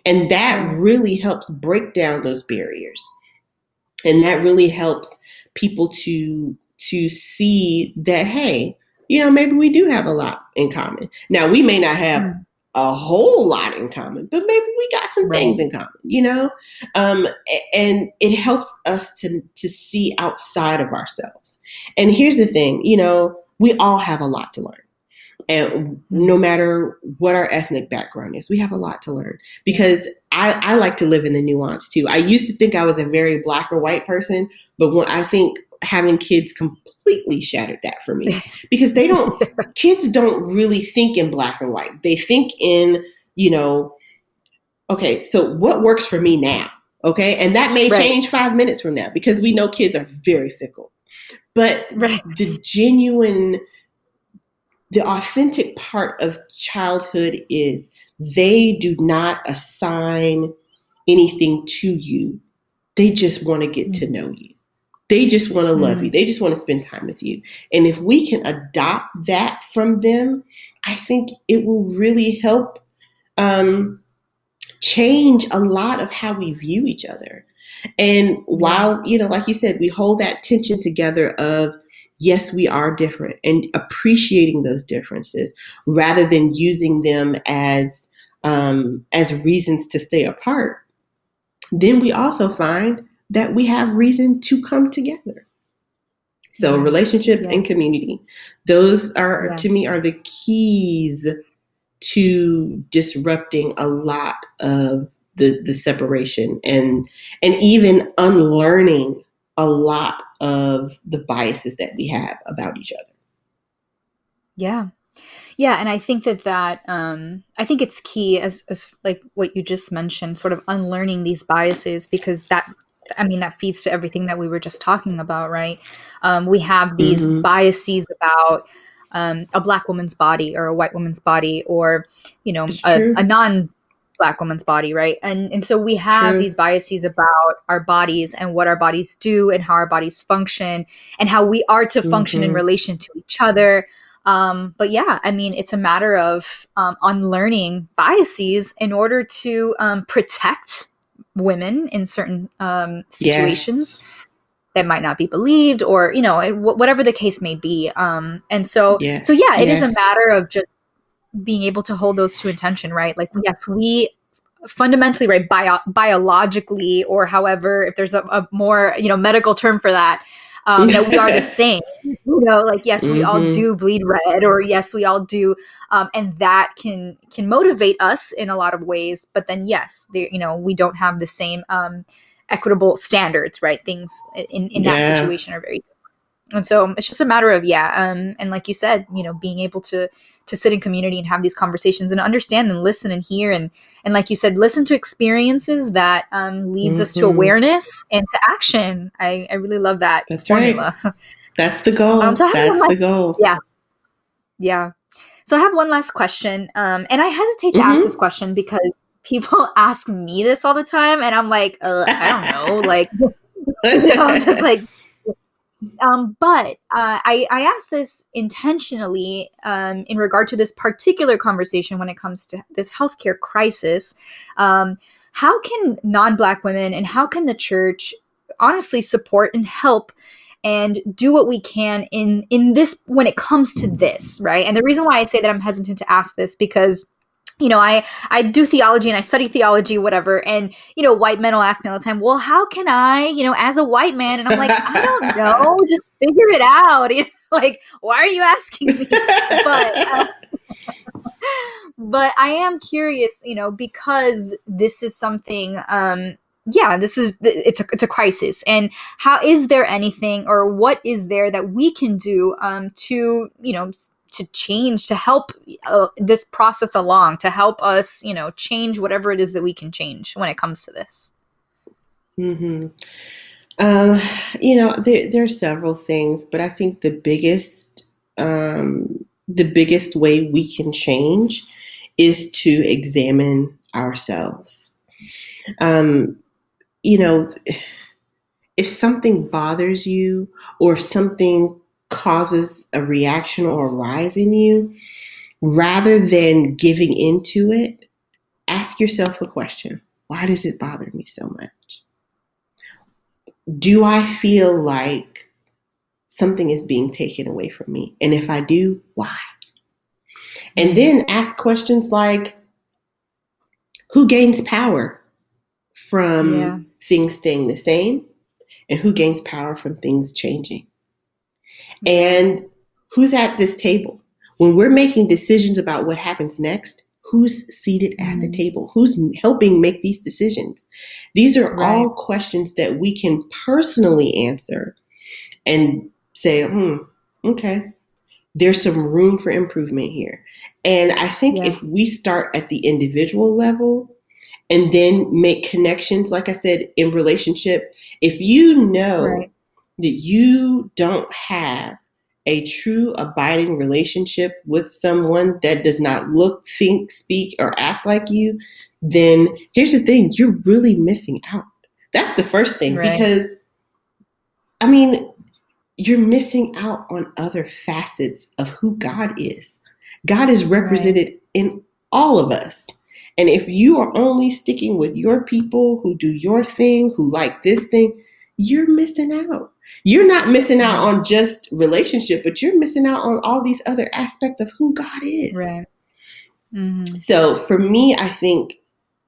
And 0.04 0.30
that 0.30 0.68
really 0.80 1.16
helps 1.16 1.48
break 1.48 1.92
down 1.92 2.22
those 2.22 2.42
barriers 2.42 3.02
and 4.04 4.22
that 4.22 4.42
really 4.42 4.68
helps 4.68 5.16
people 5.54 5.88
to 5.88 6.56
to 6.78 7.08
see 7.08 7.94
that 7.96 8.26
hey 8.26 8.76
you 9.08 9.20
know 9.20 9.30
maybe 9.30 9.52
we 9.52 9.70
do 9.70 9.86
have 9.86 10.06
a 10.06 10.12
lot 10.12 10.46
in 10.56 10.70
common 10.70 11.08
now 11.28 11.48
we 11.48 11.62
may 11.62 11.78
not 11.78 11.96
have 11.96 12.22
mm. 12.22 12.44
a 12.74 12.94
whole 12.94 13.46
lot 13.46 13.76
in 13.76 13.88
common 13.90 14.26
but 14.26 14.42
maybe 14.46 14.66
we 14.78 14.88
got 14.92 15.08
some 15.10 15.28
right. 15.28 15.38
things 15.38 15.60
in 15.60 15.70
common 15.70 15.88
you 16.02 16.22
know 16.22 16.50
um, 16.94 17.28
and 17.74 18.08
it 18.20 18.34
helps 18.36 18.72
us 18.86 19.12
to 19.18 19.42
to 19.54 19.68
see 19.68 20.14
outside 20.18 20.80
of 20.80 20.88
ourselves 20.88 21.58
and 21.96 22.10
here's 22.10 22.36
the 22.36 22.46
thing 22.46 22.84
you 22.84 22.96
know 22.96 23.36
we 23.58 23.74
all 23.74 23.98
have 23.98 24.20
a 24.20 24.26
lot 24.26 24.52
to 24.52 24.60
learn 24.60 24.74
and 25.48 25.72
mm-hmm. 25.72 25.94
no 26.10 26.38
matter 26.38 26.98
what 27.18 27.34
our 27.34 27.48
ethnic 27.50 27.90
background 27.90 28.36
is, 28.36 28.48
we 28.48 28.58
have 28.58 28.72
a 28.72 28.76
lot 28.76 29.02
to 29.02 29.12
learn 29.12 29.38
because 29.64 30.08
I, 30.30 30.52
I 30.52 30.74
like 30.74 30.96
to 30.98 31.06
live 31.06 31.24
in 31.24 31.32
the 31.32 31.42
nuance 31.42 31.88
too. 31.88 32.06
I 32.08 32.16
used 32.16 32.46
to 32.46 32.56
think 32.56 32.74
I 32.74 32.84
was 32.84 32.98
a 32.98 33.06
very 33.06 33.40
black 33.40 33.70
or 33.72 33.78
white 33.78 34.06
person, 34.06 34.48
but 34.78 34.92
when 34.94 35.06
I 35.06 35.22
think 35.24 35.58
having 35.82 36.16
kids 36.16 36.52
completely 36.52 37.40
shattered 37.40 37.80
that 37.82 38.02
for 38.02 38.14
me 38.14 38.40
because 38.70 38.94
they 38.94 39.06
don't, 39.06 39.42
kids 39.74 40.08
don't 40.08 40.42
really 40.54 40.80
think 40.80 41.16
in 41.16 41.30
black 41.30 41.60
and 41.60 41.72
white. 41.72 42.02
They 42.02 42.16
think 42.16 42.52
in, 42.60 43.04
you 43.34 43.50
know, 43.50 43.96
okay, 44.90 45.24
so 45.24 45.52
what 45.54 45.82
works 45.82 46.06
for 46.06 46.20
me 46.20 46.36
now? 46.36 46.70
Okay. 47.04 47.36
And 47.36 47.56
that 47.56 47.72
may 47.72 47.88
right. 47.88 48.00
change 48.00 48.28
five 48.28 48.54
minutes 48.54 48.80
from 48.80 48.94
now 48.94 49.10
because 49.12 49.40
we 49.40 49.52
know 49.52 49.68
kids 49.68 49.96
are 49.96 50.04
very 50.04 50.50
fickle. 50.50 50.92
But 51.54 51.86
right. 51.92 52.22
the 52.36 52.58
genuine, 52.62 53.60
the 54.92 55.08
authentic 55.08 55.74
part 55.76 56.20
of 56.20 56.38
childhood 56.54 57.44
is 57.48 57.88
they 58.18 58.74
do 58.74 58.94
not 58.98 59.40
assign 59.46 60.52
anything 61.08 61.64
to 61.66 61.94
you. 61.94 62.38
They 62.96 63.10
just 63.10 63.46
want 63.46 63.62
to 63.62 63.68
get 63.68 63.94
to 63.94 64.10
know 64.10 64.30
you. 64.30 64.50
They 65.08 65.28
just 65.28 65.50
want 65.50 65.66
to 65.66 65.72
love 65.72 65.98
mm. 65.98 66.04
you. 66.04 66.10
They 66.10 66.26
just 66.26 66.42
want 66.42 66.54
to 66.54 66.60
spend 66.60 66.84
time 66.84 67.06
with 67.06 67.22
you. 67.22 67.40
And 67.72 67.86
if 67.86 68.00
we 68.00 68.28
can 68.28 68.46
adopt 68.46 69.26
that 69.26 69.62
from 69.72 70.00
them, 70.00 70.44
I 70.86 70.94
think 70.94 71.30
it 71.48 71.64
will 71.64 71.84
really 71.84 72.38
help 72.40 72.78
um, 73.38 73.98
change 74.80 75.46
a 75.52 75.58
lot 75.58 76.02
of 76.02 76.12
how 76.12 76.34
we 76.34 76.52
view 76.52 76.86
each 76.86 77.06
other. 77.06 77.46
And 77.98 78.38
while, 78.44 79.00
you 79.06 79.16
know, 79.16 79.26
like 79.26 79.48
you 79.48 79.54
said, 79.54 79.80
we 79.80 79.88
hold 79.88 80.18
that 80.20 80.42
tension 80.42 80.80
together 80.80 81.30
of 81.40 81.76
yes, 82.22 82.52
we 82.52 82.68
are 82.68 82.94
different 82.94 83.36
and 83.42 83.66
appreciating 83.74 84.62
those 84.62 84.82
differences 84.82 85.52
rather 85.86 86.26
than 86.26 86.54
using 86.54 87.02
them 87.02 87.36
as 87.46 88.08
um, 88.44 89.04
as 89.12 89.34
reasons 89.44 89.86
to 89.88 90.00
stay 90.00 90.24
apart, 90.24 90.78
then 91.70 92.00
we 92.00 92.12
also 92.12 92.48
find 92.48 93.06
that 93.30 93.54
we 93.54 93.66
have 93.66 93.94
reason 93.94 94.40
to 94.40 94.60
come 94.62 94.90
together. 94.90 95.46
So 96.52 96.76
yeah. 96.76 96.82
relationship 96.82 97.42
yeah. 97.42 97.50
and 97.50 97.64
community, 97.64 98.20
those 98.66 99.12
are 99.14 99.48
yeah. 99.50 99.56
to 99.56 99.68
me 99.68 99.86
are 99.86 100.00
the 100.00 100.12
keys 100.24 101.26
to 102.00 102.84
disrupting 102.90 103.74
a 103.76 103.86
lot 103.86 104.36
of 104.60 105.08
the 105.36 105.62
the 105.62 105.74
separation 105.74 106.60
and 106.62 107.08
and 107.42 107.54
even 107.54 108.12
unlearning 108.18 109.22
a 109.56 109.66
lot 109.66 110.22
of 110.40 110.98
the 111.04 111.24
biases 111.28 111.76
that 111.76 111.92
we 111.96 112.08
have 112.08 112.38
about 112.46 112.78
each 112.78 112.92
other. 112.92 113.12
Yeah. 114.56 114.88
Yeah, 115.58 115.76
and 115.78 115.88
I 115.88 115.98
think 115.98 116.24
that 116.24 116.44
that 116.44 116.80
um, 116.88 117.44
I 117.58 117.66
think 117.66 117.82
it's 117.82 118.00
key 118.00 118.40
as 118.40 118.64
as 118.70 118.94
like 119.04 119.20
what 119.34 119.54
you 119.54 119.62
just 119.62 119.92
mentioned, 119.92 120.38
sort 120.38 120.52
of 120.52 120.62
unlearning 120.68 121.22
these 121.22 121.42
biases 121.42 122.06
because 122.06 122.44
that 122.44 122.72
I 123.18 123.24
mean 123.24 123.40
that 123.40 123.58
feeds 123.60 123.82
to 123.82 123.92
everything 123.92 124.26
that 124.26 124.38
we 124.38 124.48
were 124.48 124.60
just 124.60 124.80
talking 124.80 125.20
about, 125.20 125.50
right? 125.50 125.78
Um, 126.22 126.46
we 126.46 126.60
have 126.60 126.96
these 126.96 127.26
mm-hmm. 127.26 127.42
biases 127.42 128.06
about 128.16 128.66
um, 129.12 129.46
a 129.52 129.60
black 129.60 129.88
woman's 129.88 130.14
body 130.14 130.56
or 130.56 130.66
a 130.66 130.74
white 130.74 130.94
woman's 130.94 131.20
body 131.20 131.62
or 131.66 132.06
you 132.44 132.52
know 132.52 132.66
a, 132.86 133.12
a 133.16 133.22
non 133.22 133.68
black 134.22 134.38
woman's 134.38 134.62
body 134.62 134.94
right 134.94 135.18
and 135.24 135.52
and 135.52 135.64
so 135.64 135.76
we 135.76 135.96
have 135.96 136.34
True. 136.34 136.40
these 136.40 136.54
biases 136.54 137.02
about 137.02 137.56
our 137.68 137.80
bodies 137.80 138.34
and 138.34 138.54
what 138.54 138.68
our 138.68 138.76
bodies 138.76 139.16
do 139.16 139.50
and 139.50 139.64
how 139.64 139.74
our 139.74 139.86
bodies 139.88 140.22
function 140.22 140.86
and 141.18 141.28
how 141.28 141.44
we 141.44 141.64
are 141.68 141.84
to 141.86 142.02
function 142.02 142.38
mm-hmm. 142.38 142.50
in 142.50 142.54
relation 142.54 142.96
to 142.96 143.08
each 143.16 143.40
other 143.40 143.88
um, 144.24 144.76
but 144.78 144.92
yeah 144.92 145.18
i 145.24 145.32
mean 145.32 145.52
it's 145.54 145.72
a 145.72 145.76
matter 145.76 146.16
of 146.16 146.68
um, 146.76 146.94
unlearning 147.02 147.88
biases 147.96 148.74
in 148.78 148.92
order 148.92 149.24
to 149.24 149.74
um, 149.80 150.06
protect 150.06 150.86
women 151.34 151.88
in 151.88 152.06
certain 152.06 152.48
um, 152.60 153.02
situations 153.08 153.98
yes. 154.00 154.26
that 154.76 154.86
might 154.86 155.02
not 155.02 155.18
be 155.18 155.26
believed 155.26 155.82
or 155.82 156.12
you 156.12 156.22
know 156.22 156.54
whatever 156.54 157.02
the 157.02 157.12
case 157.12 157.40
may 157.40 157.56
be 157.56 157.90
um, 157.96 158.40
and 158.50 158.68
so 158.68 158.98
yes. 159.00 159.26
so 159.26 159.32
yeah 159.32 159.58
it 159.58 159.66
yes. 159.66 159.82
is 159.82 159.90
a 159.90 159.94
matter 159.94 160.28
of 160.28 160.48
just 160.48 160.66
being 161.42 161.62
able 161.62 161.82
to 161.82 161.96
hold 161.96 162.16
those 162.16 162.38
to 162.38 162.48
intention, 162.48 162.92
right? 162.92 163.16
Like, 163.16 163.30
yes, 163.44 163.66
we 163.66 164.10
fundamentally, 164.68 165.26
right, 165.26 165.48
bio- 165.48 165.80
biologically, 165.86 167.04
or 167.04 167.26
however, 167.26 167.84
if 167.84 167.96
there's 167.96 168.14
a, 168.14 168.20
a, 168.30 168.48
more, 168.52 168.94
you 168.98 169.08
know, 169.08 169.16
medical 169.16 169.54
term 169.54 169.80
for 169.80 169.90
that, 169.90 170.24
um, 170.66 170.88
that 170.88 171.08
we 171.08 171.18
are 171.18 171.32
the 171.32 171.42
same. 171.42 171.80
You 172.04 172.20
know, 172.24 172.60
like 172.60 172.86
yes, 172.86 173.02
we 173.02 173.20
mm-hmm. 173.20 173.28
all 173.28 173.52
do 173.52 173.74
bleed 173.74 174.02
red, 174.04 174.44
or 174.44 174.60
yes, 174.60 174.94
we 174.94 175.04
all 175.04 175.24
do, 175.24 175.56
um, 175.90 176.08
and 176.14 176.36
that 176.38 176.74
can 176.76 177.16
can 177.30 177.48
motivate 177.48 177.96
us 177.98 178.32
in 178.32 178.48
a 178.48 178.56
lot 178.56 178.74
of 178.74 178.84
ways. 178.84 179.26
But 179.32 179.48
then, 179.48 179.66
yes, 179.66 180.06
you 180.14 180.38
know, 180.38 180.56
we 180.56 180.74
don't 180.74 180.96
have 180.96 181.18
the 181.18 181.26
same 181.26 181.64
um, 181.68 182.04
equitable 182.48 182.96
standards, 182.96 183.60
right? 183.60 183.84
Things 183.84 184.16
in 184.36 184.68
in 184.68 184.82
that 184.84 184.98
yeah. 184.98 185.16
situation 185.16 185.52
are 185.52 185.60
very 185.60 185.78
different 185.78 185.91
and 186.54 186.66
so 186.66 186.94
it's 186.96 187.06
just 187.06 187.20
a 187.20 187.24
matter 187.24 187.50
of 187.50 187.64
yeah 187.64 187.92
um, 187.96 188.34
and 188.38 188.50
like 188.50 188.68
you 188.68 188.74
said 188.74 189.06
you 189.14 189.22
know 189.22 189.34
being 189.34 189.58
able 189.58 189.80
to 189.80 190.08
to 190.46 190.56
sit 190.56 190.72
in 190.72 190.80
community 190.80 191.18
and 191.18 191.26
have 191.26 191.42
these 191.42 191.54
conversations 191.54 192.10
and 192.10 192.20
understand 192.20 192.70
and 192.70 192.82
listen 192.82 193.10
and 193.10 193.22
hear 193.22 193.50
and 193.50 193.70
and 194.04 194.14
like 194.14 194.30
you 194.30 194.36
said 194.36 194.56
listen 194.56 194.84
to 194.84 194.94
experiences 194.94 195.92
that 195.92 196.24
um, 196.32 196.72
leads 196.72 196.94
mm-hmm. 196.94 197.02
us 197.02 197.14
to 197.14 197.20
mm-hmm. 197.20 197.30
awareness 197.30 198.04
and 198.10 198.26
to 198.32 198.40
action 198.48 199.10
i 199.20 199.46
i 199.50 199.54
really 199.54 199.78
love 199.78 200.00
that 200.00 200.24
that's 200.28 200.48
formula. 200.48 200.94
right 201.04 201.14
that's 201.56 201.82
the 201.82 201.92
goal 201.92 202.22
um, 202.22 202.36
so 202.36 202.50
that's 202.52 202.88
the 202.88 202.96
goal 202.96 203.36
yeah 203.38 203.56
yeah 204.58 204.90
so 205.44 205.56
i 205.56 205.60
have 205.60 205.74
one 205.74 205.90
last 205.90 206.10
question 206.12 206.68
um, 206.74 207.06
and 207.10 207.20
i 207.20 207.26
hesitate 207.26 207.72
to 207.72 207.80
mm-hmm. 207.80 207.92
ask 207.92 208.02
this 208.02 208.16
question 208.16 208.54
because 208.54 208.80
people 209.22 209.68
ask 209.76 210.08
me 210.08 210.42
this 210.42 210.64
all 210.64 210.74
the 210.74 210.84
time 210.84 211.22
and 211.22 211.34
i'm 211.34 211.48
like 211.48 211.78
uh, 211.82 212.04
i 212.08 212.28
don't 212.28 212.68
know 212.68 212.80
like 212.80 213.10
you 213.84 214.14
know, 214.14 214.26
i'm 214.26 214.42
just 214.44 214.62
like 214.62 214.80
um, 216.00 216.36
but 216.40 216.78
uh, 216.94 217.18
I, 217.24 217.46
I 217.50 217.62
asked 217.62 217.90
this 217.90 218.28
intentionally 218.34 219.50
um, 219.64 220.04
in 220.06 220.16
regard 220.16 220.48
to 220.48 220.56
this 220.56 220.72
particular 220.72 221.36
conversation 221.36 221.98
when 221.98 222.08
it 222.08 222.16
comes 222.16 222.46
to 222.48 222.62
this 222.74 222.90
healthcare 222.90 223.38
crisis. 223.38 224.14
Um, 224.56 224.98
how 225.32 225.60
can 225.60 225.98
non 226.02 226.36
Black 226.36 226.62
women 226.64 226.92
and 226.92 227.06
how 227.06 227.26
can 227.26 227.46
the 227.46 227.54
church 227.54 228.14
honestly 228.60 229.00
support 229.00 229.50
and 229.54 229.66
help 229.66 230.12
and 230.64 230.98
do 231.14 231.32
what 231.32 231.48
we 231.48 231.60
can 231.60 232.04
in 232.12 232.46
in 232.50 232.74
this 232.74 233.02
when 233.06 233.26
it 233.26 233.36
comes 233.36 233.74
to 233.74 233.90
this 233.90 234.40
right 234.40 234.64
and 234.64 234.76
the 234.76 234.82
reason 234.82 235.04
why 235.04 235.18
i 235.18 235.24
say 235.24 235.40
that 235.40 235.48
i'm 235.48 235.60
hesitant 235.60 235.98
to 235.98 236.10
ask 236.10 236.36
this 236.36 236.54
because 236.54 237.10
you 237.62 237.68
know, 237.68 237.78
I 237.78 238.04
I 238.30 238.42
do 238.42 238.66
theology 238.66 239.08
and 239.08 239.16
I 239.16 239.20
study 239.20 239.46
theology, 239.46 239.96
whatever. 239.96 240.46
And 240.46 240.74
you 240.96 241.02
know, 241.02 241.14
white 241.14 241.40
men 241.40 241.54
will 241.54 241.62
ask 241.62 241.84
me 241.84 241.90
all 241.90 241.98
the 241.98 242.04
time, 242.04 242.20
"Well, 242.20 242.38
how 242.38 242.66
can 242.66 242.88
I, 242.88 243.26
you 243.26 243.44
know, 243.44 243.54
as 243.56 243.76
a 243.76 243.84
white 243.84 244.16
man?" 244.16 244.40
And 244.40 244.48
I'm 244.48 244.58
like, 244.58 244.72
I 244.72 245.02
don't 245.02 245.36
know, 245.36 245.78
just 245.88 246.02
figure 246.18 246.48
it 246.48 246.60
out. 246.60 247.10
you 247.14 247.22
know, 247.22 247.28
like, 247.52 247.80
why 248.00 248.16
are 248.16 248.26
you 248.26 248.42
asking 248.42 248.88
me? 248.88 249.06
but 249.10 249.96
uh, 249.96 250.26
but 251.96 252.32
I 252.36 252.48
am 252.48 252.80
curious, 252.80 253.42
you 253.44 253.54
know, 253.54 253.70
because 253.70 254.56
this 254.66 255.02
is 255.02 255.16
something. 255.16 255.80
Um, 255.88 256.38
yeah, 256.66 256.96
this 256.96 257.18
is 257.18 257.38
it's 257.42 257.80
a 257.80 257.84
it's 257.92 258.04
a 258.04 258.08
crisis, 258.08 258.62
and 258.64 258.90
how 259.18 259.40
is 259.44 259.68
there 259.68 259.84
anything 259.84 260.46
or 260.46 260.72
what 260.72 261.00
is 261.04 261.28
there 261.28 261.50
that 261.50 261.70
we 261.70 261.92
can 261.92 262.16
do 262.16 262.56
um, 262.60 262.90
to 263.08 263.50
you 263.60 263.72
know 263.72 263.90
to 264.32 264.46
change 264.48 265.06
to 265.06 265.14
help 265.14 265.52
uh, 265.86 266.08
this 266.16 266.44
process 266.44 266.94
along 266.94 267.36
to 267.36 267.50
help 267.50 267.82
us 267.82 268.22
you 268.24 268.34
know 268.34 268.50
change 268.52 268.98
whatever 268.98 269.32
it 269.32 269.40
is 269.40 269.52
that 269.52 269.62
we 269.62 269.74
can 269.74 269.92
change 269.92 270.34
when 270.34 270.48
it 270.48 270.56
comes 270.56 270.84
to 270.84 270.90
this 270.92 271.34
mm-hmm. 272.38 272.88
Um, 273.78 274.20
you 274.60 274.76
know, 274.76 274.94
there, 274.98 275.30
there 275.30 275.44
are 275.44 275.48
several 275.48 275.94
things, 275.94 276.44
but 276.44 276.60
I 276.60 276.68
think 276.68 277.00
the 277.00 277.10
biggest 277.10 278.04
um, 278.38 279.24
the 279.48 279.64
biggest 279.64 280.16
way 280.16 280.48
we 280.48 280.74
can 280.74 280.92
change 280.92 281.64
is 282.18 282.50
to 282.52 282.70
examine 282.70 283.76
ourselves. 283.94 284.90
Um, 285.80 286.36
you 287.02 287.18
know, 287.18 287.52
if 288.76 288.88
something 288.88 289.48
bothers 289.48 290.06
you 290.06 290.48
or 290.78 290.94
if 290.94 291.00
something 291.00 291.78
causes 292.12 292.86
a 292.92 293.02
reaction 293.04 293.66
or 293.66 293.86
a 293.86 293.92
rise 293.92 294.36
in 294.36 294.52
you, 294.52 294.94
rather 295.60 296.24
than 296.24 296.74
giving 296.74 297.12
into 297.12 297.72
it, 297.72 298.08
ask 298.68 299.00
yourself 299.00 299.40
a 299.40 299.46
question 299.46 300.00
Why 300.28 300.46
does 300.46 300.64
it 300.64 300.78
bother 300.78 301.10
me 301.14 301.24
so 301.24 301.48
much? 301.48 301.70
Do 303.78 304.04
I 304.04 304.24
feel 304.24 304.80
like 304.80 305.50
something 306.28 306.70
is 306.70 306.84
being 306.84 307.10
taken 307.10 307.48
away 307.48 307.68
from 307.68 307.92
me? 307.92 308.14
And 308.20 308.34
if 308.34 308.50
I 308.50 308.60
do, 308.60 309.02
why? 309.14 309.36
And 310.76 310.96
then 310.96 311.24
ask 311.28 311.56
questions 311.56 312.10
like 312.10 312.56
Who 314.10 314.26
gains 314.28 314.60
power 314.60 315.20
from 315.94 316.60
yeah. 316.60 316.78
things 317.02 317.34
staying 317.34 317.66
the 317.66 317.76
same? 317.76 318.26
And 318.90 319.00
who 319.00 319.12
gains 319.12 319.40
power 319.40 319.74
from 319.76 319.96
things 319.96 320.32
changing? 320.32 320.86
And 322.06 322.66
who's 323.10 323.34
at 323.34 323.56
this 323.58 323.76
table? 323.76 324.20
When 324.58 324.76
we're 324.76 324.90
making 324.90 325.28
decisions 325.28 325.78
about 325.78 326.06
what 326.06 326.18
happens 326.18 326.60
next, 326.60 327.02
who's 327.32 327.66
seated 327.74 328.14
at 328.20 328.40
the 328.40 328.46
mm-hmm. 328.46 328.52
table? 328.52 328.90
Who's 328.94 329.18
helping 329.40 329.80
make 329.80 330.02
these 330.02 330.20
decisions? 330.20 330.86
These 331.34 331.56
are 331.56 331.74
right. 331.74 331.82
all 331.82 332.10
questions 332.10 332.74
that 332.74 332.98
we 332.98 333.16
can 333.18 333.42
personally 333.64 334.46
answer 334.46 334.94
and 335.64 336.10
say, 336.34 336.68
hmm, 336.68 336.98
okay, 337.42 337.92
there's 338.54 338.82
some 338.82 338.98
room 338.98 339.38
for 339.38 339.50
improvement 339.50 340.12
here. 340.12 340.44
And 340.84 341.12
I 341.12 341.28
think 341.28 341.56
yeah. 341.56 341.64
if 341.64 341.82
we 341.82 342.04
start 342.04 342.54
at 342.54 342.68
the 342.68 342.80
individual 342.86 343.56
level 343.56 344.14
and 344.68 344.92
then 344.92 345.28
make 345.30 345.68
connections, 345.70 346.30
like 346.30 346.50
I 346.50 346.52
said, 346.52 346.88
in 346.96 347.12
relationship, 347.12 347.94
if 348.20 348.40
you 348.40 348.86
know 348.86 349.26
right. 349.26 349.50
That 349.98 350.08
you 350.08 350.90
don't 350.96 351.32
have 351.32 351.96
a 352.46 352.64
true 352.66 353.12
abiding 353.18 353.76
relationship 353.76 354.62
with 354.66 354.90
someone 354.90 355.60
that 355.62 355.84
does 355.84 356.00
not 356.00 356.28
look, 356.30 356.64
think, 356.66 357.10
speak, 357.10 357.54
or 357.58 357.78
act 357.78 358.04
like 358.04 358.30
you, 358.30 358.58
then 359.00 359.48
here's 359.72 359.92
the 359.92 360.00
thing 360.00 360.32
you're 360.34 360.56
really 360.64 360.96
missing 360.96 361.40
out. 361.52 361.64
That's 362.12 362.34
the 362.34 362.42
first 362.42 362.76
thing 362.76 362.96
right. 362.96 363.12
because, 363.12 363.54
I 364.80 364.86
mean, 364.86 365.32
you're 365.96 366.18
missing 366.18 366.74
out 366.76 367.06
on 367.10 367.32
other 367.36 367.64
facets 367.64 368.48
of 368.58 368.70
who 368.70 368.96
God 368.96 369.38
is. 369.38 369.78
God 370.26 370.48
is 370.48 370.64
represented 370.64 371.28
right. 371.28 371.40
in 371.54 371.82
all 372.10 372.38
of 372.38 372.50
us. 372.50 372.86
And 373.38 373.48
if 373.48 373.68
you 373.68 373.98
are 373.98 374.16
only 374.16 374.50
sticking 374.50 374.98
with 374.98 375.16
your 375.16 375.42
people 375.42 376.00
who 376.02 376.14
do 376.14 376.28
your 376.28 376.64
thing, 376.64 377.12
who 377.16 377.30
like 377.30 377.62
this 377.62 377.86
thing, 377.86 378.22
you're 378.56 378.88
missing 378.88 379.32
out. 379.32 379.71
You're 380.04 380.26
not 380.26 380.48
missing 380.48 380.80
out 380.80 381.02
on 381.02 381.24
just 381.24 381.68
relationship, 381.70 382.42
but 382.42 382.60
you're 382.60 382.78
missing 382.78 383.06
out 383.06 383.22
on 383.22 383.40
all 383.42 383.62
these 383.62 383.82
other 383.86 384.10
aspects 384.12 384.60
of 384.60 384.70
who 384.78 384.94
God 384.94 385.22
is. 385.22 385.52
Right. 385.54 385.86
Mm-hmm. 386.74 387.16
So 387.18 387.54
for 387.54 387.78
me, 387.78 388.16
I 388.16 388.28
think 388.28 388.74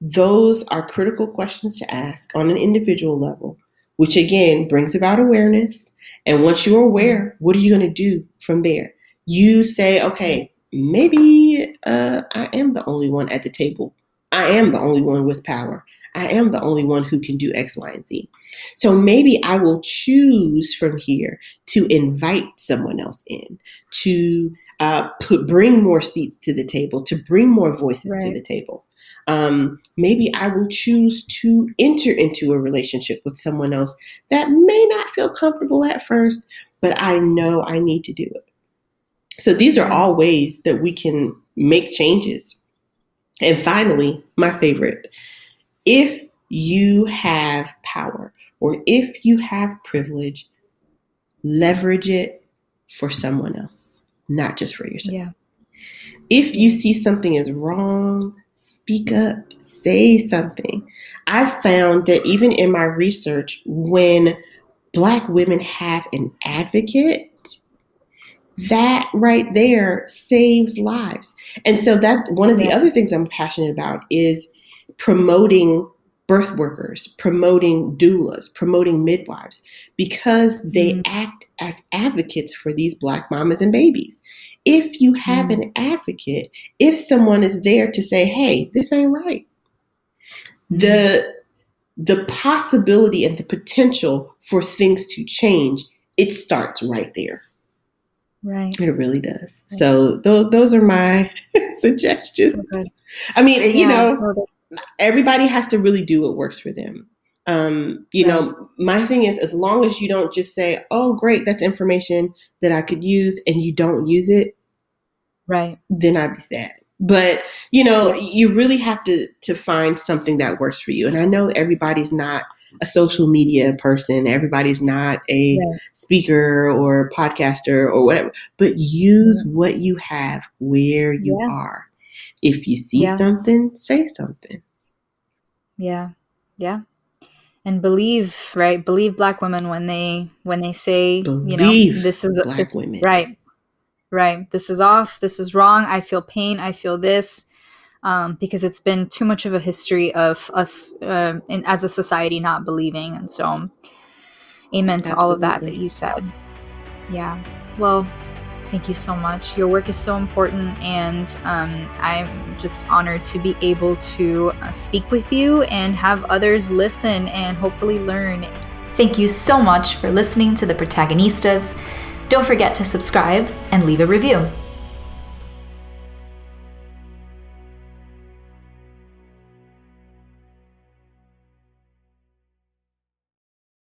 those 0.01 0.63
are 0.67 0.87
critical 0.87 1.27
questions 1.27 1.79
to 1.79 1.93
ask 1.93 2.29
on 2.35 2.49
an 2.49 2.57
individual 2.57 3.19
level, 3.19 3.57
which 3.97 4.17
again 4.17 4.67
brings 4.67 4.95
about 4.95 5.19
awareness. 5.19 5.89
And 6.25 6.43
once 6.43 6.65
you're 6.65 6.83
aware, 6.83 7.35
what 7.39 7.55
are 7.55 7.59
you 7.59 7.75
going 7.75 7.87
to 7.87 7.93
do 7.93 8.25
from 8.39 8.61
there? 8.61 8.93
You 9.25 9.63
say, 9.63 10.01
okay, 10.03 10.51
maybe 10.73 11.75
uh, 11.85 12.23
I 12.33 12.49
am 12.53 12.73
the 12.73 12.85
only 12.85 13.09
one 13.09 13.29
at 13.29 13.43
the 13.43 13.49
table. 13.49 13.95
I 14.31 14.47
am 14.47 14.71
the 14.71 14.79
only 14.79 15.01
one 15.01 15.25
with 15.25 15.43
power. 15.43 15.85
I 16.15 16.27
am 16.29 16.51
the 16.51 16.61
only 16.61 16.83
one 16.83 17.03
who 17.03 17.19
can 17.19 17.37
do 17.37 17.51
X, 17.53 17.75
Y, 17.77 17.89
and 17.89 18.07
Z. 18.07 18.29
So 18.75 18.97
maybe 18.97 19.41
I 19.43 19.57
will 19.57 19.81
choose 19.81 20.73
from 20.73 20.97
here 20.97 21.39
to 21.67 21.85
invite 21.87 22.45
someone 22.57 22.99
else 22.99 23.23
in, 23.27 23.59
to 24.03 24.53
uh, 24.79 25.09
put, 25.21 25.47
bring 25.47 25.83
more 25.83 26.01
seats 26.01 26.37
to 26.37 26.53
the 26.53 26.65
table, 26.65 27.01
to 27.03 27.17
bring 27.17 27.49
more 27.49 27.77
voices 27.77 28.11
right. 28.13 28.21
to 28.21 28.33
the 28.33 28.41
table. 28.41 28.85
Um, 29.27 29.79
maybe 29.97 30.33
I 30.33 30.47
will 30.47 30.67
choose 30.67 31.25
to 31.25 31.69
enter 31.79 32.11
into 32.11 32.53
a 32.53 32.59
relationship 32.59 33.21
with 33.25 33.37
someone 33.37 33.73
else 33.73 33.95
that 34.29 34.49
may 34.49 34.85
not 34.87 35.09
feel 35.09 35.29
comfortable 35.29 35.83
at 35.83 36.03
first, 36.03 36.45
but 36.81 36.93
I 36.97 37.19
know 37.19 37.63
I 37.63 37.79
need 37.79 38.03
to 38.05 38.13
do 38.13 38.23
it. 38.23 38.45
So 39.37 39.53
these 39.53 39.77
are 39.77 39.89
all 39.89 40.15
ways 40.15 40.61
that 40.63 40.81
we 40.81 40.93
can 40.93 41.35
make 41.55 41.91
changes. 41.91 42.55
And 43.41 43.61
finally, 43.61 44.23
my 44.37 44.57
favorite 44.57 45.13
if 45.85 46.35
you 46.49 47.05
have 47.05 47.75
power 47.83 48.33
or 48.59 48.81
if 48.87 49.23
you 49.25 49.37
have 49.37 49.83
privilege, 49.83 50.47
leverage 51.43 52.09
it 52.09 52.43
for 52.89 53.09
someone 53.09 53.55
else, 53.55 54.01
not 54.29 54.57
just 54.57 54.75
for 54.75 54.87
yourself. 54.87 55.13
Yeah. 55.13 55.29
If 56.29 56.55
you 56.55 56.71
see 56.71 56.93
something 56.93 57.35
is 57.35 57.51
wrong, 57.51 58.35
speak 58.55 59.11
up, 59.11 59.37
say 59.65 60.27
something. 60.27 60.87
I 61.27 61.45
found 61.45 62.05
that 62.05 62.25
even 62.25 62.51
in 62.51 62.71
my 62.71 62.83
research, 62.83 63.61
when 63.65 64.35
Black 64.93 65.27
women 65.27 65.59
have 65.59 66.07
an 66.13 66.31
advocate, 66.45 67.31
that 68.69 69.09
right 69.13 69.53
there 69.53 70.03
saves 70.07 70.77
lives. 70.77 71.35
And 71.65 71.81
so 71.81 71.97
that 71.97 72.31
one 72.31 72.49
of 72.49 72.57
the 72.57 72.71
other 72.71 72.89
things 72.89 73.11
I'm 73.11 73.27
passionate 73.27 73.71
about 73.71 74.05
is 74.09 74.47
promoting 74.97 75.89
birth 76.27 76.55
workers, 76.55 77.07
promoting 77.19 77.95
doulas, 77.97 78.53
promoting 78.53 79.03
midwives, 79.03 79.61
because 79.97 80.61
they 80.63 80.93
mm. 80.93 81.01
act 81.05 81.45
as 81.59 81.83
advocates 81.91 82.55
for 82.55 82.73
these 82.73 82.95
Black 82.95 83.29
mamas 83.29 83.61
and 83.61 83.71
babies. 83.71 84.21
If 84.65 84.99
you 84.99 85.13
have 85.13 85.47
mm. 85.47 85.53
an 85.53 85.71
advocate, 85.75 86.51
if 86.79 86.95
someone 86.95 87.43
is 87.43 87.61
there 87.61 87.91
to 87.91 88.01
say, 88.01 88.25
hey, 88.25 88.71
this 88.73 88.91
ain't 88.91 89.11
right, 89.11 89.45
mm. 90.71 90.79
the 90.79 91.35
the 91.97 92.25
possibility 92.25 93.23
and 93.23 93.37
the 93.37 93.43
potential 93.43 94.35
for 94.41 94.61
things 94.61 95.05
to 95.07 95.23
change, 95.23 95.85
it 96.17 96.33
starts 96.33 96.83
right 96.83 97.13
there. 97.15 97.41
Right. 98.45 98.79
It 98.79 98.91
really 98.91 99.19
does. 99.19 99.63
Right. 99.71 99.79
So 99.79 100.19
th- 100.21 100.51
those 100.51 100.71
are 100.73 100.81
my 100.81 101.31
suggestions. 101.77 102.55
So 102.71 102.83
I 103.35 103.41
mean, 103.41 103.61
yeah, 103.61 103.67
you 103.67 103.87
know, 103.87 104.47
everybody 104.99 105.47
has 105.47 105.67
to 105.69 105.79
really 105.79 106.05
do 106.05 106.21
what 106.21 106.35
works 106.35 106.59
for 106.59 106.71
them. 106.71 107.07
Um, 107.47 108.05
you 108.11 108.25
right. 108.25 108.35
know, 108.35 108.69
my 108.77 109.03
thing 109.03 109.25
is 109.25 109.39
as 109.39 109.55
long 109.55 109.83
as 109.83 109.99
you 109.99 110.07
don't 110.07 110.31
just 110.31 110.53
say, 110.53 110.83
"Oh, 110.91 111.13
great, 111.13 111.43
that's 111.43 111.61
information 111.63 112.33
that 112.61 112.71
I 112.71 112.83
could 112.83 113.03
use," 113.03 113.41
and 113.47 113.61
you 113.61 113.73
don't 113.73 114.05
use 114.05 114.29
it, 114.29 114.55
right? 115.47 115.79
Then 115.89 116.15
I'd 116.15 116.35
be 116.35 116.41
sad. 116.41 116.73
But 116.99 117.41
you 117.71 117.83
know, 117.83 118.13
you 118.13 118.53
really 118.53 118.77
have 118.77 119.03
to 119.05 119.27
to 119.41 119.55
find 119.55 119.97
something 119.97 120.37
that 120.37 120.59
works 120.59 120.79
for 120.79 120.91
you. 120.91 121.07
And 121.07 121.17
I 121.17 121.25
know 121.25 121.49
everybody's 121.49 122.13
not 122.13 122.43
a 122.81 122.85
social 122.85 123.27
media 123.27 123.73
person. 123.73 124.27
Everybody's 124.27 124.81
not 124.81 125.21
a 125.29 125.57
yeah. 125.59 125.77
speaker 125.93 126.69
or 126.69 127.09
podcaster 127.09 127.91
or 127.91 128.05
whatever. 128.05 128.31
But 128.57 128.77
use 128.77 129.43
yeah. 129.45 129.53
what 129.53 129.77
you 129.77 129.95
have 129.97 130.47
where 130.59 131.13
you 131.13 131.37
yeah. 131.39 131.47
are. 131.49 131.85
If 132.41 132.67
you 132.67 132.77
see 132.77 133.05
something, 133.07 133.71
say 133.75 134.07
something. 134.07 134.61
Yeah. 135.77 136.09
Yeah. 136.57 136.81
And 137.63 137.81
believe, 137.81 138.51
right? 138.55 138.83
Believe 138.83 139.17
black 139.17 139.41
women 139.41 139.69
when 139.69 139.87
they 139.87 140.29
when 140.43 140.61
they 140.61 140.73
say, 140.73 141.23
believe 141.23 141.49
you 141.49 141.95
know, 141.95 142.01
this 142.01 142.23
is 142.23 142.39
black 142.43 142.73
a, 142.73 142.77
women. 142.77 143.01
Right. 143.01 143.37
Right. 144.11 144.49
This 144.51 144.69
is 144.69 144.79
off. 144.79 145.19
This 145.19 145.39
is 145.39 145.55
wrong. 145.55 145.83
I 145.85 146.01
feel 146.01 146.21
pain. 146.21 146.59
I 146.59 146.71
feel 146.71 146.97
this. 146.97 147.47
Um, 148.05 148.37
because 148.39 148.63
it's 148.63 148.79
been 148.79 149.09
too 149.09 149.25
much 149.25 149.45
of 149.45 149.53
a 149.53 149.59
history 149.59 150.13
of 150.13 150.49
us 150.53 150.93
uh, 151.01 151.39
in, 151.49 151.65
as 151.65 151.83
a 151.83 151.89
society 151.89 152.39
not 152.39 152.63
believing. 152.63 153.15
And 153.15 153.29
so, 153.29 153.67
amen 154.73 155.01
to 155.01 155.15
all 155.15 155.31
of 155.31 155.41
that 155.41 155.61
that 155.61 155.75
you 155.75 155.89
said. 155.89 156.23
Yeah. 157.11 157.41
Well, 157.79 158.07
Thank 158.71 158.87
you 158.87 158.93
so 158.93 159.15
much. 159.15 159.57
Your 159.57 159.67
work 159.67 159.89
is 159.89 159.95
so 159.95 160.17
important, 160.17 160.77
and 160.81 161.33
um, 161.43 161.89
I'm 161.99 162.59
just 162.59 162.89
honored 162.89 163.23
to 163.25 163.39
be 163.39 163.55
able 163.61 163.95
to 163.95 164.49
uh, 164.49 164.71
speak 164.71 165.11
with 165.11 165.31
you 165.31 165.63
and 165.63 165.95
have 165.95 166.23
others 166.25 166.71
listen 166.71 167.27
and 167.29 167.55
hopefully 167.55 167.99
learn. 167.99 168.45
Thank 168.95 169.17
you 169.17 169.27
so 169.27 169.61
much 169.61 169.95
for 169.95 170.09
listening 170.09 170.55
to 170.55 170.65
the 170.65 170.73
Protagonistas. 170.73 171.79
Don't 172.27 172.45
forget 172.45 172.75
to 172.75 172.85
subscribe 172.85 173.49
and 173.71 173.85
leave 173.85 173.99
a 173.99 174.05
review. 174.05 174.45